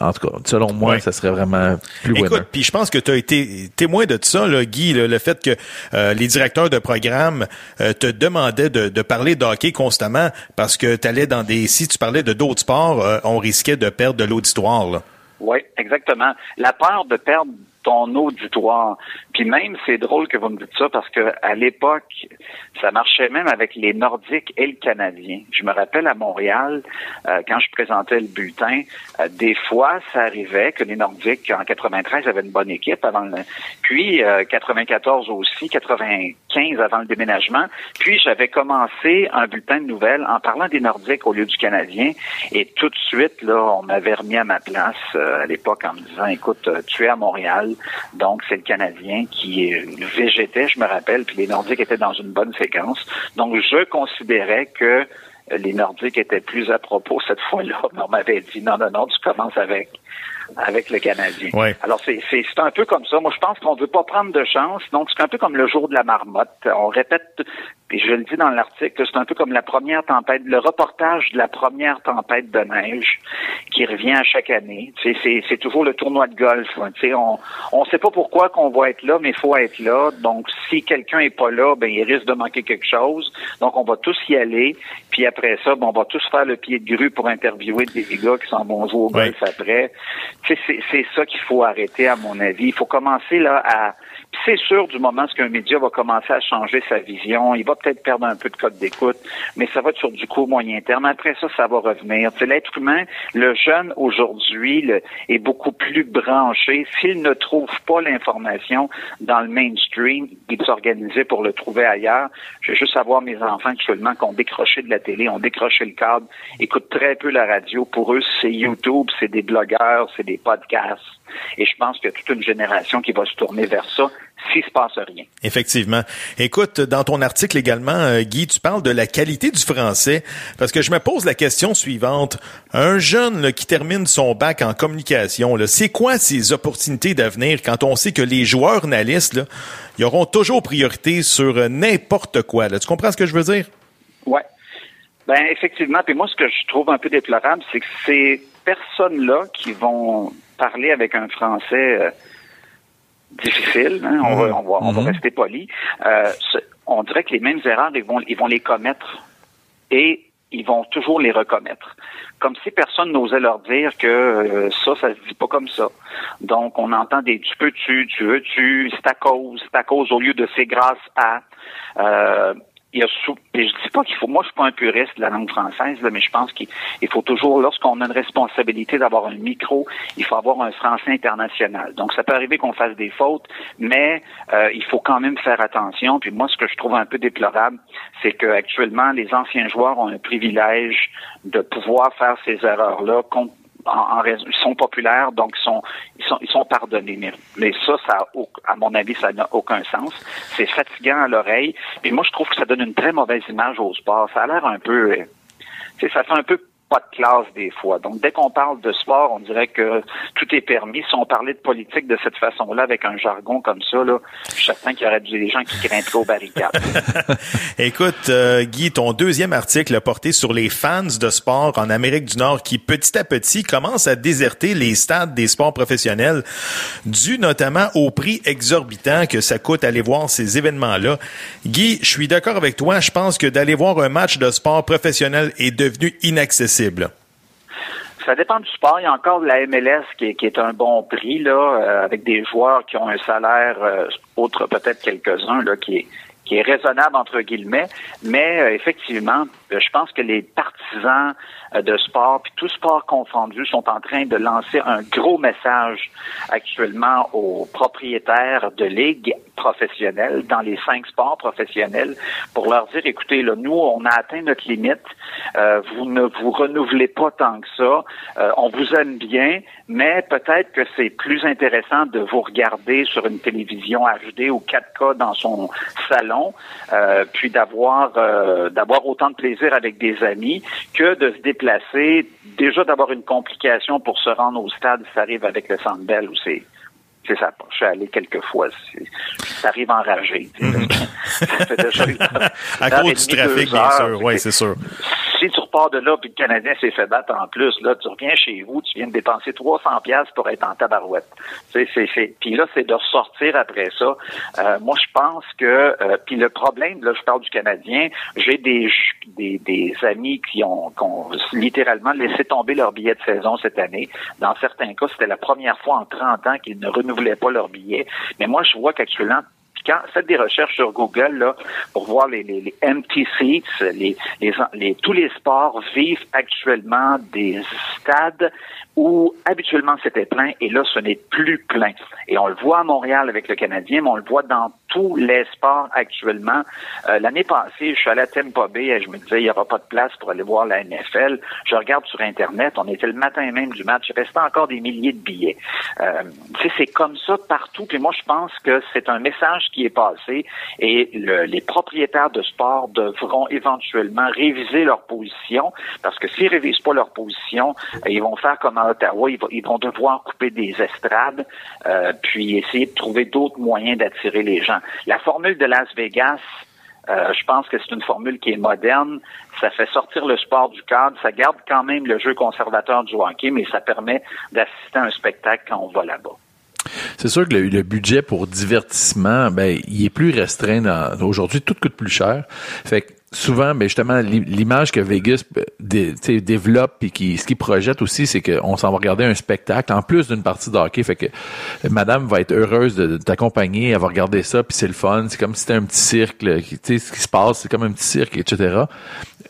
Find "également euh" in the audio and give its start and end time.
127.56-128.22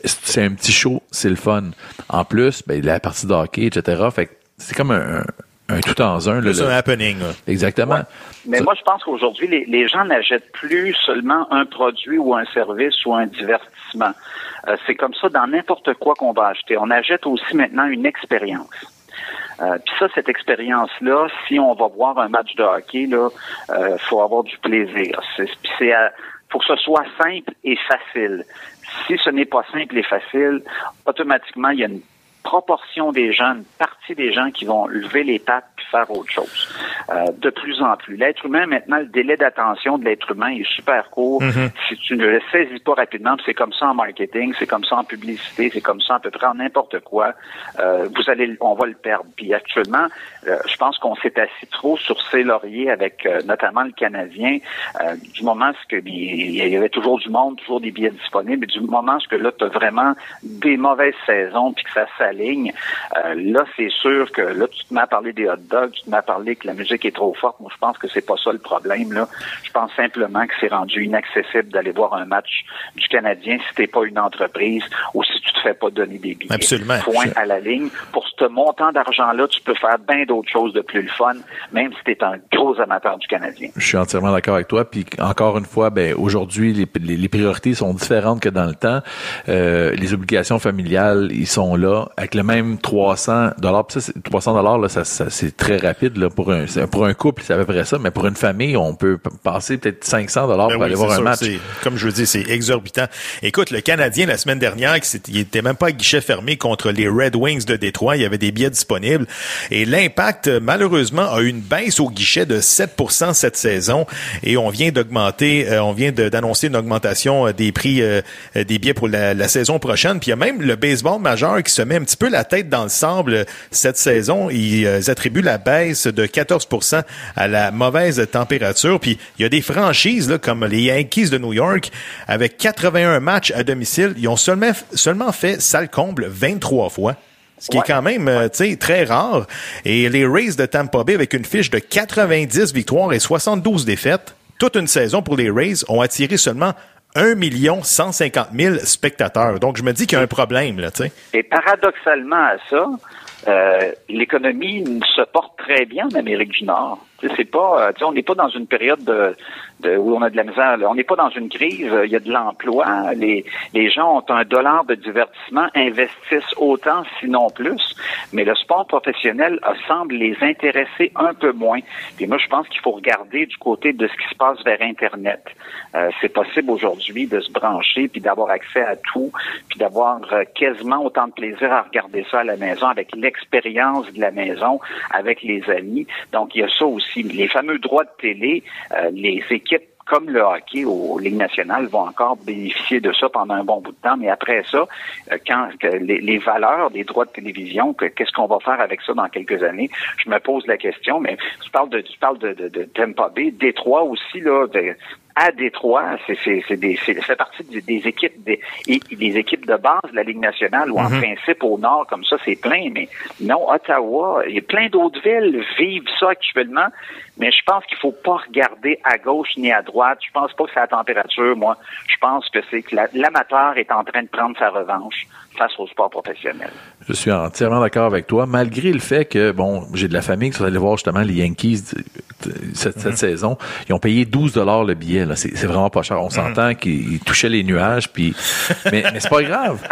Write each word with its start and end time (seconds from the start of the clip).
C'est 0.03 0.43
un 0.43 0.51
petit 0.51 0.71
show, 0.71 1.01
c'est 1.11 1.29
le 1.29 1.35
fun. 1.35 1.71
En 2.09 2.25
plus, 2.25 2.63
ben, 2.67 2.83
la 2.83 2.99
partie 2.99 3.27
de 3.27 3.33
hockey, 3.33 3.65
etc. 3.65 4.03
Fait 4.13 4.27
que 4.27 4.31
c'est 4.57 4.75
comme 4.75 4.91
un, 4.91 5.23
un 5.67 5.79
tout 5.79 5.99
en 6.01 6.15
un. 6.15 6.53
C'est 6.53 6.63
un 6.63 6.69
happening. 6.69 7.17
Exactement. 7.47 8.01
Mais 8.47 8.61
moi, 8.61 8.75
je 8.77 8.83
pense 8.83 9.03
qu'aujourd'hui, 9.03 9.47
les, 9.47 9.65
les, 9.65 9.87
gens 9.87 10.05
n'achètent 10.05 10.51
plus 10.51 10.93
seulement 11.05 11.51
un 11.51 11.65
produit 11.65 12.19
ou 12.19 12.35
un 12.35 12.45
service 12.53 13.03
ou 13.05 13.15
un 13.15 13.25
divertissement. 13.25 13.71
Euh, 13.93 14.75
c'est 14.85 14.95
comme 14.95 15.13
ça 15.13 15.29
dans 15.29 15.47
n'importe 15.47 15.93
quoi 15.95 16.15
qu'on 16.15 16.33
va 16.33 16.47
acheter. 16.47 16.77
On 16.77 16.89
achète 16.89 17.25
aussi 17.25 17.55
maintenant 17.55 17.85
une 17.85 18.05
expérience. 18.05 18.69
Euh, 19.61 19.77
Puis 19.85 19.95
ça, 19.99 20.07
cette 20.13 20.29
expérience-là, 20.29 21.27
si 21.47 21.59
on 21.59 21.73
va 21.73 21.87
voir 21.87 22.17
un 22.19 22.27
match 22.27 22.55
de 22.55 22.63
hockey, 22.63 23.05
là, 23.05 23.29
euh, 23.69 23.97
faut 24.09 24.21
avoir 24.21 24.43
du 24.43 24.57
plaisir. 24.57 25.21
C'est, 25.37 25.49
c'est 25.77 25.93
faut 26.49 26.59
que 26.59 26.65
ce 26.65 26.75
soit 26.77 27.05
simple 27.21 27.53
et 27.63 27.75
facile. 27.75 28.45
Si 29.07 29.17
ce 29.23 29.29
n'est 29.29 29.45
pas 29.45 29.63
simple 29.71 29.97
et 29.97 30.03
facile, 30.03 30.61
automatiquement, 31.05 31.69
il 31.69 31.79
y 31.79 31.83
a 31.83 31.87
une 31.87 32.01
proportion 32.43 33.11
des 33.11 33.33
gens, 33.33 33.55
une 33.55 33.65
partie 33.79 34.13
des 34.15 34.31
gens 34.31 34.51
qui 34.51 34.65
vont 34.65 34.85
lever 34.85 35.23
les 35.23 35.39
pattes 35.39 35.67
puis 35.74 35.74
faire 35.91 36.09
autre 36.11 36.31
chose. 36.31 36.73
Euh, 37.09 37.25
de 37.37 37.49
plus 37.49 37.81
en 37.81 37.95
plus. 37.97 38.17
L'être 38.17 38.45
humain, 38.45 38.65
maintenant, 38.65 38.97
le 38.97 39.05
délai 39.05 39.37
d'attention 39.37 39.97
de 39.97 40.05
l'être 40.05 40.31
humain 40.31 40.49
est 40.49 40.67
super 40.67 41.09
court. 41.09 41.41
Mhm. 41.41 41.69
Si 41.87 41.95
tu 41.97 42.15
ne 42.15 42.25
le 42.25 42.41
saisis 42.51 42.79
pas 42.79 42.93
rapidement, 42.93 43.35
c'est 43.45 43.53
comme 43.53 43.73
ça 43.73 43.87
en 43.87 43.93
marketing, 43.93 44.53
c'est 44.57 44.67
comme 44.67 44.83
ça 44.83 44.97
en 44.97 45.03
publicité, 45.03 45.69
c'est 45.73 45.81
comme 45.81 46.01
ça 46.01 46.15
à 46.15 46.19
peu 46.19 46.31
près 46.31 46.47
en 46.47 46.55
n'importe 46.55 46.99
quoi, 47.01 47.33
euh, 47.79 48.07
vous 48.15 48.29
allez, 48.29 48.55
on 48.59 48.73
va 48.73 48.85
le 48.85 48.93
perdre. 48.93 49.25
Puis 49.35 49.53
actuellement, 49.53 50.07
euh, 50.47 50.57
je 50.67 50.75
pense 50.77 50.97
qu'on 50.99 51.15
s'est 51.15 51.39
assis 51.39 51.67
trop 51.71 51.97
sur 51.97 52.21
ses 52.29 52.43
lauriers 52.43 52.89
avec 52.89 53.25
euh, 53.25 53.41
notamment 53.45 53.83
le 53.83 53.91
Canadien. 53.91 54.59
Euh, 55.01 55.15
du 55.33 55.43
moment 55.43 55.71
que 55.89 55.97
il 56.05 56.55
y 56.55 56.75
avait 56.75 56.89
toujours 56.89 57.19
du 57.19 57.29
monde, 57.29 57.57
toujours 57.57 57.81
des 57.81 57.91
billets 57.91 58.11
disponibles, 58.11 58.67
du 58.67 58.79
moment 58.81 59.17
que 59.29 59.35
là, 59.35 59.51
tu 59.51 59.63
as 59.63 59.67
vraiment 59.67 60.13
des 60.43 60.77
mauvaises 60.77 61.15
saisons 61.25 61.73
puis 61.73 61.83
que 61.85 61.91
ça 61.91 62.05
s'aligne, 62.17 62.71
là, 63.35 63.65
c'est 63.75 63.89
sûr 63.89 64.31
que 64.31 64.41
là, 64.41 64.67
tu 64.67 64.85
te 64.85 64.93
mets 64.93 65.01
à 65.01 65.07
parler 65.07 65.33
des 65.33 65.47
hot 65.47 65.55
dogs, 65.57 65.74
tu 65.91 66.13
à 66.13 66.21
parler 66.21 66.55
que 66.55 66.67
la 66.67 66.73
musique 66.73 67.05
est 67.05 67.15
trop 67.15 67.33
forte. 67.33 67.59
Moi, 67.59 67.69
je 67.73 67.77
pense 67.79 67.97
que 67.97 68.07
c'est 68.07 68.25
pas 68.25 68.35
ça 68.41 68.51
le 68.51 68.59
problème. 68.59 69.11
Là. 69.11 69.27
Je 69.63 69.71
pense 69.71 69.91
simplement 69.95 70.45
que 70.45 70.53
c'est 70.59 70.69
rendu 70.69 71.03
inaccessible 71.03 71.69
d'aller 71.69 71.91
voir 71.91 72.13
un 72.13 72.25
match 72.25 72.65
du 72.95 73.07
Canadien 73.07 73.57
si 73.67 73.75
t'es 73.75 73.87
pas 73.87 74.03
une 74.05 74.19
entreprise 74.19 74.83
ou 75.13 75.23
si 75.23 75.39
tu 75.41 75.53
te 75.53 75.59
fais 75.61 75.73
pas 75.73 75.89
donner 75.89 76.17
des 76.17 76.35
billets. 76.35 76.53
Absolument. 76.53 76.99
Point 77.03 77.31
à 77.35 77.45
la 77.45 77.59
ligne. 77.59 77.89
Pour 78.11 78.25
ce 78.37 78.45
montant 78.45 78.91
d'argent-là, 78.91 79.47
tu 79.47 79.61
peux 79.61 79.75
faire 79.75 79.97
bien 79.99 80.23
d'autres 80.25 80.49
choses 80.49 80.73
de 80.73 80.81
plus 80.81 81.01
le 81.01 81.09
fun, 81.09 81.33
même 81.71 81.91
si 81.93 82.03
tu 82.05 82.11
es 82.11 82.23
un 82.23 82.37
gros 82.51 82.79
amateur 82.79 83.17
du 83.17 83.27
Canadien. 83.27 83.69
Je 83.75 83.85
suis 83.85 83.97
entièrement 83.97 84.31
d'accord 84.31 84.55
avec 84.55 84.67
toi. 84.67 84.85
Puis 84.85 85.05
encore 85.19 85.57
une 85.57 85.65
fois, 85.65 85.89
ben 85.89 86.13
aujourd'hui, 86.15 86.73
les, 86.73 86.87
les, 86.99 87.29
priorités 87.29 87.73
sont 87.73 87.93
différentes 87.93 88.39
que 88.39 88.49
dans 88.49 88.65
le 88.65 88.75
temps. 88.75 89.01
Euh, 89.49 89.91
les 89.95 90.13
obligations 90.13 90.59
familiales, 90.59 91.29
ils 91.31 91.47
sont 91.47 91.75
là 91.75 92.05
avec 92.17 92.35
le 92.35 92.43
même 92.43 92.77
300 92.77 93.51
dollars. 93.57 93.87
300 94.23 94.53
dollars, 94.53 94.77
là, 94.77 94.89
ça, 94.89 95.03
ça 95.03 95.29
c'est 95.29 95.55
très 95.65 95.77
rapide 95.77 96.17
là 96.17 96.29
pour 96.29 96.51
un, 96.51 96.65
pour 96.91 97.05
un 97.05 97.13
couple, 97.13 97.43
c'est 97.45 97.53
à 97.53 97.57
peu 97.57 97.65
près 97.65 97.85
ça, 97.85 97.97
mais 97.99 98.11
pour 98.11 98.25
une 98.27 98.35
famille, 98.35 98.77
on 98.77 98.95
peut 98.95 99.17
passer 99.43 99.77
peut-être 99.77 100.03
500 100.03 100.47
dollars 100.47 100.67
Ben 100.67 100.73
pour 100.73 100.81
oui, 100.81 100.85
aller 100.87 100.95
voir 100.95 101.11
un 101.11 101.15
sûr, 101.15 101.23
match. 101.23 101.39
Comme 101.83 101.97
je 101.97 102.05
veux 102.05 102.11
dire, 102.11 102.27
c'est 102.27 102.49
exorbitant. 102.49 103.05
Écoute, 103.41 103.71
le 103.71 103.81
Canadien, 103.81 104.25
la 104.25 104.37
semaine 104.37 104.59
dernière, 104.59 104.99
qui 104.99 105.17
il 105.27 105.37
était 105.39 105.61
même 105.61 105.75
pas 105.75 105.87
à 105.87 105.91
guichet 105.91 106.21
fermé 106.21 106.57
contre 106.57 106.91
les 106.91 107.07
Red 107.07 107.35
Wings 107.35 107.65
de 107.65 107.75
Détroit. 107.75 108.17
Il 108.17 108.21
y 108.21 108.25
avait 108.25 108.37
des 108.37 108.51
billets 108.51 108.69
disponibles. 108.69 109.25
Et 109.71 109.85
l'impact, 109.85 110.47
malheureusement, 110.47 111.31
a 111.31 111.41
eu 111.41 111.47
une 111.47 111.61
baisse 111.61 111.99
au 111.99 112.09
guichet 112.09 112.45
de 112.45 112.59
7% 112.59 113.33
cette 113.33 113.57
saison. 113.57 114.05
Et 114.43 114.57
on 114.57 114.69
vient 114.69 114.91
d'augmenter, 114.91 115.69
euh, 115.69 115.83
on 115.83 115.93
vient 115.93 116.11
d'annoncer 116.11 116.67
une 116.67 116.75
augmentation 116.75 117.47
euh, 117.47 117.53
des 117.53 117.71
prix 117.71 118.01
euh, 118.01 118.21
euh, 118.55 118.63
des 118.63 118.79
billets 118.79 118.93
pour 118.93 119.07
la, 119.07 119.33
la 119.33 119.47
saison 119.47 119.79
prochaine. 119.79 120.19
Puis 120.19 120.27
il 120.27 120.29
y 120.31 120.33
a 120.33 120.37
même 120.37 120.61
le 120.61 120.75
baseball 120.75 121.21
majeur 121.21 121.61
qui 121.63 121.71
se 121.71 121.81
met 121.81 121.95
un 121.95 122.03
petit 122.03 122.17
peu 122.17 122.29
la 122.29 122.43
tête 122.43 122.69
dans 122.69 122.83
le 122.83 122.89
sable 122.89 123.45
cette 123.71 123.97
saison. 123.97 124.49
Ils 124.49 124.87
attribuent 125.09 125.41
la 125.45 125.57
baisse 125.57 126.07
de 126.07 126.25
14% 126.25 127.03
à 127.35 127.47
la 127.47 127.71
mauvaise 127.71 128.25
température. 128.31 128.99
Puis 128.99 129.17
il 129.39 129.43
y 129.43 129.45
a 129.45 129.49
des 129.49 129.61
franchises 129.61 130.29
là, 130.29 130.37
comme 130.37 130.65
les 130.65 130.81
Yankees 130.81 131.29
de 131.29 131.37
New 131.37 131.53
York 131.53 131.89
avec 132.27 132.57
81 132.57 133.19
matchs 133.21 133.51
à 133.55 133.63
domicile. 133.63 134.13
Ils 134.17 134.27
ont 134.27 134.35
seulement, 134.35 134.71
seulement 134.93 135.31
fait 135.31 135.61
salle 135.61 135.89
comble 135.89 136.25
23 136.27 136.89
fois. 136.89 137.15
Ce 137.57 137.69
qui 137.69 137.77
Ouais. 137.77 137.83
est 137.87 137.87
quand 137.93 138.01
même 138.01 138.27
euh, 138.27 138.49
tu 138.49 138.69
sais, 138.71 138.75
très 138.75 139.05
rare. 139.05 139.47
Et 139.85 140.09
les 140.09 140.27
Rays 140.27 140.55
de 140.57 140.65
Tampa 140.65 141.05
Bay, 141.05 141.15
avec 141.15 141.33
une 141.33 141.45
fiche 141.45 141.69
de 141.69 141.79
90 141.79 142.73
victoires 142.73 143.13
et 143.13 143.19
72 143.19 143.85
défaites, 143.85 144.35
toute 144.59 144.75
une 144.75 144.87
saison 144.87 145.21
pour 145.21 145.37
les 145.37 145.49
Rays, 145.49 145.83
ont 145.87 146.01
attiré 146.01 146.35
seulement 146.35 146.73
1 147.15 147.35
150 147.81 148.47
000 148.53 148.75
spectateurs. 148.83 149.57
Donc, 149.61 149.77
je 149.77 149.83
me 149.83 149.93
dis 149.93 150.05
qu'il 150.05 150.17
y 150.17 150.19
a 150.19 150.23
un 150.23 150.27
problème, 150.27 150.81
là, 150.81 150.91
tu 150.91 151.03
sais. 151.03 151.11
Et 151.33 151.43
paradoxalement 151.43 152.35
à 152.35 152.55
ça, 152.69 152.85
euh, 153.47 153.91
l'économie 154.09 154.83
se 155.15 155.21
porte 155.21 155.57
très 155.57 155.85
bien 155.85 156.07
en 156.07 156.15
Amérique 156.15 156.51
du 156.51 156.63
Nord. 156.63 157.05
C'est 157.37 157.49
pas, 157.49 157.87
euh, 157.87 157.91
on 158.05 158.11
n'est 158.11 158.23
pas 158.23 158.35
dans 158.35 158.49
une 158.49 158.67
période 158.67 159.03
de, 159.03 159.35
de- 159.79 159.95
où 159.97 160.15
on 160.15 160.21
a 160.21 160.29
de 160.29 160.35
la 160.35 160.43
misère. 160.43 160.77
là. 160.77 160.89
On 160.89 160.95
n'est 160.95 161.03
pas 161.03 161.15
dans 161.15 161.29
une 161.29 161.49
crise. 161.49 161.87
euh, 161.91 162.05
Il 162.05 162.11
y 162.11 162.15
a 162.15 162.19
de 162.19 162.31
l'emploi. 162.31 162.85
Les, 163.15 163.45
les 163.73 163.89
gens 163.89 164.17
ont 164.17 164.33
un 164.33 164.43
dollar 164.43 164.83
de 164.85 164.95
divertissement, 164.95 165.67
investissent 165.75 166.53
autant, 166.57 167.03
sinon 167.19 167.49
plus. 167.49 167.95
Mais 168.33 168.43
le 168.43 168.53
sport 168.55 168.85
professionnel 168.85 169.59
semble 169.87 170.15
les 170.15 170.35
intéresser 170.41 171.11
un 171.15 171.33
peu 171.33 171.51
moins. 171.53 171.79
Et 172.19 172.27
moi, 172.27 172.37
je 172.37 172.47
pense 172.47 172.67
qu'il 172.67 172.81
faut 172.81 172.91
regarder 172.91 173.45
du 173.45 173.57
côté 173.57 173.93
de 173.93 174.07
ce 174.07 174.13
qui 174.13 174.29
se 174.29 174.35
passe 174.35 174.61
vers 174.63 174.81
Internet. 174.81 175.41
Euh, 175.95 176.09
c'est 176.19 176.29
possible 176.33 176.69
aujourd'hui 176.71 177.27
de 177.27 177.39
se 177.39 177.51
brancher 177.51 178.07
puis 178.09 178.19
d'avoir 178.21 178.49
accès 178.49 178.81
à 178.81 178.97
tout, 178.97 179.31
puis 179.69 179.79
d'avoir 179.79 180.19
euh, 180.33 180.43
quasiment 180.53 181.03
autant 181.03 181.27
de 181.27 181.31
plaisir 181.33 181.71
à 181.71 181.83
regarder 181.83 182.25
ça 182.29 182.39
à 182.39 182.43
la 182.43 182.57
maison 182.57 182.87
avec 182.87 183.15
l'expérience 183.15 184.11
de 184.11 184.19
la 184.19 184.31
maison, 184.31 184.79
avec 185.11 185.41
les 185.43 185.63
amis. 185.69 186.05
Donc, 186.33 186.53
il 186.55 186.59
y 186.59 186.63
a 186.63 186.67
ça 186.77 186.85
aussi. 186.85 187.04
Les 187.15 187.47
fameux 187.47 187.79
droits 187.79 188.03
de 188.03 188.09
télé, 188.19 188.63
euh, 188.91 189.09
les 189.11 189.43
équipes 189.49 189.83
comme 190.05 190.29
le 190.29 190.41
hockey 190.41 190.85
aux 190.85 191.17
Ligues 191.19 191.37
nationales 191.37 191.87
vont 191.87 192.07
encore 192.07 192.37
bénéficier 192.37 192.99
de 192.99 193.11
ça 193.13 193.27
pendant 193.29 193.55
un 193.55 193.63
bon 193.63 193.81
bout 193.81 193.91
de 193.91 193.97
temps, 193.97 194.17
mais 194.17 194.29
après 194.29 194.63
ça, 194.69 194.85
euh, 195.31 195.37
quand 195.47 195.69
les, 195.81 196.37
valeurs 196.37 196.91
des 196.91 197.03
droits 197.03 197.25
de 197.25 197.31
télévision, 197.31 197.93
que- 197.93 198.05
qu'est-ce 198.05 198.31
qu'on 198.31 198.45
va 198.45 198.59
faire 198.59 198.79
avec 198.79 199.01
ça 199.01 199.13
dans 199.13 199.27
quelques 199.29 199.63
années? 199.63 199.89
Je 200.23 200.29
me 200.29 200.39
pose 200.39 200.65
la 200.67 200.77
question. 200.77 201.19
Mais 201.19 201.37
tu 201.63 201.69
parles 201.71 201.89
de, 201.89 202.01
tu 202.01 202.17
parles 202.19 202.37
de, 202.37 202.55
Détroit 203.49 204.03
aussi 204.03 204.39
là. 204.41 204.67
De, 204.67 204.95
à 205.37 205.51
Détroit, 205.51 206.17
c'est 206.25 206.37
c'est 206.45 206.63
c'est 206.67 206.77
des 206.77 206.97
c'est 207.05 207.13
ça 207.15 207.21
fait 207.23 207.35
partie 207.35 207.63
des, 207.65 207.81
des 207.81 208.07
équipes 208.07 208.41
des, 208.43 208.59
des 208.87 209.37
équipes 209.37 209.65
de 209.65 209.75
base 209.75 210.09
de 210.09 210.15
la 210.15 210.23
Ligue 210.23 210.39
nationale 210.39 210.89
ou 210.91 210.97
en 210.97 211.09
principe 211.09 211.61
au 211.63 211.77
nord 211.77 212.07
comme 212.09 212.23
ça 212.23 212.37
c'est 212.45 212.55
plein 212.55 212.89
mais 212.93 213.09
non 213.41 213.69
Ottawa 213.69 214.43
il 214.47 214.55
y 214.55 214.59
a 214.59 214.61
plein 214.61 214.87
d'autres 214.87 215.19
villes 215.21 215.61
vivent 215.77 216.07
ça 216.19 216.29
actuellement 216.29 216.87
mais 217.37 217.51
je 217.51 217.61
pense 217.65 217.85
qu'il 217.85 217.97
faut 217.97 218.13
pas 218.13 218.37
regarder 218.47 218.97
à 219.03 219.17
gauche 219.17 219.57
ni 219.57 219.69
à 219.69 219.81
droite. 219.81 220.19
Je 220.25 220.31
pense 220.31 220.53
pas 220.53 220.63
que 220.63 220.69
c'est 220.73 220.79
la 220.79 220.87
température 220.87 221.53
moi. 221.57 221.75
Je 222.07 222.15
pense 222.21 222.47
que 222.49 222.59
c'est 222.71 222.81
que 222.81 222.95
la- 222.95 223.09
l'amateur 223.13 223.77
est 223.77 223.91
en 223.91 224.05
train 224.05 224.23
de 224.23 224.29
prendre 224.29 224.57
sa 224.57 224.69
revanche 224.69 225.25
face 225.57 225.71
au 225.79 225.87
sport 225.87 226.09
professionnel 226.09 226.69
Je 227.07 227.13
suis 227.13 227.31
entièrement 227.31 227.79
d'accord 227.79 228.05
avec 228.05 228.27
toi, 228.27 228.45
malgré 228.45 228.91
le 228.91 228.99
fait 228.99 229.25
que, 229.25 229.51
bon, 229.51 229.83
j'ai 229.93 230.07
de 230.07 230.13
la 230.13 230.21
famille 230.21 230.51
qui 230.51 230.57
sont 230.57 230.65
allés 230.65 230.77
voir 230.77 230.97
justement 230.97 231.21
les 231.21 231.35
Yankees 231.35 231.83
cette, 232.73 232.99
cette 232.99 233.17
saison. 233.17 233.57
Ils 233.87 233.93
ont 233.93 233.99
payé 233.99 234.25
12 234.25 234.53
dollars 234.53 234.83
le 234.83 234.93
billet. 234.93 235.25
C'est, 235.35 235.53
vraiment 235.65 235.89
pas 235.89 236.01
cher. 236.01 236.21
On 236.21 236.29
s'entend 236.29 236.75
qu'ils 236.75 237.19
touchaient 237.19 237.49
les 237.49 237.63
nuages, 237.63 238.11
puis 238.11 238.35
mais, 238.91 239.03
mais 239.13 239.19
c'est 239.19 239.29
pas 239.29 239.43
grave. 239.43 239.87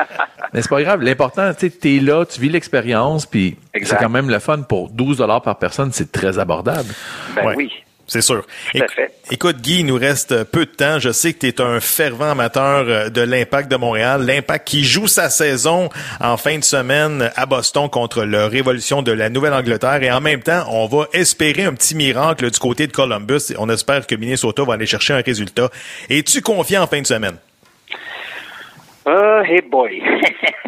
Mais 0.54 0.62
c'est 0.62 0.70
pas 0.70 0.84
grave. 0.84 1.02
L'important, 1.02 1.54
tu 1.54 1.62
sais, 1.62 1.70
t'es 1.70 2.00
là, 2.00 2.26
tu 2.26 2.40
vis 2.40 2.50
l'expérience, 2.50 3.26
puis 3.26 3.58
c'est 3.82 3.98
quand 3.98 4.10
même 4.10 4.30
le 4.30 4.40
fun 4.40 4.62
pour 4.62 4.90
12 4.90 5.18
dollars 5.18 5.42
par 5.42 5.58
personne. 5.58 5.92
C'est 5.92 6.12
très 6.12 6.38
abordable. 6.40 6.94
ben 7.36 7.46
Ouais. 7.48 7.56
oui 7.58 7.72
C'est 8.14 8.22
sûr. 8.22 8.46
Éc-. 8.76 8.84
Écoute, 9.32 9.58
Guy, 9.58 9.80
il 9.80 9.88
nous 9.88 9.96
reste 9.96 10.44
peu 10.44 10.68
de 10.68 10.72
temps. 10.72 11.00
Je 11.00 11.12
sais 11.12 11.34
que 11.34 11.40
tu 11.40 11.48
es 11.48 11.60
un 11.60 11.80
fervent 11.80 12.30
amateur 12.30 12.86
euh, 12.88 13.10
de 13.10 13.22
l'Impact 13.22 13.72
de 13.72 13.76
Montréal. 13.76 14.24
L'Impact 14.24 14.68
qui 14.68 14.84
joue 14.84 15.08
sa 15.08 15.32
saison 15.32 15.90
en 16.20 16.38
fin 16.38 16.60
de 16.60 16.64
semaine 16.64 17.32
à 17.36 17.48
Boston 17.48 17.90
contre 17.90 18.24
le 18.24 18.46
Révolution 18.46 19.02
de 19.02 19.12
la 19.12 19.32
Nouvelle-Angleterre. 19.32 20.04
Et 20.04 20.12
en 20.12 20.22
même 20.22 20.44
temps, 20.44 20.64
on 20.70 20.86
va 20.86 21.08
espérer 21.14 21.64
un 21.64 21.74
petit 21.74 21.96
miracle 21.96 22.52
du 22.52 22.60
côté 22.60 22.86
de 22.86 22.92
Columbus. 22.92 23.56
On 23.58 23.68
espère 23.68 24.06
que 24.06 24.14
Minnesota 24.14 24.64
va 24.64 24.76
aller 24.76 24.86
chercher 24.86 25.16
un 25.16 25.22
résultat. 25.22 25.72
Es-tu 26.08 26.44
confiant 26.44 26.84
en 26.84 26.88
fin 26.88 27.02
de 27.02 27.08
semaine? 27.08 27.38
Euh, 29.08 29.42
hey 29.42 29.62
boy. 29.62 30.04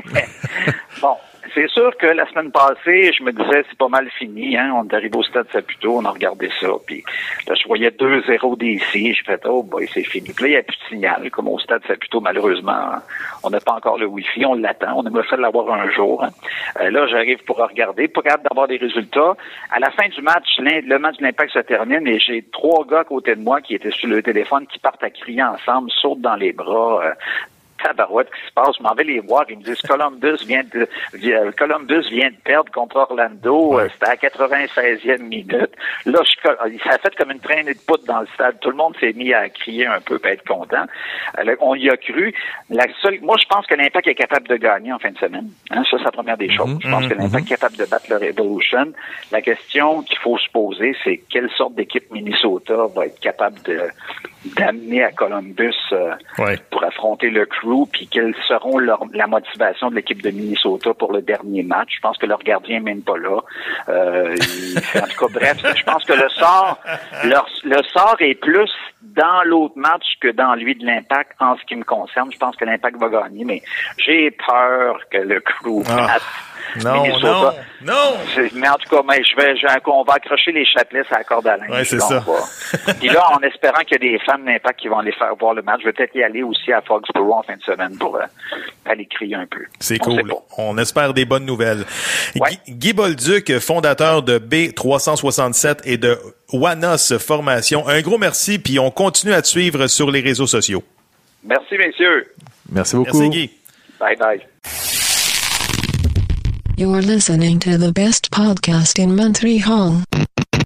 bon, 1.00 1.16
c'est 1.56 1.68
sûr 1.70 1.96
que 1.98 2.06
la 2.08 2.28
semaine 2.30 2.52
passée, 2.52 3.12
je 3.18 3.24
me 3.24 3.32
disais 3.32 3.64
c'est 3.70 3.78
pas 3.78 3.88
mal 3.88 4.08
fini. 4.12 4.56
Hein? 4.58 4.72
On 4.76 4.88
est 4.88 4.94
arrivé 4.94 5.16
au 5.18 5.24
stade 5.24 5.48
Saputo, 5.52 5.98
on 5.98 6.06
a 6.06 6.12
regardé 6.12 6.50
ça, 6.60 6.68
puis 6.86 7.04
là 7.48 7.56
je 7.56 7.68
voyais 7.68 7.90
2-0 7.90 8.58
d'ici. 8.60 9.14
Je 9.14 9.24
fais 9.24 9.40
oh 9.46 9.64
boy 9.64 9.88
c'est 9.94 10.04
fini. 10.04 10.32
Puis 10.34 10.44
là 10.44 10.48
il 10.50 10.52
n'y 10.52 10.58
a 10.58 10.64
plus 10.64 10.78
de 10.78 10.84
signal, 10.90 11.32
comme 11.32 11.48
au 11.48 11.58
stade 11.60 11.82
Saputo 11.88 12.20
malheureusement. 12.22 12.96
On 13.44 13.50
n'a 13.50 13.60
pas 13.60 13.74
encore 13.74 13.98
le 13.98 14.06
Wi-Fi, 14.06 14.46
on 14.46 14.56
l'attend. 14.56 14.94
On 15.00 15.06
aimerait 15.08 15.26
ça 15.30 15.38
l'avoir 15.38 15.72
un 15.74 15.90
jour. 15.92 16.24
hein. 16.24 16.30
Euh, 16.82 16.92
là 16.92 17.08
j'arrive 17.08 17.44
pour 17.46 17.58
regarder, 17.58 18.08
pas 18.08 18.22
capable 18.22 18.44
d'avoir 18.44 18.68
des 18.68 18.78
résultats. 18.78 19.36
À 19.72 19.80
la 19.80 19.90
fin 19.92 20.08
du 20.10 20.22
match, 20.22 20.48
le 20.60 20.98
match 20.98 21.18
de 21.18 21.24
l'Impact 21.24 21.54
se 21.54 21.60
termine 21.60 22.06
et 22.08 22.20
j'ai 22.20 22.44
trois 22.52 22.86
gars 22.86 23.00
à 23.00 23.04
côté 23.06 23.36
de 23.36 23.42
moi 23.42 23.62
qui 23.62 23.76
étaient 23.76 23.92
sur 23.92 24.10
le 24.10 24.22
téléphone 24.22 24.68
qui 24.68 24.80
partent 24.80 25.04
à 25.04 25.10
crier 25.10 25.44
ensemble, 25.44 25.90
sautent 25.92 26.22
dans 26.22 26.36
les 26.36 26.52
bras. 26.54 27.02
euh, 27.06 27.12
tabarouette 27.86 28.30
qui 28.30 28.48
se 28.48 28.54
passe. 28.54 28.76
Je 28.78 28.84
m'en 28.84 28.94
vais 28.94 29.04
les 29.04 29.20
voir. 29.20 29.46
Ils 29.50 29.58
me 29.58 29.64
disent 29.64 29.82
Columbus 29.82 30.44
vient 30.46 30.64
de 30.64 30.88
Columbus 31.58 32.10
vient 32.10 32.30
de 32.30 32.36
perdre 32.44 32.72
contre 32.72 32.98
Orlando. 32.98 33.80
Euh, 33.80 33.88
C'était 33.94 34.10
à 34.10 34.16
96e 34.16 35.22
minute. 35.22 35.72
Là, 36.06 36.20
je, 36.24 36.80
ça 36.84 36.90
a 36.92 36.98
fait 36.98 37.16
comme 37.16 37.32
une 37.32 37.40
traînée 37.40 37.74
de 37.74 37.80
poudre 37.80 38.06
dans 38.06 38.22
le 38.22 38.28
stade. 38.34 38.60
Tout 38.60 38.70
le 38.72 38.76
monde 38.78 38.96
s'est 39.00 39.14
mis 39.14 39.34
à 39.34 39.50
crier 39.50 39.86
un 39.86 40.02
peu, 40.02 40.20
à 40.24 40.30
être 40.30 40.46
content. 40.48 40.86
Euh, 41.40 41.56
on 41.62 41.76
y 41.76 41.90
a 41.90 41.98
cru. 41.98 42.34
La 42.70 42.86
seule, 43.02 43.20
moi, 43.22 43.36
je 43.40 43.46
pense 43.48 43.66
que 43.68 43.76
l'Impact 43.76 44.08
est 44.08 44.16
capable 44.16 44.48
de 44.48 44.56
gagner 44.56 44.92
en 44.92 45.00
fin 45.00 45.12
de 45.12 45.18
semaine. 45.18 45.50
Hein, 45.72 45.84
ça, 45.90 45.98
c'est 45.98 46.04
la 46.04 46.12
première 46.12 46.38
des 46.38 46.52
choses. 46.54 46.78
Je 46.82 46.90
pense 46.90 47.08
que 47.08 47.14
l'Impact 47.14 47.46
est 47.46 47.56
capable 47.56 47.78
de 47.78 47.86
battre 47.86 48.06
le 48.10 48.18
Revolution. 48.18 48.92
La 49.32 49.42
question 49.42 50.02
qu'il 50.04 50.18
faut 50.20 50.38
se 50.38 50.50
poser, 50.52 50.96
c'est 51.04 51.22
quelle 51.30 51.50
sorte 51.52 51.76
d'équipe 51.76 52.10
Minnesota 52.12 52.88
va 52.96 53.06
être 53.06 53.20
capable 53.20 53.62
de 53.64 53.80
d'amener 54.58 55.04
à 55.04 55.12
Columbus 55.12 55.74
euh, 55.92 56.14
Ouais. 56.38 56.58
pour 56.70 56.84
affronter 56.84 57.30
le 57.30 57.46
crew, 57.46 57.86
puis 57.92 58.08
quelles 58.08 58.36
seront 58.48 58.78
leur, 58.78 59.02
la 59.14 59.28
motivation 59.28 59.90
de 59.90 59.96
l'équipe 59.96 60.22
de 60.22 60.30
Minnesota 60.32 60.94
pour 60.94 61.12
le 61.14 61.22
dernier 61.22 61.64
match. 61.64 61.90
Je 61.96 62.00
pense 62.02 62.18
que 62.18 62.26
leur 62.26 62.40
gardien 62.40 62.80
n'est 62.80 62.94
même 62.96 63.02
pas 63.02 63.18
là. 63.18 63.40
Euh, 63.90 64.36
il- 64.36 64.78
en 65.00 65.08
tout 65.08 65.28
cas, 65.28 65.34
bref, 65.34 65.58
je 65.76 65.84
pense 65.84 66.04
que 66.06 66.14
le 66.14 66.30
sort, 66.30 66.80
leur- 67.24 67.50
le 67.64 67.82
sort 67.94 68.16
est 68.20 68.36
plus 68.36 68.70
dans 69.06 69.44
l'autre 69.46 69.78
match 69.78 70.04
que 70.20 70.30
dans 70.30 70.56
lui 70.56 70.76
de 70.76 70.86
l'impact 70.86 71.34
en 71.40 71.58
ce 71.58 71.64
qui 71.66 71.76
me 71.76 71.84
concerne. 71.84 72.32
Je 72.32 72.38
pense 72.38 72.56
que 72.56 72.66
l'impact 72.66 72.98
va 72.98 73.10
gagner, 73.10 73.46
mais 73.46 73.62
j'ai 73.98 74.32
peur 74.32 75.00
que 75.12 75.18
le 75.18 75.40
crew 75.40 75.84
Ah. 75.90 76.18
Non, 76.84 77.04
Minnesota. 77.04 77.54
non, 77.84 77.94
non! 77.94 78.18
Mais 78.54 78.68
en 78.68 78.76
tout 78.76 78.90
cas, 78.90 79.02
mais 79.08 79.24
je 79.24 79.36
vais, 79.36 79.56
je 79.56 79.66
on 79.86 80.04
va 80.04 80.14
accrocher 80.16 80.52
les 80.52 80.66
chapelets 80.66 81.04
à 81.12 81.20
la 81.20 81.24
corde 81.24 81.48
à 81.48 81.58
linge. 81.58 81.70
Ouais, 81.70 81.86
c'est 81.86 82.00
ça. 82.00 82.24
Puis 83.00 83.10
là, 83.10 83.24
en 83.34 83.40
espérant 83.42 83.80
qu'il 83.82 84.04
y 84.04 84.08
a 84.08 84.18
des 84.18 84.20
fans 84.26 84.40
d'Impact 84.40 84.80
qui 84.80 84.88
vont 84.88 84.98
aller 85.00 85.12
faire 85.14 85.34
voir 85.40 85.54
le 85.54 85.62
match, 85.62 85.82
je 85.82 85.86
vais 85.86 85.94
peut-être 85.94 86.16
y 86.16 86.24
aller 86.24 86.44
aussi 86.44 86.74
à 86.74 86.82
Foxborough 86.82 87.38
en 87.38 87.44
fin 87.44 87.56
de 87.56 87.62
semaine 87.62 87.98
pour 87.98 88.16
euh, 88.18 88.22
aller 88.86 89.06
crier 89.06 89.36
un 89.36 89.46
peu. 89.46 89.64
C'est 89.80 90.00
cool. 90.00 90.34
On 90.58 90.78
espère 90.78 91.14
des 91.14 91.26
bonnes 91.26 91.46
nouvelles. 91.46 91.86
Ouais. 92.36 92.58
Guy, 92.68 92.74
Guy 92.74 92.94
Bolduc, 92.94 93.58
fondateur 93.60 94.24
de 94.24 94.40
B367 94.40 95.82
et 95.86 95.98
de 95.98 96.18
Wanos 96.54 97.18
Formation. 97.18 97.88
Un 97.88 98.02
gros 98.02 98.18
merci, 98.18 98.60
puis 98.60 98.80
on 98.80 98.92
continue 98.92 99.34
à 99.34 99.42
te 99.42 99.48
suivre 99.48 99.88
sur 99.88 100.12
les 100.12 100.22
réseaux 100.22 100.48
sociaux. 100.48 100.84
Merci, 101.44 101.76
messieurs. 101.78 102.34
Merci 102.72 102.96
beaucoup. 102.96 103.20
Merci, 103.20 103.30
Guy. 103.30 103.50
Bye 104.00 104.16
bye. 104.18 104.42
You're 106.78 107.02
listening 107.02 107.60
to 107.60 107.78
the 107.78 107.92
best 107.94 108.32
podcast 108.32 109.00
in 109.00 109.16
Montreal. 109.16 110.04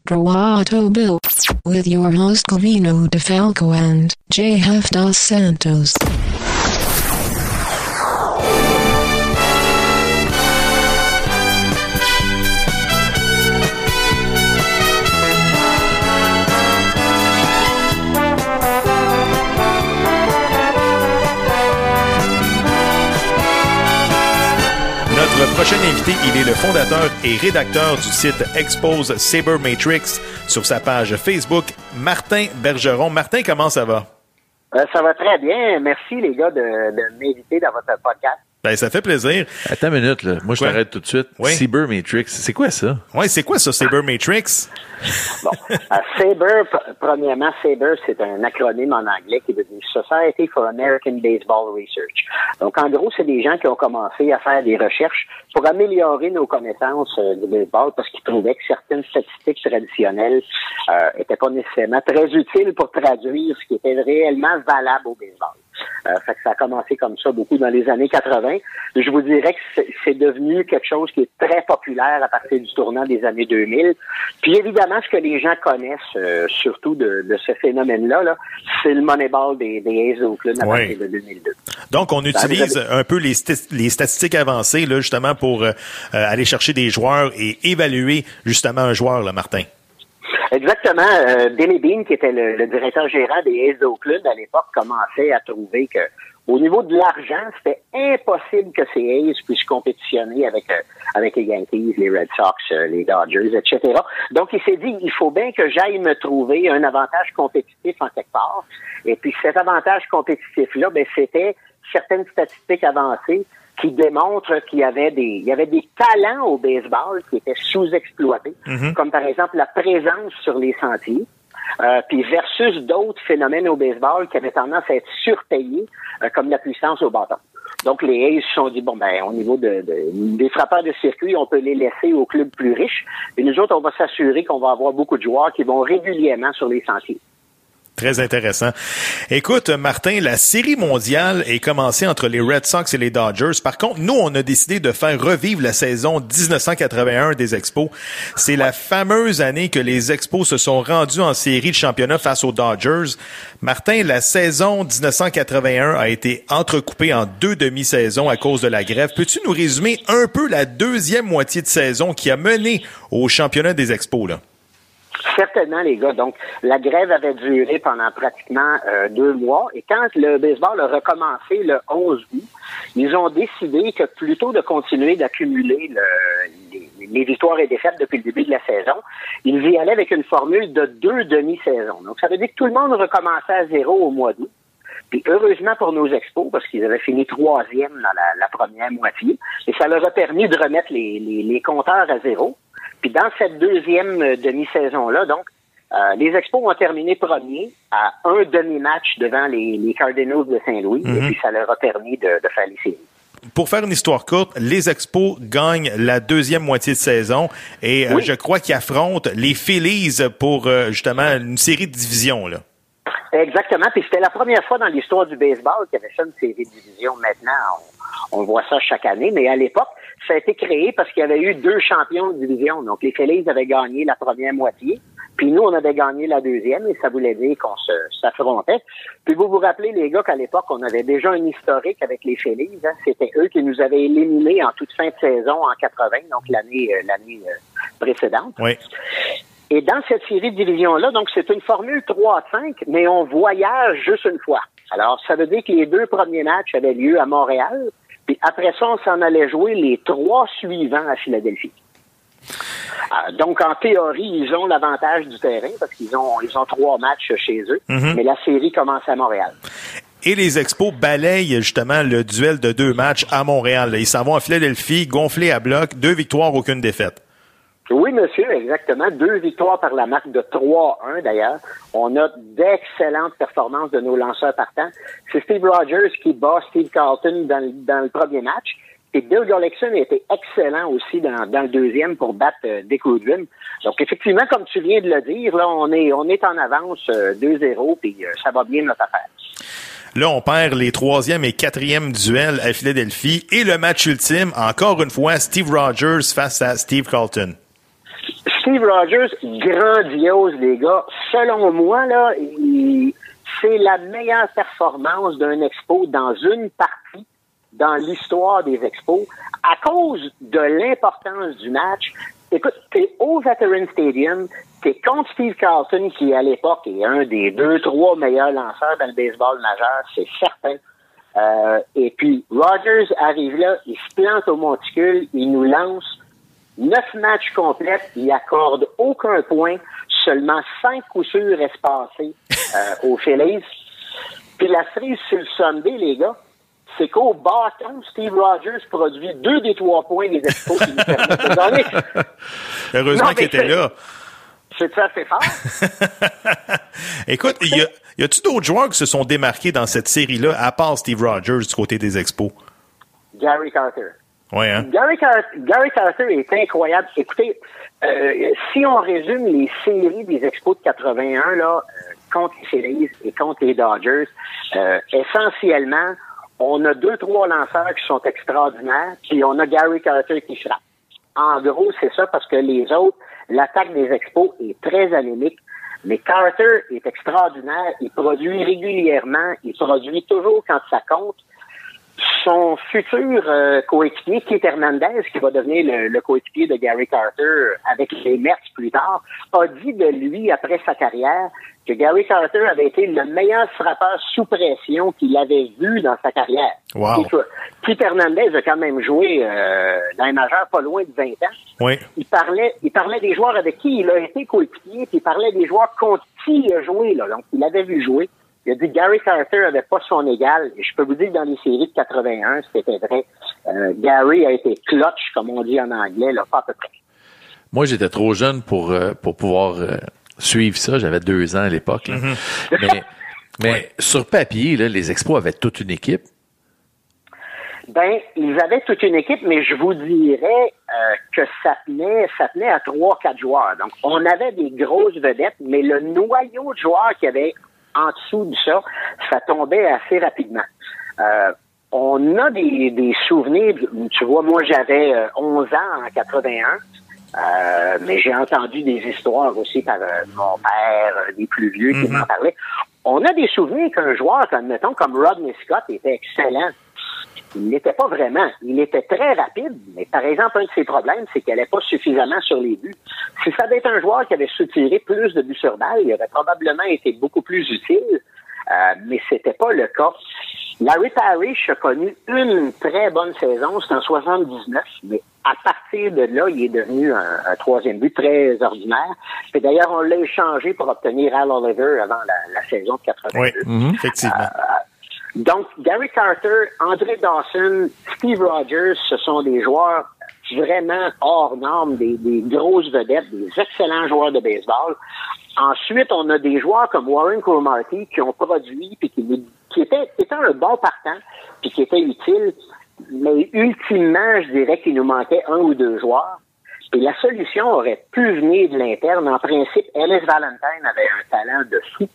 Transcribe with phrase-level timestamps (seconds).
[0.07, 1.19] Drawato Bill.
[1.65, 4.89] With your host Covino DeFalco and J.F.
[4.89, 5.93] Dos Santos.
[25.47, 30.79] Prochain invité, il est le fondateur et rédacteur du site Expose Saber Matrix sur sa
[30.79, 33.09] page Facebook, Martin Bergeron.
[33.09, 34.03] Martin, comment ça va?
[34.75, 35.79] Euh, ça va très bien.
[35.79, 36.61] Merci les gars de
[37.19, 38.39] m'inviter dans votre podcast.
[38.61, 39.45] Ben, ça fait plaisir.
[39.69, 40.35] Attends une minute, là.
[40.43, 41.29] Moi, je t'arrête tout de suite.
[41.39, 41.51] Oui.
[41.51, 42.97] Cyber Matrix, c'est quoi ça?
[43.13, 44.67] Ouais, c'est quoi ça, Saber Matrix?
[45.45, 45.75] Bon, euh,
[46.17, 51.19] SABER, pr- premièrement, SABER, c'est un acronyme en anglais qui est devenu Society for American
[51.23, 52.25] Baseball Research.
[52.59, 56.29] Donc, en gros, c'est des gens qui ont commencé à faire des recherches pour améliorer
[56.29, 60.41] nos connaissances euh, du baseball parce qu'ils trouvaient que certaines statistiques traditionnelles
[60.89, 65.55] euh, étaient pas nécessairement très utiles pour traduire ce qui était réellement valable au baseball.
[66.07, 68.57] Euh, fait que ça a commencé comme ça beaucoup dans les années 80.
[68.95, 72.67] Je vous dirais que c'est- devenu quelque chose qui est très populaire à partir du
[72.73, 73.93] tournant des années 2000.
[74.41, 78.35] Puis évidemment, ce que les gens connaissent euh, surtout de, de ce phénomène-là, là,
[78.83, 80.77] c'est le Moneyball des, des A's d'Oakland à Oui.
[80.79, 81.51] partir de 2002.
[81.91, 83.33] Donc, on utilise un peu les,
[83.71, 85.71] les statistiques avancées, là, justement, pour euh,
[86.13, 89.61] euh, aller chercher des joueurs et évaluer, justement, un joueur, là, Martin.
[90.51, 91.03] Exactement.
[91.03, 95.31] Euh, Billy Bean, qui était le, le directeur gérant des A's d'Oakland à l'époque, commençait
[95.31, 95.99] à trouver que
[96.47, 100.81] au niveau de l'argent, c'était impossible que ces A's puissent compétitionner avec euh,
[101.13, 103.79] avec les Yankees, les Red Sox, euh, les Dodgers, etc.
[104.31, 108.09] Donc, il s'est dit, il faut bien que j'aille me trouver un avantage compétitif en
[108.09, 108.63] quelque part.
[109.05, 111.55] Et puis, cet avantage compétitif-là, ben, c'était
[111.91, 113.45] certaines statistiques avancées
[113.81, 117.53] qui démontrent qu'il y avait des il y avait des talents au baseball qui étaient
[117.55, 118.53] sous-exploités,
[118.93, 121.25] comme par exemple la présence sur les sentiers.
[121.81, 125.85] Euh, puis versus d'autres phénomènes au baseball qui avaient tendance à être surpayés,
[126.23, 127.35] euh, comme la puissance au bâton.
[127.85, 130.91] Donc les A's se sont dit bon ben au niveau de, de- des frappeurs de
[130.99, 133.05] circuit, on peut les laisser aux clubs plus riches.
[133.37, 136.51] Et nous autres, on va s'assurer qu'on va avoir beaucoup de joueurs qui vont régulièrement
[136.53, 137.19] sur les sentiers.
[137.99, 138.69] Très intéressant.
[139.29, 143.59] Écoute, Martin, la série mondiale est commencée entre les Red Sox et les Dodgers.
[143.61, 147.89] Par contre, nous, on a décidé de faire revivre la saison 1981 des Expos.
[148.37, 152.45] C'est la fameuse année que les Expos se sont rendus en série de championnat face
[152.45, 153.17] aux Dodgers.
[153.59, 159.11] Martin, la saison 1981 a été entrecoupée en deux demi-saisons à cause de la grève.
[159.13, 162.81] Peux-tu nous résumer un peu la deuxième moitié de saison qui a mené
[163.11, 164.39] au championnat des Expos, là?
[165.35, 166.13] Certainement, les gars.
[166.13, 169.67] Donc, la grève avait duré pendant pratiquement euh, deux mois.
[169.73, 172.43] Et quand le baseball a recommencé le 11 août,
[172.95, 176.79] ils ont décidé que plutôt de continuer d'accumuler le-
[177.11, 178.95] les, victoires et défaites depuis le début de la saison,
[179.43, 182.01] ils y allaient avec une formule de deux demi-saisons.
[182.03, 184.49] Donc, ça veut dire que tout le monde recommençait à zéro au mois d'août.
[185.09, 189.73] Puis heureusement pour nos expos, parce qu'ils avaient fini troisième dans la, première moitié, et
[189.73, 192.55] ça leur a permis de remettre les compteurs à zéro.
[193.01, 195.45] Puis dans cette deuxième euh, demi-saison-là, donc,
[195.91, 201.01] euh, les Expos ont terminé premier à un demi-match devant les, les Cardinals de Saint-Louis,
[201.03, 202.97] et puis ça leur a permis de, de faire les séries.
[203.53, 207.49] Pour faire une histoire courte, les Expos gagnent la deuxième moitié de saison
[207.81, 212.47] et euh, je crois qu'ils affrontent les Phillies pour euh, justement une série de divisions.
[212.47, 212.57] Là.
[213.31, 213.87] Exactement.
[213.93, 216.65] Puis c'était la première fois dans l'histoire du baseball qu'il y avait ça, une série
[216.65, 217.15] de division.
[217.15, 217.98] Maintenant, on,
[218.31, 219.31] on voit ça chaque année.
[219.31, 219.87] Mais à l'époque,
[220.27, 222.81] ça a été créé parce qu'il y avait eu deux champions de division.
[222.83, 224.99] Donc, les Phillies avaient gagné la première moitié.
[225.37, 228.79] Puis nous, on avait gagné la deuxième et ça voulait dire qu'on se s'affrontait.
[229.25, 232.35] Puis vous vous rappelez, les gars, qu'à l'époque, on avait déjà un historique avec les
[232.35, 232.77] Phillies.
[232.83, 232.91] hein.
[233.05, 236.93] C'était eux qui nous avaient éliminés en toute fin de saison en 80, donc l'année
[236.93, 237.53] euh, l'année euh,
[237.99, 238.55] précédente.
[238.59, 238.77] Oui.
[239.69, 243.23] Et dans cette série de divisions-là, donc c'est une formule 3 à 5, mais on
[243.23, 244.61] voyage juste une fois.
[244.91, 247.91] Alors, ça veut dire que les deux premiers matchs avaient lieu à Montréal,
[248.29, 251.71] puis après ça, on s'en allait jouer les trois suivants à Philadelphie.
[252.51, 256.99] Euh, donc, en théorie, ils ont l'avantage du terrain parce qu'ils ont, ils ont trois
[256.99, 259.51] matchs chez eux, mais la série commence à Montréal.
[260.23, 263.95] Et les Expos balayent justement le duel de deux matchs à Montréal.
[263.97, 267.23] Ils s'en vont à Philadelphie, gonflés à bloc, deux victoires, aucune défaite.
[267.91, 269.09] Oui, monsieur, exactement.
[269.09, 271.57] Deux victoires par la marque de 3-1, d'ailleurs.
[271.93, 274.89] On a d'excellentes performances de nos lanceurs partants.
[275.31, 277.59] C'est Steve Rogers qui bat Steve Carlton dans,
[278.03, 278.77] le- premier match.
[279.15, 283.47] Et Bill Gullickson était excellent aussi dans, le deuxième pour battre euh, Dick Woodrum.
[283.83, 287.03] Donc, effectivement, comme tu viens de le dire, là, on est, on est en avance
[287.09, 289.25] euh, 2-0, puis euh, ça va bien notre affaire.
[290.15, 293.47] Là, on perd les troisième et quatrième duels à Philadelphie.
[293.51, 297.55] Et le match ultime, encore une fois, Steve Rogers face à Steve Carlton.
[298.59, 301.05] Steve Rogers, grandiose, les gars.
[301.31, 302.33] Selon moi, là,
[303.61, 307.25] c'est la meilleure performance d'un expo dans une partie
[307.73, 309.27] dans l'histoire des expos
[309.63, 312.13] à cause de l'importance du match.
[312.51, 314.47] Écoute, t'es au Veteran Stadium,
[314.81, 319.05] t'es contre Steve Carlton, qui à l'époque est un des deux, trois meilleurs lanceurs dans
[319.05, 320.75] le baseball majeur, c'est certain.
[321.37, 326.18] Euh, et puis, Rogers arrive là, il se plante au monticule, il nous lance
[326.79, 329.75] neuf matchs complets, il accorde aucun point,
[330.25, 332.33] seulement cinq coups sûrs espacés
[332.75, 333.63] euh, aux Phillies.
[334.57, 336.35] Puis la cerise sur le Sunday, les gars,
[336.97, 341.49] c'est qu'au bâton, Steve Rogers produit deux des trois points des expos qui nous permettent
[341.49, 341.85] de gagner.
[342.93, 343.91] Heureusement qu'il était là.
[344.77, 345.39] C'est ça, c'est fort.
[347.27, 350.71] Écoute, y, a, y a-tu d'autres joueurs qui se sont démarqués dans cette série-là, à
[350.71, 352.51] part Steve Rogers du côté des expos?
[353.35, 354.18] Gary Carter.
[354.51, 354.83] Ouais, hein?
[354.89, 357.07] Gary, Car- Gary Carter est incroyable.
[357.17, 357.59] Écoutez,
[358.03, 363.09] euh, si on résume les séries des Expos de 81 là, euh, contre les Phillies
[363.23, 364.27] et contre les Dodgers,
[364.75, 366.15] euh, essentiellement,
[366.57, 370.79] on a deux, trois lanceurs qui sont extraordinaires, puis on a Gary Carter qui frappe.
[371.35, 373.17] En gros, c'est ça parce que les autres,
[373.49, 375.57] l'attaque des Expos est très anémique.
[376.05, 377.93] Mais Carter est extraordinaire.
[377.99, 379.53] Il produit régulièrement.
[379.63, 381.35] Il produit toujours quand ça compte
[382.43, 387.73] son futur euh, coéquipier, Keith Hernandez, qui va devenir le, le coéquipier de Gary Carter
[387.91, 391.49] avec les Mets plus tard, a dit de lui, après sa carrière,
[391.87, 396.31] que Gary Carter avait été le meilleur frappeur sous pression qu'il avait vu dans sa
[396.31, 396.73] carrière.
[396.95, 397.23] Wow.
[397.23, 397.45] Keith-
[397.85, 401.55] Keith Hernandez a quand même joué euh, dans les majeurs pas loin de 20 ans
[401.81, 401.97] Oui.
[402.17, 405.51] il parlait, il parlait des joueurs avec qui il a été coéquipier, puis il parlait
[405.51, 407.27] des joueurs contre qui il a joué, là.
[407.27, 408.29] Donc, il avait vu jouer.
[408.69, 410.71] Il a dit que Gary Carter avait pas son égal.
[410.77, 413.25] Et je peux vous dire que dans les séries de 81, c'était vrai.
[413.65, 416.89] Euh, Gary a été clutch, comme on dit en anglais, là, pas à peu près.
[417.73, 419.97] Moi, j'étais trop jeune pour, euh, pour pouvoir euh,
[420.37, 420.99] suivre ça.
[420.99, 422.09] J'avais deux ans à l'époque.
[422.09, 422.17] là.
[422.79, 423.03] Mais,
[423.63, 426.21] mais sur papier, là, les Expos avaient toute une équipe.
[427.87, 432.47] Ben, ils avaient toute une équipe, mais je vous dirais euh, que ça tenait, ça
[432.49, 433.75] tenait à trois, quatre joueurs.
[433.79, 437.55] Donc, on avait des grosses vedettes, mais le noyau de joueurs qu'il y avait
[437.95, 438.81] en dessous de ça,
[439.29, 440.63] ça tombait assez rapidement.
[441.19, 441.51] Euh,
[441.91, 443.75] on a des, des souvenirs.
[444.11, 446.65] Tu vois, moi, j'avais euh, 11 ans en 81.
[447.37, 451.91] Euh, mais j'ai entendu des histoires aussi par euh, mon père, euh, des plus vieux
[451.91, 452.55] qui m'en parlaient.
[453.05, 456.69] On a des souvenirs qu'un joueur, comme, mettons, comme Rodney Scott était excellent.
[457.55, 458.49] Il n'était pas vraiment.
[458.61, 461.81] Il était très rapide, mais par exemple, un de ses problèmes, c'est qu'elle n'allait pas
[461.81, 462.95] suffisamment sur les buts.
[463.43, 466.13] Si ça avait été un joueur qui avait soutiré plus de buts sur balle, il
[466.13, 467.97] aurait probablement été beaucoup plus utile,
[468.71, 468.73] euh,
[469.05, 470.11] mais c'était pas le cas.
[470.81, 476.21] Larry Parrish a connu une très bonne saison, c'est en 79, mais à partir de
[476.21, 479.15] là, il est devenu un, un troisième but très ordinaire.
[479.53, 483.39] Et d'ailleurs, on l'a échangé pour obtenir Al Oliver avant la, la saison de 82.
[483.39, 484.35] Oui, effectivement.
[485.35, 490.05] Donc, Gary Carter, André Dawson, Steve Rogers, ce sont des joueurs
[490.55, 494.95] vraiment hors normes, des, grosses vedettes, des excellents joueurs de baseball.
[495.57, 500.09] Ensuite, on a des joueurs comme Warren Cromartie qui ont produit puis qui, qui étaient
[500.31, 501.19] un bon partant
[501.61, 502.53] puis qui étaient utiles.
[503.11, 506.39] Mais ultimement, je dirais qu'il nous manquait un ou deux joueurs.
[506.93, 509.27] Et la solution aurait pu venir de l'interne.
[509.27, 512.09] En principe, Ellis Valentine avait un talent de fou.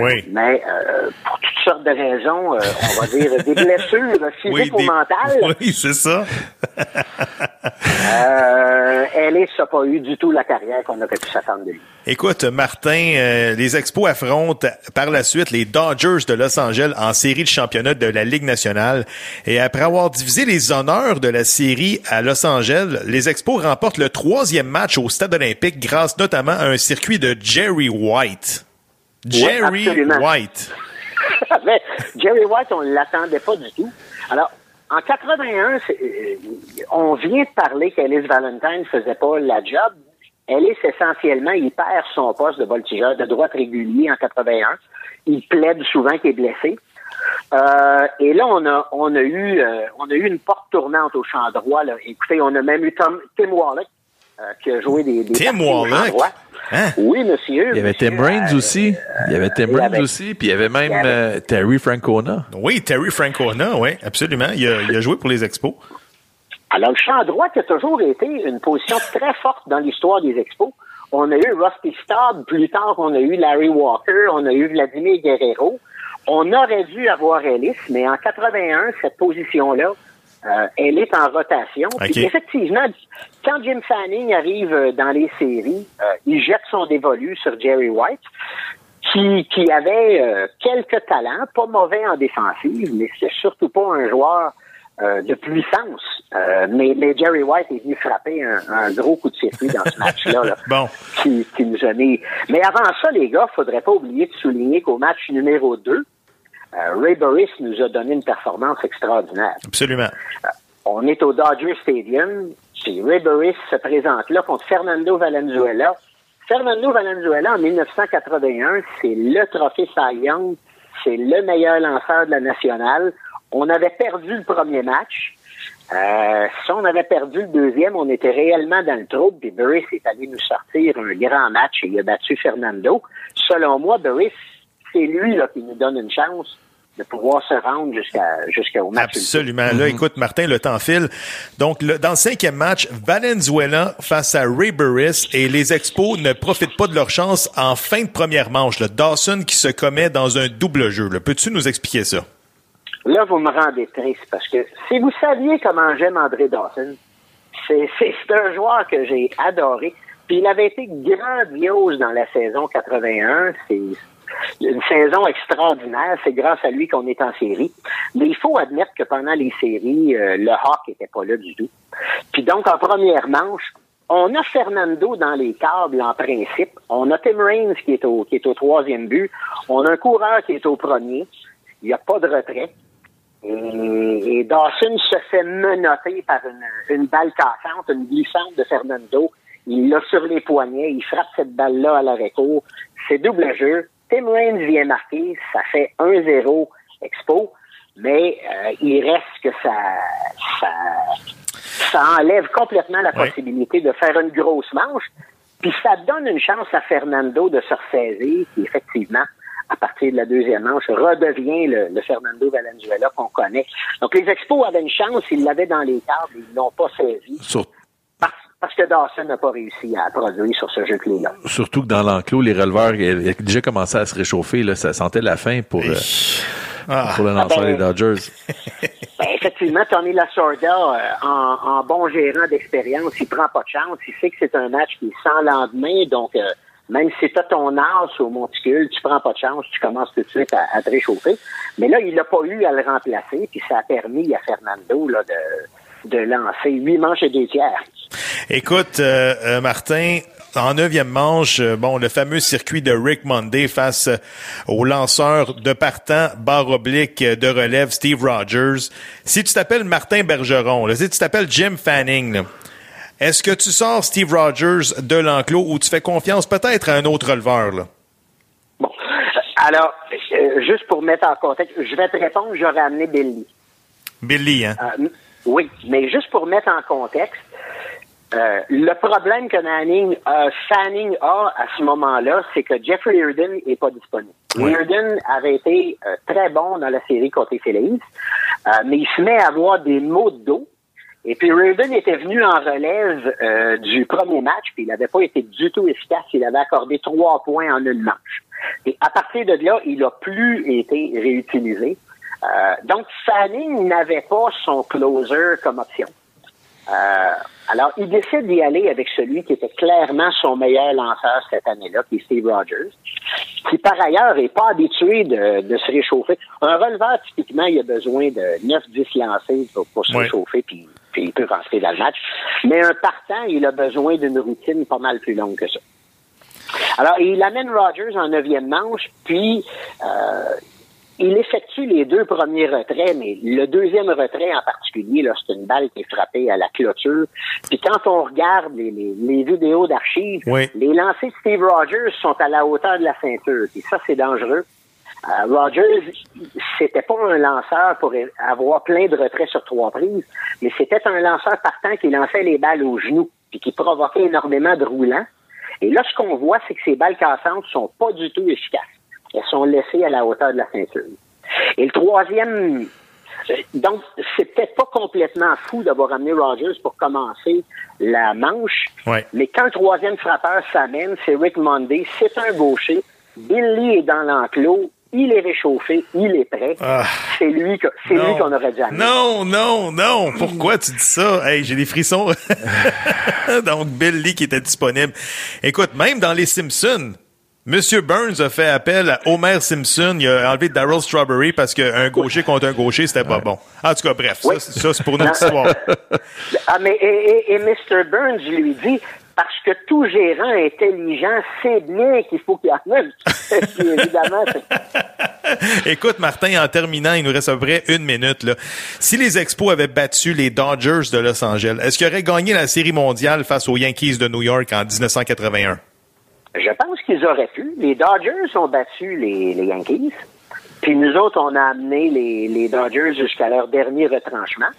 [0.00, 0.24] Oui.
[0.30, 2.58] Mais euh, pour toutes sortes de raisons, euh,
[2.96, 6.24] on va dire des blessures physiques Oui, ou mentales, oui c'est ça.
[6.78, 11.80] euh, Ellis n'a pas eu du tout la carrière qu'on aurait pu s'attendre de lui.
[12.06, 17.12] Écoute, Martin, euh, les Expos affrontent par la suite les Dodgers de Los Angeles en
[17.12, 19.04] série de championnat de la Ligue nationale.
[19.46, 23.98] Et après avoir divisé les honneurs de la série à Los Angeles, les Expos remportent
[23.98, 28.64] le troisième match au Stade olympique grâce notamment à un circuit de Jerry White.
[29.26, 30.04] Jerry.
[30.20, 30.72] White.
[31.64, 31.80] Mais
[32.16, 33.90] Jerry White, on ne l'attendait pas du tout.
[34.30, 34.50] Alors,
[34.90, 36.36] en 81, c'est- euh,
[36.90, 39.92] on vient de parler qu'Ellis Valentine faisait pas la job.
[40.48, 44.66] Ellis, essentiellement, il perd son poste de voltigeur de droite régulier en 81.
[45.26, 46.76] Il plaide souvent qu'il est blessé.
[47.54, 51.14] Euh, et là, on a, on a eu, euh, on a eu une porte tournante
[51.14, 51.84] au champ droit.
[51.84, 51.94] Là.
[52.04, 53.86] Écoutez, on a même eu Tom, Tim Wallach,
[54.62, 55.58] qui a joué des, des Tim.
[56.72, 56.90] Hein?
[56.98, 57.70] Oui, monsieur.
[57.72, 58.94] Il y avait monsieur, Tim Raines euh, aussi.
[59.26, 60.34] Il y avait Tim Raines avait- aussi.
[60.34, 62.46] Puis il y avait même il y avait- euh, Terry Francona.
[62.54, 64.46] Oui, Terry Francona, oui, absolument.
[64.54, 65.74] Il a, il a joué pour les Expos.
[66.70, 70.38] Alors, le champ droit qui a toujours été une position très forte dans l'histoire des
[70.38, 70.70] expos.
[71.10, 74.68] On a eu Rusty Staub, plus tard on a eu Larry Walker, on a eu
[74.68, 75.80] Vladimir Guerrero.
[76.28, 79.90] On aurait dû avoir Ellis, mais en 81, cette position-là,
[80.46, 81.88] euh, elle est en rotation.
[82.00, 82.86] Puis effectivement,
[83.44, 87.90] quand Jim Fanning arrive euh, dans les séries, euh, il jette son dévolu sur Jerry
[87.90, 88.20] White,
[89.12, 94.08] qui, qui avait euh, quelques talents, pas mauvais en défensive, mais c'est surtout pas un
[94.08, 94.52] joueur
[95.02, 96.02] euh, de puissance.
[96.34, 99.84] Euh, mais, mais Jerry White est venu frapper un, un gros coup de circuit dans
[99.90, 100.42] ce match-là.
[100.44, 100.88] là, Bon.
[101.22, 102.20] qui, qui nous a mis.
[102.48, 106.02] Mais avant ça, les gars, faudrait pas oublier de souligner qu'au match numéro 2, euh,
[106.72, 109.56] Ray Burris nous a donné une performance extraordinaire.
[109.66, 110.08] Absolument.
[110.84, 112.50] On est au Dodger Stadium.
[112.82, 115.94] Puis Ray Burris se présente là contre Fernando Valenzuela.
[116.48, 120.56] Fernando Valenzuela, en 1981, c'est le trophée Cy Young.
[121.04, 123.12] C'est le meilleur lanceur de la nationale.
[123.52, 125.34] On avait perdu le premier match.
[125.92, 129.38] Euh, si on avait perdu le deuxième, on était réellement dans le trouble.
[129.40, 133.02] Puis Burris est allé nous sortir un grand match et il a battu Fernando.
[133.34, 134.32] Selon moi, Burris,
[134.92, 136.58] c'est lui là, qui nous donne une chance
[136.98, 139.16] de pouvoir se rendre jusqu'à jusqu'au match.
[139.16, 139.68] Absolument.
[139.72, 141.08] Là, écoute, Martin, le temps file.
[141.58, 146.32] Donc, le, dans le cinquième match, Valenzuela face à Ray Burris et les Expos ne
[146.32, 148.80] profitent pas de leur chance en fin de première manche.
[148.80, 148.88] Là.
[148.88, 151.08] Dawson qui se commet dans un double jeu.
[151.20, 152.18] Peux-tu nous expliquer ça?
[153.06, 156.96] Là, vous me rendez triste parce que si vous saviez comment j'aime André Dawson,
[157.66, 157.88] c'est
[158.30, 159.94] un joueur que j'ai adoré.
[160.26, 163.52] Puis il avait été grandiose dans la saison 81.
[163.68, 163.80] C'est
[164.60, 166.18] une saison extraordinaire.
[166.24, 167.72] C'est grâce à lui qu'on est en série.
[168.14, 171.54] Mais il faut admettre que pendant les séries, euh, le Hawk n'était pas là du
[171.54, 171.68] tout.
[172.32, 173.72] Puis donc, en première manche,
[174.08, 176.78] on a Fernando dans les câbles en principe.
[176.88, 179.30] On a Tim Raines qui est au, qui est au troisième but.
[179.68, 181.26] On a un coureur qui est au premier.
[181.82, 182.70] Il n'y a pas de retrait.
[183.42, 189.30] Et, Dawson se fait menotter par une, une balle cassante, une glissante de Fernando.
[189.66, 192.64] Il l'a sur les poignets, il frappe cette balle-là à l'arrêt-court.
[193.08, 193.88] C'est double jeu.
[194.10, 196.68] Tim Raines vient marquer, ça fait 1-0
[197.02, 197.52] Expo,
[197.96, 199.72] mais euh, il reste que ça,
[200.60, 200.68] ça,
[201.92, 205.04] ça enlève complètement la possibilité de faire une grosse manche.
[205.60, 209.24] Puis ça donne une chance à Fernando de se ressaisir, qui effectivement
[209.70, 213.64] à partir de la deuxième manche, redevient le, Fernando Valenzuela qu'on connaît.
[214.00, 217.38] Donc, les Expos avaient une chance, ils l'avaient dans les câbles, ils l'ont pas saisi.
[218.60, 221.32] Parce, que Dawson n'a pas réussi à produire sur ce jeu clé-là.
[221.46, 224.62] Surtout que dans l'enclos, les releveurs avaient déjà commencé à se réchauffer.
[224.62, 225.94] Là, ça sentait la fin pour, euh,
[226.88, 227.12] ah.
[227.16, 228.22] pour le lanceur ah ben, des Dodgers.
[229.18, 233.98] Ben, effectivement, Tony Lasorda, euh, en, en, bon gérant d'expérience, il prend pas de chance.
[234.08, 236.34] Il sait que c'est un match qui est sans lendemain, donc...
[236.36, 236.48] Euh,
[236.90, 240.12] même si tu as ton âge au monticule, tu prends pas de chance, tu commences
[240.12, 241.36] tout de suite à, te réchauffer.
[241.78, 245.08] Mais là, il n'a pas eu à le remplacer, puis ça a permis à Fernando
[245.08, 245.34] là, de,
[246.04, 247.84] de lancer huit manches et deux tiers.
[248.48, 250.18] Écoute, euh, euh, Martin,
[250.56, 254.08] en neuvième manche, euh, bon, le fameux circuit de Rick Monday face
[254.66, 258.88] au lanceur de partant barre oblique de relève Steve Rogers.
[259.24, 262.42] Si tu t'appelles Martin Bergeron, là, si tu t'appelles Jim Fanning,
[263.20, 267.04] est-ce que tu sors Steve Rogers de l'enclos ou tu fais confiance peut-être à un
[267.04, 267.72] autre releveur?
[267.72, 267.86] Là?
[268.80, 268.90] Bon.
[269.56, 269.92] Alors,
[270.32, 273.46] euh, juste pour mettre en contexte, je vais te répondre, j'aurais amené Billy.
[274.22, 274.74] Billy, hein?
[274.98, 275.08] Euh,
[275.46, 277.40] oui, mais juste pour mettre en contexte,
[278.34, 280.16] euh, le problème que Manning,
[280.68, 284.32] Fanning a à ce moment-là, c'est que Jeffrey Reardon n'est pas disponible.
[284.56, 284.74] Oui.
[285.28, 288.00] avait été très bon dans la série contre les Phillies,
[288.86, 290.68] mais il se met à avoir des maux de dos
[291.24, 295.20] et puis Raven était venu en relève euh, du premier match, puis il n'avait pas
[295.20, 296.24] été du tout efficace.
[296.32, 298.44] Il avait accordé trois points en une manche.
[298.86, 301.98] Et à partir de là, il n'a plus été réutilisé.
[302.42, 306.06] Euh, donc, Fanning n'avait pas son closer comme option.
[306.88, 307.32] Euh,
[307.68, 312.02] alors, il décide d'y aller avec celui qui était clairement son meilleur lanceur cette année-là,
[312.08, 312.90] qui est Steve Rogers,
[313.68, 316.38] qui par ailleurs n'est pas habitué de, de, se réchauffer.
[316.62, 321.32] Un releveur, typiquement, il a besoin de 9-10 lancers pour, se réchauffer, puis puis il
[321.32, 322.16] peut rentrer dans le match.
[322.64, 325.80] Mais un partant, il a besoin d'une routine pas mal plus longue que ça.
[326.98, 329.64] Alors, il amène Rogers en neuvième manche, puis
[330.04, 330.54] euh,
[331.20, 335.66] il effectue les deux premiers retraits, mais le deuxième retrait en particulier, là, c'est une
[335.66, 337.26] balle qui est frappée à la clôture.
[337.68, 342.48] Puis quand on regarde les, les, vidéos d'archives, les lancers de Steve Rogers sont à
[342.48, 343.66] la hauteur de la ceinture.
[343.76, 344.64] Et ça, c'est dangereux.
[345.28, 346.10] Euh, Rogers,
[346.78, 350.24] c'était pas un lanceur pour avoir plein de retraits sur trois prises,
[350.62, 354.74] mais c'était un lanceur partant qui lançait les balles aux genoux, puis qui provoquait énormément
[354.74, 355.26] de roulants.
[355.82, 358.99] Et là, ce qu'on voit, c'est que ces balles cassantes sont pas du tout efficaces.
[359.34, 361.02] Elles sont laissées à la hauteur de la ceinture.
[361.76, 362.88] Et le troisième,
[363.74, 364.02] donc,
[364.36, 367.64] c'était pas complètement fou d'avoir amené Rogers pour commencer
[367.98, 368.86] la manche.
[369.32, 373.02] Mais quand le troisième frappeur s'amène, c'est Rick Monday, c'est un gaucher.
[373.36, 376.76] Billy est dans l'enclos il est réchauffé, il est prêt.
[376.80, 377.04] Ah.
[377.38, 378.98] c'est lui que, c'est lui qu'on aurait dû amener.
[378.98, 380.32] Non, non, non.
[380.38, 381.42] Pourquoi tu dis ça?
[381.48, 382.26] Hey, j'ai des frissons.
[383.64, 385.12] Donc, Bill Lee qui était disponible.
[385.62, 387.14] Écoute, même dans les Simpsons,
[387.66, 390.16] Monsieur Burns a fait appel à Homer Simpson.
[390.18, 393.58] Il a enlevé Daryl Strawberry parce qu'un gaucher contre un gaucher, c'était pas bon.
[393.82, 395.74] En tout cas, bref, ça, ça c'est pour notre histoire.
[396.66, 398.04] ah, mais et, et, et Mr.
[398.10, 398.98] Burns lui dit,
[399.36, 403.10] parce que tout gérant intelligent sait bien qu'il faut qu'il y en ait.
[404.00, 404.44] évidemment,
[405.86, 408.42] Écoute, Martin, en terminant, il nous reste à peu près une minute.
[408.42, 408.54] Là.
[408.98, 412.66] Si les Expos avaient battu les Dodgers de Los Angeles, est-ce qu'ils auraient gagné la
[412.66, 415.78] Série mondiale face aux Yankees de New York en 1981?
[416.54, 417.74] Je pense qu'ils auraient pu.
[417.76, 420.12] Les Dodgers ont battu les, Yankees.
[420.82, 424.70] Puis nous autres, on a amené les, les Dodgers jusqu'à leur dernier retranchement.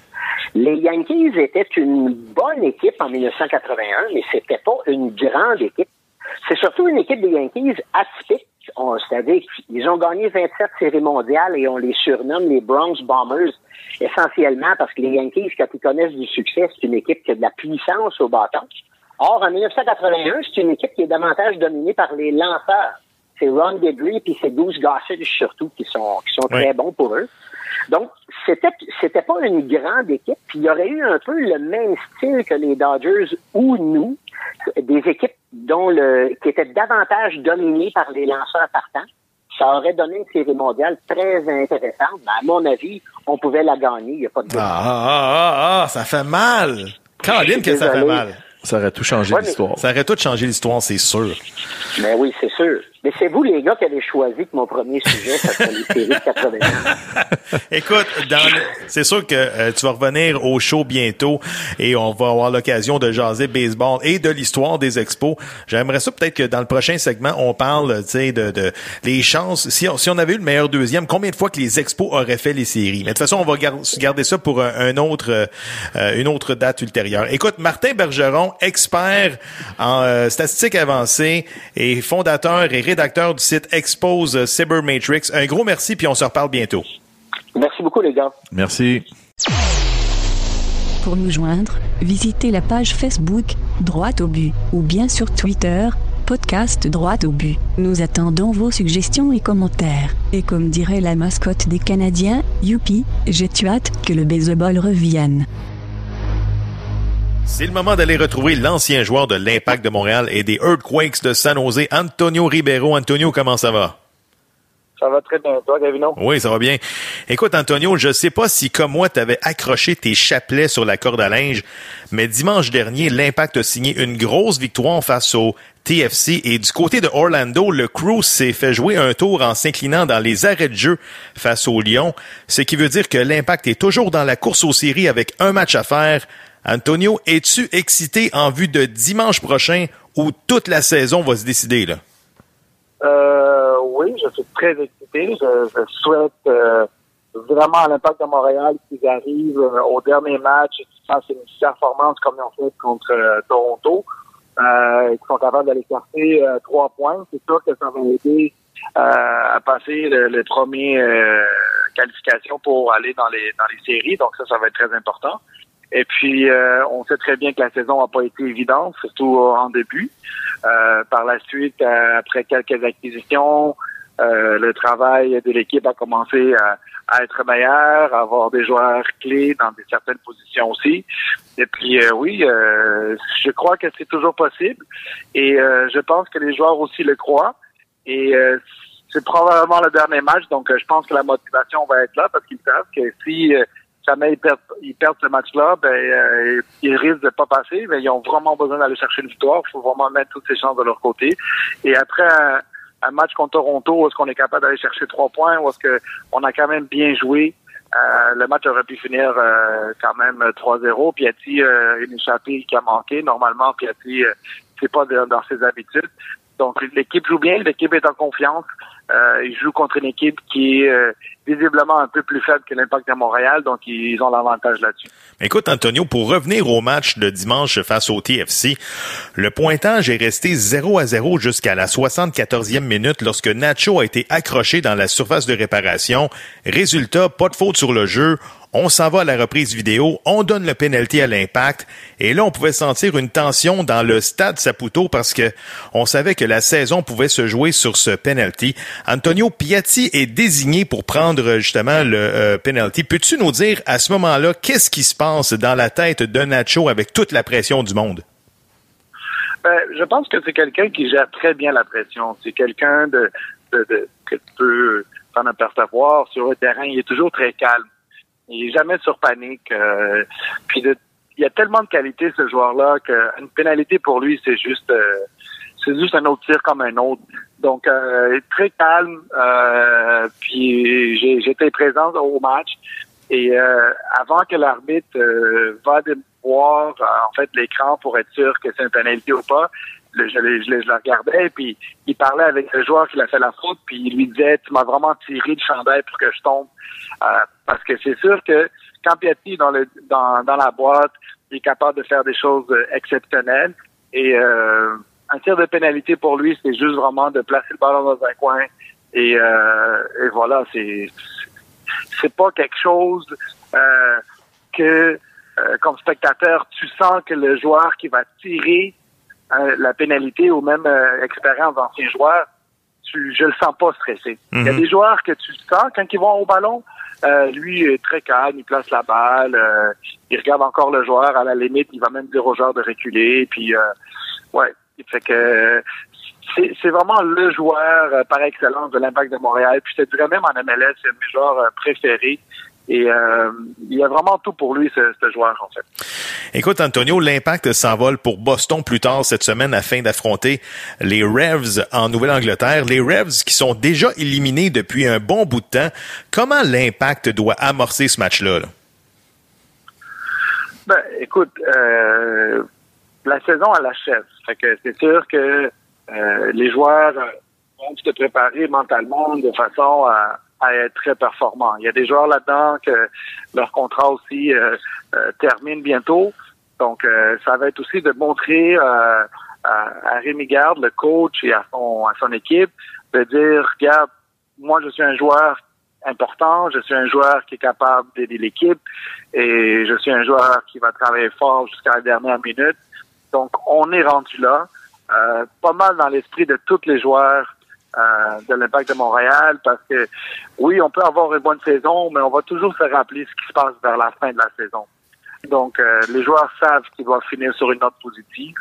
[0.53, 5.88] Les Yankees étaient une bonne équipe en 1981, mais c'était pas une grande équipe.
[6.47, 8.47] C'est surtout une équipe des Yankees atypique.
[9.09, 13.53] C'est-à-dire qu'ils ont gagné 27 séries mondiales et on les surnomme les Bronx Bombers
[13.99, 17.36] essentiellement parce que les Yankees, quand ils connaissent du succès, c'est une équipe qui a
[17.36, 18.59] de la puissance au bâton.
[19.24, 22.95] Or, en 1981, c'est une équipe qui est davantage dominée par les lanceurs.
[23.38, 27.15] C'est Ron Guidry puis c'est Goose Gossage surtout qui sont qui sont très bons pour
[27.15, 27.30] eux.
[27.89, 28.09] Donc,
[28.47, 28.69] c'était
[28.99, 30.39] c'était pas une grande équipe.
[30.47, 34.17] Puis il y aurait eu un peu le même style que les Dodgers ou nous,
[34.76, 39.07] des équipes dont le qui étaient davantage dominées par les lanceurs partants.
[39.59, 42.22] Ça aurait donné une série mondiale très intéressante.
[42.26, 44.13] Ben, à mon avis, on pouvait la gagner.
[44.13, 46.88] Il n'y a pas de ah, ah, ah, ah, ça fait mal.
[47.22, 48.34] Caroline, que ça fait mal?
[48.64, 49.78] Ça aurait tout changé l'histoire.
[49.78, 51.36] Ça aurait tout changé l'histoire, c'est sûr.
[52.01, 52.80] Mais oui, c'est sûr.
[53.04, 55.84] Mais c'est vous, les gars, qui avez choisi que mon premier sujet, ça serait les
[55.86, 56.58] séries de 80
[57.72, 58.06] Écoute,
[58.88, 61.39] c'est sûr que euh, tu vas revenir au show bientôt
[61.80, 65.36] et on va avoir l'occasion de jaser baseball et de l'histoire des expos.
[65.66, 68.72] J'aimerais ça peut-être que dans le prochain segment, on parle, tu sais, de, de
[69.04, 69.70] les chances.
[69.70, 72.10] Si on, si on avait eu le meilleur deuxième, combien de fois que les expos
[72.12, 72.99] auraient fait les séries?
[72.99, 73.58] Mais de toute façon, on va
[73.97, 75.47] garder ça pour un, autre,
[75.95, 77.26] euh, une autre date ultérieure.
[77.32, 79.38] Écoute, Martin Bergeron, expert
[79.80, 81.45] en euh, statistiques avancées
[81.76, 85.31] et fondateur et rédacteur du site Expose Cybermatrix.
[85.33, 86.83] Un gros merci, puis on se reparle bientôt.
[87.55, 88.29] Merci beaucoup, les gars.
[88.51, 89.03] Merci.
[91.03, 95.87] Pour nous joindre, visitez la page Facebook Droite au but ou bien sur Twitter
[96.25, 97.57] podcast Droite au but.
[97.77, 100.15] Nous attendons vos suggestions et commentaires.
[100.31, 105.45] Et comme dirait la mascotte des Canadiens, youpi, j'ai hâte que le baseball revienne.
[107.45, 111.33] C'est le moment d'aller retrouver l'ancien joueur de l'Impact de Montréal et des Earthquakes de
[111.33, 112.95] San Jose, Antonio Ribeiro.
[112.95, 113.97] Antonio, comment ça va?
[114.99, 115.53] Ça va très bien.
[115.65, 116.13] Toi, Gavino?
[116.17, 116.77] Oui, ça va bien.
[117.27, 120.97] Écoute, Antonio, je sais pas si, comme moi, tu avais accroché tes chapelets sur la
[120.97, 121.63] corde à linge,
[122.11, 126.41] mais dimanche dernier, l'Impact a signé une grosse victoire face au TFC.
[126.43, 130.19] Et du côté de Orlando, le Crew s'est fait jouer un tour en s'inclinant dans
[130.19, 130.99] les arrêts de jeu
[131.35, 132.13] face au Lyon,
[132.47, 135.51] ce qui veut dire que l'Impact est toujours dans la course aux séries avec un
[135.51, 136.27] match à faire.
[136.66, 141.86] Antonio, es-tu excité en vue de dimanche prochain où toute la saison va se décider,
[141.86, 141.95] là?
[143.03, 145.36] Euh, oui, je suis très excité.
[145.41, 146.86] Je, souhaite euh,
[147.34, 151.38] vraiment à l'impact de Montréal qu'ils arrivent euh, au dernier match et qu'ils fassent une
[151.59, 154.05] performance comme ils ont fait contre Toronto,
[154.55, 157.26] qu'ils sont capables d'aller chercher trois points.
[157.32, 158.53] C'est sûr que ça va aider
[158.93, 161.01] à passer le, premier
[161.95, 164.18] qualification pour aller dans les dans les séries.
[164.18, 165.39] Donc ça, ça va être très important.
[165.91, 169.37] Et puis, euh, on sait très bien que la saison n'a pas été évidente, surtout
[169.37, 170.09] en début.
[170.65, 173.75] Euh, par la suite, euh, après quelques acquisitions,
[174.19, 179.71] le travail de l'équipe a commencé à, être meilleur, à avoir des joueurs clés dans
[179.71, 181.03] des certaines positions aussi.
[181.57, 184.85] Et puis, oui, je crois que c'est toujours possible.
[185.33, 187.55] Et je pense que les joueurs aussi le croient.
[188.05, 188.35] Et
[189.09, 192.45] c'est probablement le dernier match, donc je pense que la motivation va être là parce
[192.45, 193.55] qu'ils savent que si
[194.06, 198.02] jamais ils perdent, ils perdent ce match-là, ben, euh, ils risquent de pas passer, mais
[198.02, 199.62] ils ont vraiment besoin d'aller chercher une victoire.
[199.68, 201.30] Il faut vraiment mettre toutes ces chances de leur côté.
[201.84, 202.28] Et après
[203.04, 206.43] un, match contre Toronto, est-ce qu'on est capable d'aller chercher trois points, ou est-ce qu'on
[206.43, 207.56] a quand même bien joué?
[207.93, 211.14] Euh, le match aurait pu finir euh, quand même 3-0.
[211.14, 213.22] Piatti, euh, une échappée qui a manqué.
[213.22, 214.24] Normalement, Piatti,
[214.80, 216.10] c'est pas dans ses habitudes.
[216.62, 218.66] Donc l'équipe joue bien, l'équipe est en confiance.
[219.09, 221.12] Euh, ils jouent contre une équipe qui est euh,
[221.47, 225.07] visiblement un peu plus faible que l'Impact de Montréal, donc ils ont l'avantage là-dessus.
[225.41, 228.78] Écoute, Antonio, pour revenir au match de dimanche face au TFC,
[229.34, 234.28] le pointage est resté 0 à 0 jusqu'à la 74e minute lorsque Nacho a été
[234.30, 236.30] accroché dans la surface de réparation.
[236.64, 238.38] Résultat, pas de faute sur le jeu.
[238.74, 241.86] On s'en va à la reprise vidéo, on donne le penalty à l'impact,
[242.22, 245.51] et là on pouvait sentir une tension dans le stade Saputo parce que
[245.93, 248.74] on savait que la saison pouvait se jouer sur ce penalty.
[249.05, 253.03] Antonio Piatti est désigné pour prendre justement le euh, penalty.
[253.03, 256.88] Peux-tu nous dire à ce moment-là qu'est-ce qui se passe dans la tête de Nacho
[256.88, 258.22] avec toute la pression du monde?
[259.65, 262.38] Ben, je pense que c'est quelqu'un qui gère très bien la pression.
[262.41, 263.30] C'est quelqu'un de,
[263.74, 265.03] de, de, que tu peux
[265.36, 266.86] apercevoir sur le terrain.
[266.86, 267.84] Il est toujours très calme.
[268.52, 269.72] Il est jamais sur panique.
[269.72, 270.24] Euh,
[270.68, 270.84] puis
[271.38, 275.26] il y a tellement de qualité ce joueur-là qu'une pénalité pour lui, c'est juste euh,
[275.88, 277.22] juste un autre tir comme un autre.
[277.60, 279.22] Donc, euh, très calme.
[279.36, 282.72] Euh, puis, j'étais présent au match.
[283.30, 285.18] Et avant que l'arbitre
[285.86, 286.02] va
[286.43, 289.72] voir en fait l'écran pour être sûr que c'est une pénalité ou pas,
[290.14, 293.39] le- je, le- je, le- regardais, puis il parlait avec le joueur qui a fait
[293.39, 296.41] la faute, puis il lui disait Tu m'as vraiment tiré le chandail pour que je
[296.41, 296.68] tombe.
[297.24, 297.28] Euh,
[297.66, 298.70] parce que c'est sûr que
[299.05, 301.12] quand Piatti dans le dans, dans la boîte,
[301.49, 303.74] il est capable de faire des choses euh, exceptionnelles.
[304.14, 304.95] Et euh,
[305.30, 308.34] un tir de pénalité pour lui, c'est juste vraiment de placer le ballon dans un
[308.34, 308.59] coin.
[309.14, 311.07] Et, euh, et voilà, c'est
[312.22, 313.26] c'est pas quelque chose
[313.74, 314.20] euh,
[314.78, 315.18] que
[315.59, 318.93] euh, comme spectateur, tu sens que le joueur qui va tirer
[319.60, 322.45] euh, la pénalité ou même euh, expérience d'ancien joueur,
[323.04, 324.38] tu, je le sens pas stressé.
[324.54, 324.80] Il y a Mhm.
[324.80, 326.84] des joueurs que tu sens quand ils vont au ballon,
[327.26, 329.93] euh, lui est très calme, il place la balle, euh,
[330.30, 332.82] il regarde encore le joueur, à la limite, il va même dire au joueur de
[332.82, 333.80] reculer, puis euh,
[334.54, 334.74] ouais,
[335.08, 335.84] fait que
[336.56, 339.82] c'est vraiment le joueur euh, par excellence de l'Impact de Montréal.
[339.84, 342.39] Puis je te dirais même en MLS, c'est mes joueurs euh, préférés.
[342.93, 343.51] Et euh,
[343.89, 345.85] il y a vraiment tout pour lui, ce, ce joueur, en fait.
[346.53, 350.59] Écoute, Antonio, l'impact s'envole pour Boston plus tard cette semaine afin d'affronter
[350.99, 352.83] les Revs en Nouvelle-Angleterre.
[352.83, 355.87] Les Revs qui sont déjà éliminés depuis un bon bout de temps.
[356.31, 358.59] Comment l'impact doit amorcer ce match-là?
[358.59, 358.67] là?
[360.85, 362.61] Ben, écoute, euh,
[363.23, 364.25] la saison achève.
[364.45, 365.71] Fait que c'est sûr que
[366.11, 367.13] euh, les joueurs
[367.79, 371.76] vont se préparer mentalement de façon à, à être très performants.
[371.78, 373.09] Il y a des joueurs là-dedans que
[373.55, 374.78] leur contrat aussi euh,
[375.16, 376.32] euh, termine bientôt.
[376.80, 379.24] Donc, euh, ça va être aussi de montrer euh,
[379.64, 382.72] à, à Rémi Garde, le coach, et à son, à son équipe,
[383.14, 384.09] de dire, regarde,
[384.57, 385.59] moi, je suis un joueur
[386.05, 388.80] important, je suis un joueur qui est capable d'aider l'équipe
[389.34, 392.78] et je suis un joueur qui va travailler fort jusqu'à la dernière minute.
[393.32, 394.68] Donc, on est rendu là,
[395.14, 397.55] euh, pas mal dans l'esprit de tous les joueurs
[397.97, 400.07] euh, de l'Impact de Montréal, parce que
[400.57, 403.47] oui, on peut avoir une bonne saison, mais on va toujours se rappeler ce qui
[403.47, 404.85] se passe vers la fin de la saison.
[405.49, 408.55] Donc, euh, les joueurs savent qu'ils doivent finir sur une note positive.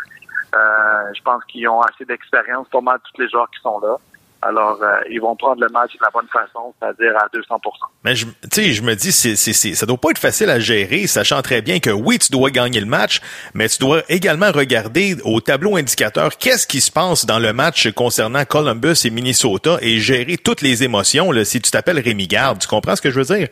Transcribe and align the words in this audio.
Euh, 0.55 1.13
je 1.15 1.23
pense 1.23 1.45
qu'ils 1.45 1.69
ont 1.69 1.81
assez 1.83 2.05
d'expérience, 2.05 2.67
mal 2.83 2.99
tous 3.05 3.21
les 3.21 3.29
joueurs 3.29 3.49
qui 3.51 3.61
sont 3.61 3.79
là. 3.81 3.97
Alors, 4.43 4.83
euh, 4.83 5.01
ils 5.11 5.21
vont 5.21 5.37
prendre 5.37 5.61
le 5.61 5.69
match 5.69 5.93
de 5.93 5.99
la 6.03 6.11
bonne 6.11 6.27
façon, 6.29 6.73
c'est-à-dire 6.79 7.15
à 7.17 7.27
200% 7.29 7.61
Mais 8.05 8.15
je, 8.15 8.25
tu 8.25 8.49
sais, 8.51 8.73
je 8.73 8.83
me 8.83 8.95
dis, 8.95 9.13
c'est, 9.13 9.37
c'est, 9.37 9.53
c'est, 9.53 9.75
ça 9.75 9.85
doit 9.85 9.99
pas 9.99 10.11
être 10.11 10.19
facile 10.19 10.49
à 10.49 10.59
gérer, 10.59 11.07
sachant 11.07 11.43
très 11.43 11.61
bien 11.61 11.79
que 11.79 11.91
oui, 11.91 12.19
tu 12.19 12.33
dois 12.33 12.51
gagner 12.51 12.81
le 12.81 12.87
match, 12.87 13.21
mais 13.53 13.69
tu 13.69 13.79
dois 13.79 14.03
également 14.09 14.51
regarder 14.51 15.17
au 15.25 15.41
tableau 15.41 15.77
indicateur 15.77 16.39
qu'est-ce 16.39 16.67
qui 16.67 16.81
se 16.81 16.91
passe 16.91 17.27
dans 17.27 17.39
le 17.39 17.53
match 17.53 17.91
concernant 17.93 18.47
Columbus 18.47 19.05
et 19.05 19.11
Minnesota 19.11 19.77
et 19.83 19.99
gérer 19.99 20.39
toutes 20.39 20.63
les 20.63 20.85
émotions. 20.85 21.33
Là, 21.33 21.45
si 21.45 21.61
tu 21.61 21.71
t'appelles 21.71 22.01
Rémi 22.01 22.27
Garde, 22.27 22.61
tu 22.61 22.69
comprends 22.69 22.97
ce 22.97 23.03
que 23.03 23.11
je 23.11 23.21
veux 23.21 23.37
dire? 23.37 23.49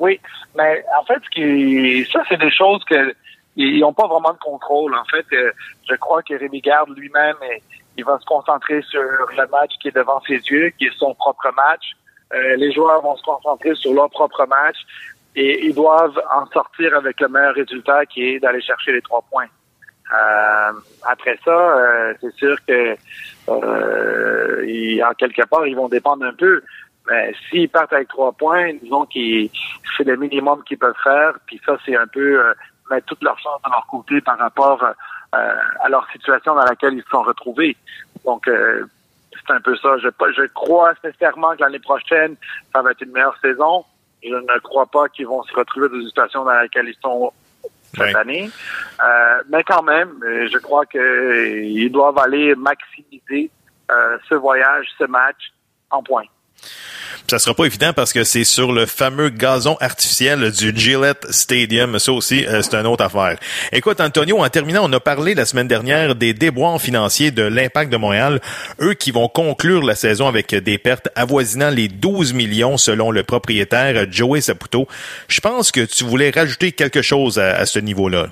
Oui, 0.00 0.20
mais 0.56 0.84
en 1.00 1.04
fait, 1.04 1.20
ce 1.24 1.30
qui, 1.30 2.10
ça, 2.10 2.24
c'est 2.28 2.40
des 2.40 2.50
choses 2.50 2.82
que 2.84 3.14
ils 3.58 3.80
n'ont 3.80 3.92
pas 3.92 4.06
vraiment 4.06 4.32
de 4.32 4.38
contrôle. 4.38 4.94
En 4.94 5.04
fait, 5.04 5.26
euh, 5.32 5.50
je 5.90 5.96
crois 5.96 6.22
que 6.22 6.32
Rémi 6.34 6.60
Garde 6.60 6.96
lui-même, 6.96 7.34
eh, 7.42 7.60
il 7.98 8.04
va 8.04 8.18
se 8.18 8.24
concentrer 8.24 8.80
sur 8.82 9.02
le 9.02 9.46
match 9.50 9.72
qui 9.80 9.88
est 9.88 9.96
devant 9.96 10.20
ses 10.26 10.36
yeux, 10.36 10.70
qui 10.78 10.86
est 10.86 10.96
son 10.98 11.14
propre 11.14 11.50
match. 11.56 11.92
Euh, 12.32 12.56
les 12.56 12.72
joueurs 12.72 13.02
vont 13.02 13.16
se 13.16 13.22
concentrer 13.22 13.74
sur 13.74 13.92
leur 13.92 14.08
propre 14.10 14.46
match 14.46 14.76
et 15.34 15.66
ils 15.66 15.74
doivent 15.74 16.20
en 16.34 16.46
sortir 16.46 16.96
avec 16.96 17.20
le 17.20 17.28
meilleur 17.28 17.54
résultat 17.54 18.06
qui 18.06 18.22
est 18.34 18.38
d'aller 18.38 18.60
chercher 18.62 18.92
les 18.92 19.02
trois 19.02 19.22
points. 19.30 19.46
Euh, 20.12 20.72
après 21.06 21.38
ça, 21.44 21.50
euh, 21.50 22.14
c'est 22.20 22.32
sûr 22.34 22.56
que 22.66 22.96
euh, 23.48 24.64
ils- 24.66 25.02
en 25.04 25.12
quelque 25.14 25.44
part, 25.46 25.66
ils 25.66 25.76
vont 25.76 25.88
dépendre 25.88 26.24
un 26.24 26.32
peu. 26.32 26.62
Mais 27.10 27.34
s'ils 27.48 27.68
partent 27.68 27.92
avec 27.94 28.08
trois 28.08 28.32
points, 28.32 28.74
disons 28.82 29.06
que 29.06 29.48
c'est 29.96 30.04
le 30.04 30.16
minimum 30.16 30.62
qu'ils 30.64 30.78
peuvent 30.78 30.94
faire. 31.02 31.32
Puis 31.46 31.60
ça, 31.64 31.76
c'est 31.84 31.96
un 31.96 32.06
peu 32.06 32.40
euh, 32.44 32.52
mettre 32.90 33.06
toute 33.06 33.22
leur 33.22 33.38
chance 33.38 33.60
de 33.64 33.70
leur 33.70 33.86
côté 33.86 34.20
par 34.20 34.38
rapport 34.38 34.82
euh, 34.82 34.92
à 35.32 35.88
leur 35.88 36.08
situation 36.10 36.54
dans 36.54 36.64
laquelle 36.64 36.94
ils 36.94 37.02
se 37.02 37.10
sont 37.10 37.22
retrouvés. 37.22 37.76
Donc, 38.24 38.48
euh, 38.48 38.86
c'est 39.32 39.52
un 39.52 39.60
peu 39.60 39.76
ça. 39.76 39.98
Je, 39.98 40.08
je 40.36 40.46
crois 40.54 40.92
sincèrement 41.02 41.54
que 41.54 41.62
l'année 41.62 41.78
prochaine, 41.78 42.36
ça 42.72 42.82
va 42.82 42.92
être 42.92 43.02
une 43.02 43.12
meilleure 43.12 43.38
saison. 43.40 43.84
Je 44.22 44.34
ne 44.34 44.58
crois 44.60 44.86
pas 44.86 45.08
qu'ils 45.08 45.26
vont 45.26 45.42
se 45.44 45.54
retrouver 45.54 45.88
dans 45.88 45.96
une 45.96 46.08
situation 46.08 46.44
dans 46.44 46.52
laquelle 46.52 46.88
ils 46.88 46.98
sont 47.02 47.32
cette 47.94 48.16
année. 48.16 48.50
Euh, 49.02 49.42
mais 49.48 49.62
quand 49.64 49.82
même, 49.82 50.20
euh, 50.24 50.48
je 50.52 50.58
crois 50.58 50.84
qu'ils 50.86 51.90
doivent 51.90 52.18
aller 52.18 52.54
maximiser 52.54 53.50
euh, 53.90 54.18
ce 54.28 54.34
voyage, 54.34 54.86
ce 54.98 55.04
match 55.04 55.52
en 55.90 56.02
points. 56.02 56.26
Ça 57.30 57.38
sera 57.38 57.54
pas 57.54 57.66
évident 57.66 57.92
parce 57.92 58.14
que 58.14 58.24
c'est 58.24 58.44
sur 58.44 58.72
le 58.72 58.86
fameux 58.86 59.28
gazon 59.28 59.76
artificiel 59.80 60.50
du 60.50 60.74
Gillette 60.74 61.26
Stadium. 61.30 61.98
Ça 61.98 62.12
aussi, 62.12 62.46
euh, 62.46 62.62
c'est 62.62 62.74
une 62.74 62.86
autre 62.86 63.04
affaire. 63.04 63.36
Écoute, 63.70 64.00
Antonio, 64.00 64.38
en 64.38 64.48
terminant, 64.48 64.88
on 64.88 64.92
a 64.94 65.00
parlé 65.00 65.34
la 65.34 65.44
semaine 65.44 65.68
dernière 65.68 66.14
des 66.14 66.32
déboires 66.32 66.80
financiers 66.80 67.30
de 67.30 67.42
l'Impact 67.42 67.92
de 67.92 67.98
Montréal. 67.98 68.40
Eux 68.80 68.94
qui 68.94 69.10
vont 69.10 69.28
conclure 69.28 69.84
la 69.84 69.94
saison 69.94 70.26
avec 70.26 70.54
des 70.54 70.78
pertes 70.78 71.10
avoisinant 71.16 71.68
les 71.68 71.88
12 71.88 72.32
millions 72.32 72.78
selon 72.78 73.10
le 73.10 73.22
propriétaire 73.24 74.10
Joey 74.10 74.40
Saputo. 74.40 74.88
Je 75.28 75.40
pense 75.42 75.70
que 75.70 75.84
tu 75.84 76.04
voulais 76.04 76.30
rajouter 76.30 76.72
quelque 76.72 77.02
chose 77.02 77.38
à, 77.38 77.66
ce 77.66 77.78
niveau-là. 77.78 78.28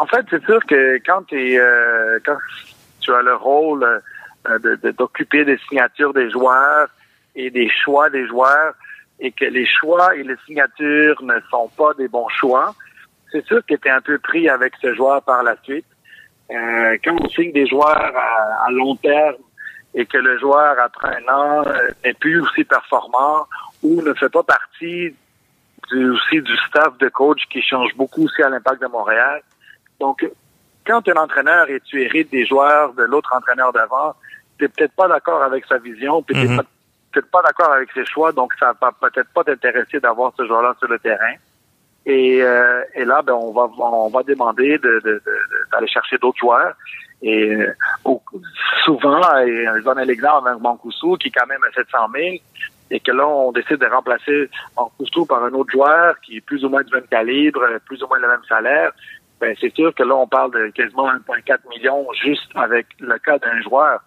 En 0.00 0.06
fait, 0.06 0.24
c'est 0.30 0.42
sûr 0.46 0.60
que 0.66 0.98
quand, 1.04 1.30
euh, 1.34 2.18
quand 2.24 2.38
tu 3.00 3.12
as 3.12 3.20
le 3.20 3.34
rôle 3.34 4.00
euh, 4.48 4.92
d'occuper 4.98 5.44
des 5.44 5.58
signatures 5.68 6.14
des 6.14 6.30
joueurs 6.30 6.88
et 7.34 7.50
des 7.50 7.68
choix 7.68 8.08
des 8.10 8.26
joueurs 8.26 8.74
et 9.20 9.32
que 9.32 9.44
les 9.44 9.66
choix 9.66 10.16
et 10.16 10.22
les 10.22 10.36
signatures 10.46 11.22
ne 11.22 11.38
sont 11.50 11.68
pas 11.76 11.92
des 11.94 12.08
bons 12.08 12.28
choix, 12.28 12.74
c'est 13.30 13.44
sûr 13.44 13.60
tu 13.66 13.74
es 13.74 13.90
un 13.90 14.00
peu 14.00 14.18
pris 14.18 14.48
avec 14.48 14.74
ce 14.80 14.94
joueur 14.94 15.22
par 15.22 15.42
la 15.42 15.56
suite. 15.62 15.86
Euh, 16.50 16.96
quand 17.04 17.16
on 17.20 17.28
signe 17.28 17.52
des 17.52 17.66
joueurs 17.66 18.12
à, 18.16 18.70
long 18.70 18.96
terme 18.96 19.36
et 19.94 20.06
que 20.06 20.16
le 20.16 20.38
joueur, 20.38 20.76
après 20.80 21.16
un 21.16 21.32
an, 21.32 21.64
euh, 21.66 21.88
n'est 22.04 22.14
plus 22.14 22.40
aussi 22.40 22.64
performant 22.64 23.46
ou 23.82 24.02
ne 24.02 24.14
fait 24.14 24.28
pas 24.28 24.42
partie 24.42 25.14
du, 25.90 26.10
aussi 26.10 26.40
du 26.42 26.56
staff 26.68 26.96
de 26.98 27.08
coach 27.08 27.42
qui 27.50 27.62
change 27.62 27.94
beaucoup 27.96 28.24
aussi 28.24 28.42
à 28.42 28.48
l'impact 28.48 28.82
de 28.82 28.88
Montréal. 28.88 29.42
Donc, 30.00 30.26
quand 30.86 31.02
tu 31.02 31.10
es 31.10 31.16
un 31.16 31.22
entraîneur 31.22 31.68
et 31.68 31.80
tu 31.80 32.02
hérites 32.02 32.30
des 32.30 32.46
joueurs 32.46 32.94
de 32.94 33.02
l'autre 33.04 33.32
entraîneur 33.36 33.72
d'avant, 33.72 34.14
tu 34.60 34.68
peut-être 34.68 34.94
pas 34.94 35.08
d'accord 35.08 35.42
avec 35.42 35.64
sa 35.66 35.78
vision, 35.78 36.22
puis 36.22 36.34
tu 36.34 36.48
Mhm. 36.48 36.60
peut-être 37.12 37.30
pas 37.30 37.42
d'accord 37.42 37.72
avec 37.72 37.90
ses 37.92 38.04
choix, 38.06 38.32
donc 38.32 38.52
ça 38.58 38.72
va 38.80 38.92
peut-être 39.00 39.30
pas 39.32 39.42
t'intéresser 39.44 39.98
d'avoir 40.00 40.32
ce 40.36 40.46
joueur-là 40.46 40.74
sur 40.78 40.88
le 40.88 40.98
terrain. 40.98 41.34
Et, 42.06 42.42
euh, 42.42 42.82
et 42.94 43.04
là, 43.04 43.20
ben, 43.22 43.34
on 43.34 43.52
va 43.52 43.68
on 43.78 44.08
va 44.08 44.22
demander 44.22 44.78
de, 44.78 44.88
de- 44.88 45.00
de- 45.04 45.10
de- 45.10 45.70
d'aller 45.72 45.88
chercher 45.88 46.16
d'autres 46.18 46.38
joueurs. 46.38 46.72
Et 47.22 47.54
euh, 47.54 47.74
au- 48.04 48.22
souvent, 48.84 49.20
et 49.38 49.66
je 49.76 49.82
donne 49.84 50.00
l'exemple 50.00 50.48
avec 50.48 50.60
Mancuso, 50.62 51.16
qui 51.16 51.28
est 51.28 51.30
quand 51.32 51.46
même 51.46 51.62
à 51.64 51.72
700 51.72 52.08
000, 52.14 52.36
et 52.90 53.00
que 53.00 53.12
là, 53.12 53.26
on 53.28 53.52
décide 53.52 53.76
de 53.76 53.86
remplacer 53.86 54.48
Mancuso 54.76 55.26
par 55.26 55.44
un 55.44 55.52
autre 55.52 55.70
joueur 55.72 56.18
qui 56.20 56.38
est 56.38 56.40
plus 56.40 56.64
ou 56.64 56.70
moins 56.70 56.82
du 56.82 56.92
même 56.94 57.06
calibre, 57.08 57.60
plus 57.84 58.02
ou 58.02 58.06
moins 58.08 58.18
le 58.18 58.28
même 58.28 58.44
salaire. 58.48 58.92
ben 59.40 59.54
c'est 59.60 59.74
sûr 59.74 59.94
que 59.94 60.02
là, 60.02 60.14
on 60.16 60.26
parle 60.26 60.52
de 60.52 60.68
quasiment 60.68 61.08
1,4 61.10 61.60
million 61.70 62.06
juste 62.22 62.50
avec 62.54 62.86
le 62.98 63.18
cas 63.18 63.38
d'un 63.38 63.60
joueur. 63.62 64.00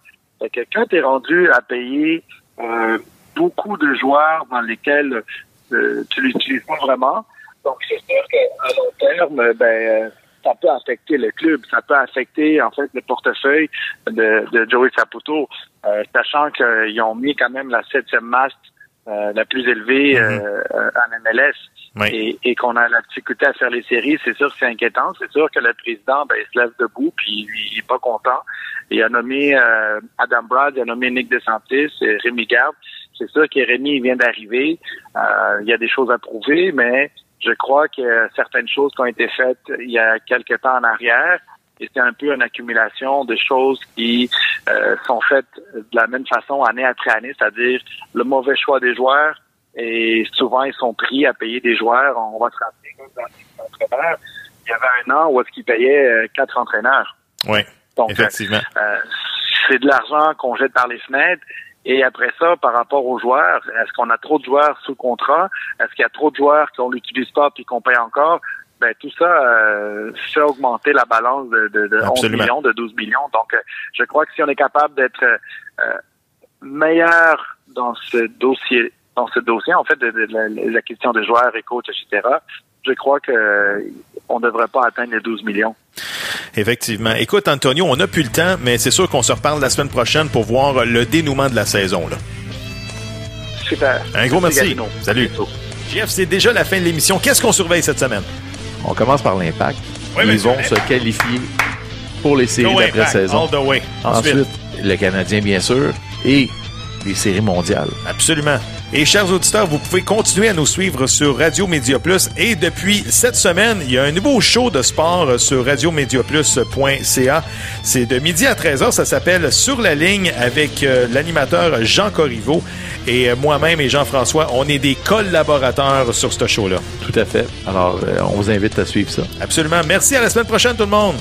Que 0.52 0.62
quand 0.74 0.86
tu 0.88 0.98
es 0.98 1.02
rendu 1.02 1.50
à 1.52 1.62
payer 1.62 2.24
euh, 2.60 2.98
beaucoup 3.36 3.78
de 3.78 3.94
joueurs 3.96 4.46
dans 4.50 4.62
lesquels 4.62 5.24
euh, 5.72 6.04
tu 6.10 6.22
l'utilises 6.22 6.64
pas 6.66 6.76
vraiment, 6.76 7.26
donc 7.64 7.78
c'est 7.88 8.00
sûr 8.00 8.24
qu'à 8.30 8.68
long 8.76 8.92
terme, 9.00 9.54
ben 9.54 10.12
ça 10.44 10.54
peut 10.62 10.70
affecter 10.70 11.18
le 11.18 11.32
club, 11.32 11.62
ça 11.72 11.82
peut 11.82 11.96
affecter 11.96 12.62
en 12.62 12.72
fait 12.72 12.90
le 12.94 13.02
portefeuille 13.02 13.70
de, 14.08 14.68
Joey 14.70 14.90
Saputo, 14.96 15.48
euh, 15.86 16.04
sachant 16.14 16.52
qu'ils 16.52 17.02
ont 17.02 17.16
mis 17.16 17.36
quand 17.36 17.50
même 17.50 17.70
la 17.70 17.82
septième 17.84 18.26
masse 18.26 18.54
euh, 19.08 19.34
la 19.34 19.46
plus 19.46 19.68
élevée 19.68 20.14
Mhm. 20.20 20.42
euh, 20.74 20.90
en 20.96 21.20
MLS 21.24 21.56
Oui. 21.98 22.08
et, 22.44 22.50
et 22.52 22.56
qu'on 22.56 22.76
a 22.76 22.88
la 22.88 23.02
difficulté 23.02 23.46
à 23.46 23.54
faire 23.54 23.70
les 23.70 23.84
séries, 23.84 24.18
c'est 24.24 24.36
sûr 24.36 24.48
que 24.52 24.58
c'est 24.60 24.66
inquiétant. 24.66 25.14
C'est 25.20 25.32
sûr 25.32 25.50
que 25.52 25.60
le 25.60 25.74
président, 25.74 26.26
ben, 26.26 26.36
il 26.40 26.46
se 26.54 26.60
lève 26.60 26.72
debout 26.80 27.12
puis 27.18 27.48
il 27.74 27.80
est 27.80 27.88
pas 27.88 28.00
content. 28.00 28.40
Il 28.90 29.02
a 29.04 29.10
nommé 29.10 29.56
euh, 29.56 30.00
Adam 30.18 30.44
Brad, 30.44 30.74
il 30.78 30.82
a 30.82 30.86
nommé 30.86 31.10
Nick 31.12 31.30
DeSantis 31.30 31.92
et 32.02 32.18
Rémi 32.24 32.46
Garde. 32.46 32.76
C'est 33.18 33.30
sûr 33.30 33.44
que 33.50 33.60
Rémi 33.66 33.98
il 33.98 34.02
vient 34.04 34.16
d'arriver. 34.16 34.80
Euh, 35.16 35.60
il 35.62 35.68
y 35.68 35.74
a 35.74 35.78
des 35.78 35.90
choses 35.90 36.10
à 36.12 36.18
prouver, 36.18 36.72
mais 36.72 37.12
je 37.40 37.52
crois 37.52 37.88
que 37.90 38.28
certaines 38.36 38.68
choses 38.70 38.92
qui 38.96 39.02
ont 39.02 39.06
été 39.06 39.28
faites 39.30 39.60
il 39.80 39.92
y 39.92 40.00
a 40.00 40.18
quelques 40.20 40.60
temps 40.62 40.78
en 40.78 40.84
arrière, 40.84 41.40
et 41.80 41.90
c'est 41.94 42.00
un 42.00 42.14
peu 42.14 42.34
une 42.34 42.42
accumulation 42.42 43.26
de 43.26 43.36
choses 43.36 43.80
qui 43.96 44.30
euh, 44.70 44.96
sont 45.06 45.20
faites 45.22 45.46
de 45.76 45.86
la 45.94 46.08
même 46.08 46.26
façon 46.28 46.64
année 46.64 46.86
après 46.86 47.12
année, 47.12 47.34
c'est-à-dire 47.38 47.82
le 48.14 48.24
mauvais 48.24 48.56
choix 48.56 48.80
des 48.80 48.96
joueurs, 48.96 49.42
et 49.76 50.26
souvent 50.34 50.64
ils 50.64 50.74
sont 50.74 50.94
pris 50.94 51.26
à 51.26 51.34
payer 51.34 51.60
des 51.60 51.76
joueurs. 51.76 52.18
On 52.18 52.40
va 52.44 52.50
se 52.52 52.58
rappeler 52.58 52.92
dans 53.16 53.66
entraîneurs, 53.66 54.18
il 54.66 54.70
y 54.70 54.74
avait 54.74 54.88
un 55.08 55.16
an 55.16 55.30
où 55.30 55.42
est-ce 55.42 55.50
qu'ils 55.52 55.66
payaient 55.66 56.06
euh, 56.06 56.28
quatre 56.34 56.58
entraîneurs. 56.58 57.16
Oui, 57.48 57.60
Donc, 57.98 58.12
effectivement. 58.12 58.62
euh, 58.78 58.98
c'est 59.68 59.80
de 59.80 59.88
l'argent 59.88 60.34
qu'on 60.38 60.56
jette 60.56 60.74
par 60.74 60.88
les 60.88 61.00
fenêtres. 61.00 61.44
Et 61.86 62.02
après 62.02 62.30
ça, 62.40 62.56
par 62.62 62.74
rapport 62.74 63.06
aux 63.06 63.20
joueurs, 63.20 63.62
est-ce 63.82 63.92
qu'on 63.92 64.10
a 64.10 64.18
trop 64.18 64.40
de 64.40 64.46
joueurs 64.46 64.80
sous 64.86 64.96
contrat? 64.96 65.50
Est-ce 65.82 65.90
qu'il 65.96 66.04
y 66.04 66.06
a 66.06 66.10
trop 66.10 66.32
de 66.32 66.38
joueurs 66.38 66.72
qu'on 66.78 66.90
l'utilise 66.90 67.30
pas 67.32 67.50
puis 67.52 67.66
qu'on 67.66 67.82
paye 67.82 67.98
encore? 67.98 68.40
Ben, 68.82 68.94
tout 69.00 69.10
ça 69.18 69.26
euh, 69.26 70.12
fait 70.34 70.42
augmenter 70.42 70.92
la 70.94 71.06
balance 71.06 71.50
de, 71.50 71.70
de, 71.70 71.88
de 71.88 71.98
11 71.98 72.04
Absolument. 72.10 72.44
millions, 72.44 72.62
de 72.62 72.72
12 72.74 72.96
millions. 72.96 73.30
Donc, 73.34 73.54
euh, 73.54 73.58
je 73.94 74.04
crois 74.04 74.26
que 74.26 74.34
si 74.34 74.44
on 74.44 74.48
est 74.48 74.56
capable 74.56 74.96
d'être 74.96 75.24
euh, 75.24 75.94
meilleur 76.62 77.58
dans 77.70 77.96
ce 77.96 78.28
dossier, 78.40 78.92
dans 79.16 79.28
ce 79.28 79.40
dossier, 79.40 79.74
en 79.74 79.84
fait, 79.84 79.98
de, 80.00 80.12
de 80.12 80.28
la, 80.32 80.72
la 80.72 80.82
question 80.82 81.12
de 81.14 81.24
joueurs 81.24 81.56
et 81.56 81.64
coachs, 81.64 81.88
etc., 81.90 82.28
je 82.86 82.92
crois 82.94 83.20
que 83.22 83.86
on 84.28 84.40
ne 84.40 84.46
devrait 84.46 84.68
pas 84.68 84.86
atteindre 84.88 85.14
les 85.14 85.22
12 85.22 85.44
millions. 85.44 85.76
Effectivement. 86.56 87.14
Écoute, 87.14 87.48
Antonio, 87.48 87.86
on 87.88 87.96
n'a 87.96 88.08
plus 88.08 88.24
le 88.24 88.30
temps, 88.30 88.56
mais 88.62 88.78
c'est 88.78 88.92
sûr 88.92 89.10
qu'on 89.10 89.22
se 89.22 89.32
reparle 89.32 89.62
la 89.62 89.70
semaine 89.70 89.90
prochaine 89.90 90.30
pour 90.30 90.44
voir 90.44 90.84
le 90.86 91.06
dénouement 91.06 91.50
de 91.50 91.56
la 91.56 91.66
saison. 91.66 92.08
Là. 92.10 92.18
Super. 93.64 94.02
Un 94.16 94.28
gros 94.28 94.42
merci. 94.42 94.76
Salut. 95.02 95.30
Jeff, 95.90 96.10
c'est 96.10 96.26
déjà 96.26 96.52
la 96.52 96.66
fin 96.66 96.80
de 96.80 96.86
l'émission. 96.86 97.20
Qu'est-ce 97.20 97.42
qu'on 97.42 97.52
surveille 97.52 97.84
cette 97.84 98.00
semaine? 98.00 98.24
On 98.86 98.94
commence 98.94 99.22
par 99.22 99.36
l'impact. 99.38 99.78
Oui, 100.18 100.24
Ils 100.28 100.40
vont 100.40 100.56
se 100.64 100.76
qualifier 100.88 101.40
pour 102.22 102.38
les 102.38 102.48
séries 102.48 102.76
d'après-saison. 102.76 103.50
Ensuite, 104.04 104.48
le 104.84 104.96
Canadien, 104.96 105.40
bien 105.42 105.60
sûr, 105.60 105.92
et 106.26 106.50
les 107.06 107.16
séries 107.16 107.42
mondiales. 107.42 107.90
Absolument. 108.08 108.58
Et 108.96 109.06
chers 109.06 109.32
auditeurs, 109.32 109.66
vous 109.66 109.80
pouvez 109.80 110.04
continuer 110.04 110.50
à 110.50 110.54
nous 110.54 110.68
suivre 110.68 111.08
sur 111.08 111.40
Radio 111.40 111.66
Média 111.66 111.98
Plus. 111.98 112.30
Et 112.38 112.56
depuis 112.56 113.04
cette 113.10 113.36
semaine, 113.36 113.80
il 113.86 113.94
y 113.94 113.98
a 113.98 114.04
un 114.04 114.12
nouveau 114.12 114.40
show 114.40 114.70
de 114.70 114.84
sport 114.84 115.40
sur 115.40 115.66
radiomediaplus.ca. 115.66 117.44
C'est 117.82 118.06
de 118.06 118.20
midi 118.20 118.46
à 118.46 118.54
13h. 118.54 118.92
Ça 118.92 119.06
s'appelle 119.06 119.52
Sur 119.52 119.82
la 119.82 119.96
ligne 119.96 120.32
avec 120.38 120.84
euh, 120.84 121.08
l'animateur 121.12 121.84
Jean 121.84 122.12
Corriveau. 122.12 122.62
Et 123.08 123.32
euh, 123.32 123.36
moi-même 123.36 123.82
et 123.82 123.90
Jean-François, 123.90 124.50
on 124.54 124.68
est 124.68 124.80
des 124.80 124.96
collaborateurs 124.96 126.14
sur 126.14 126.32
ce 126.32 126.46
show-là. 126.46 126.78
Tout 127.02 127.18
à 127.20 127.26
fait. 127.26 127.48
Alors, 127.66 128.00
euh, 128.08 128.20
on 128.22 128.36
vous 128.38 128.52
invite 128.52 128.78
à 128.78 128.86
suivre 128.86 129.10
ça. 129.10 129.24
Absolument. 129.42 129.82
Merci. 129.88 130.16
À 130.16 130.22
la 130.22 130.30
semaine 130.30 130.46
prochaine, 130.46 130.76
tout 130.76 130.84
le 130.84 130.90
monde. 130.90 131.16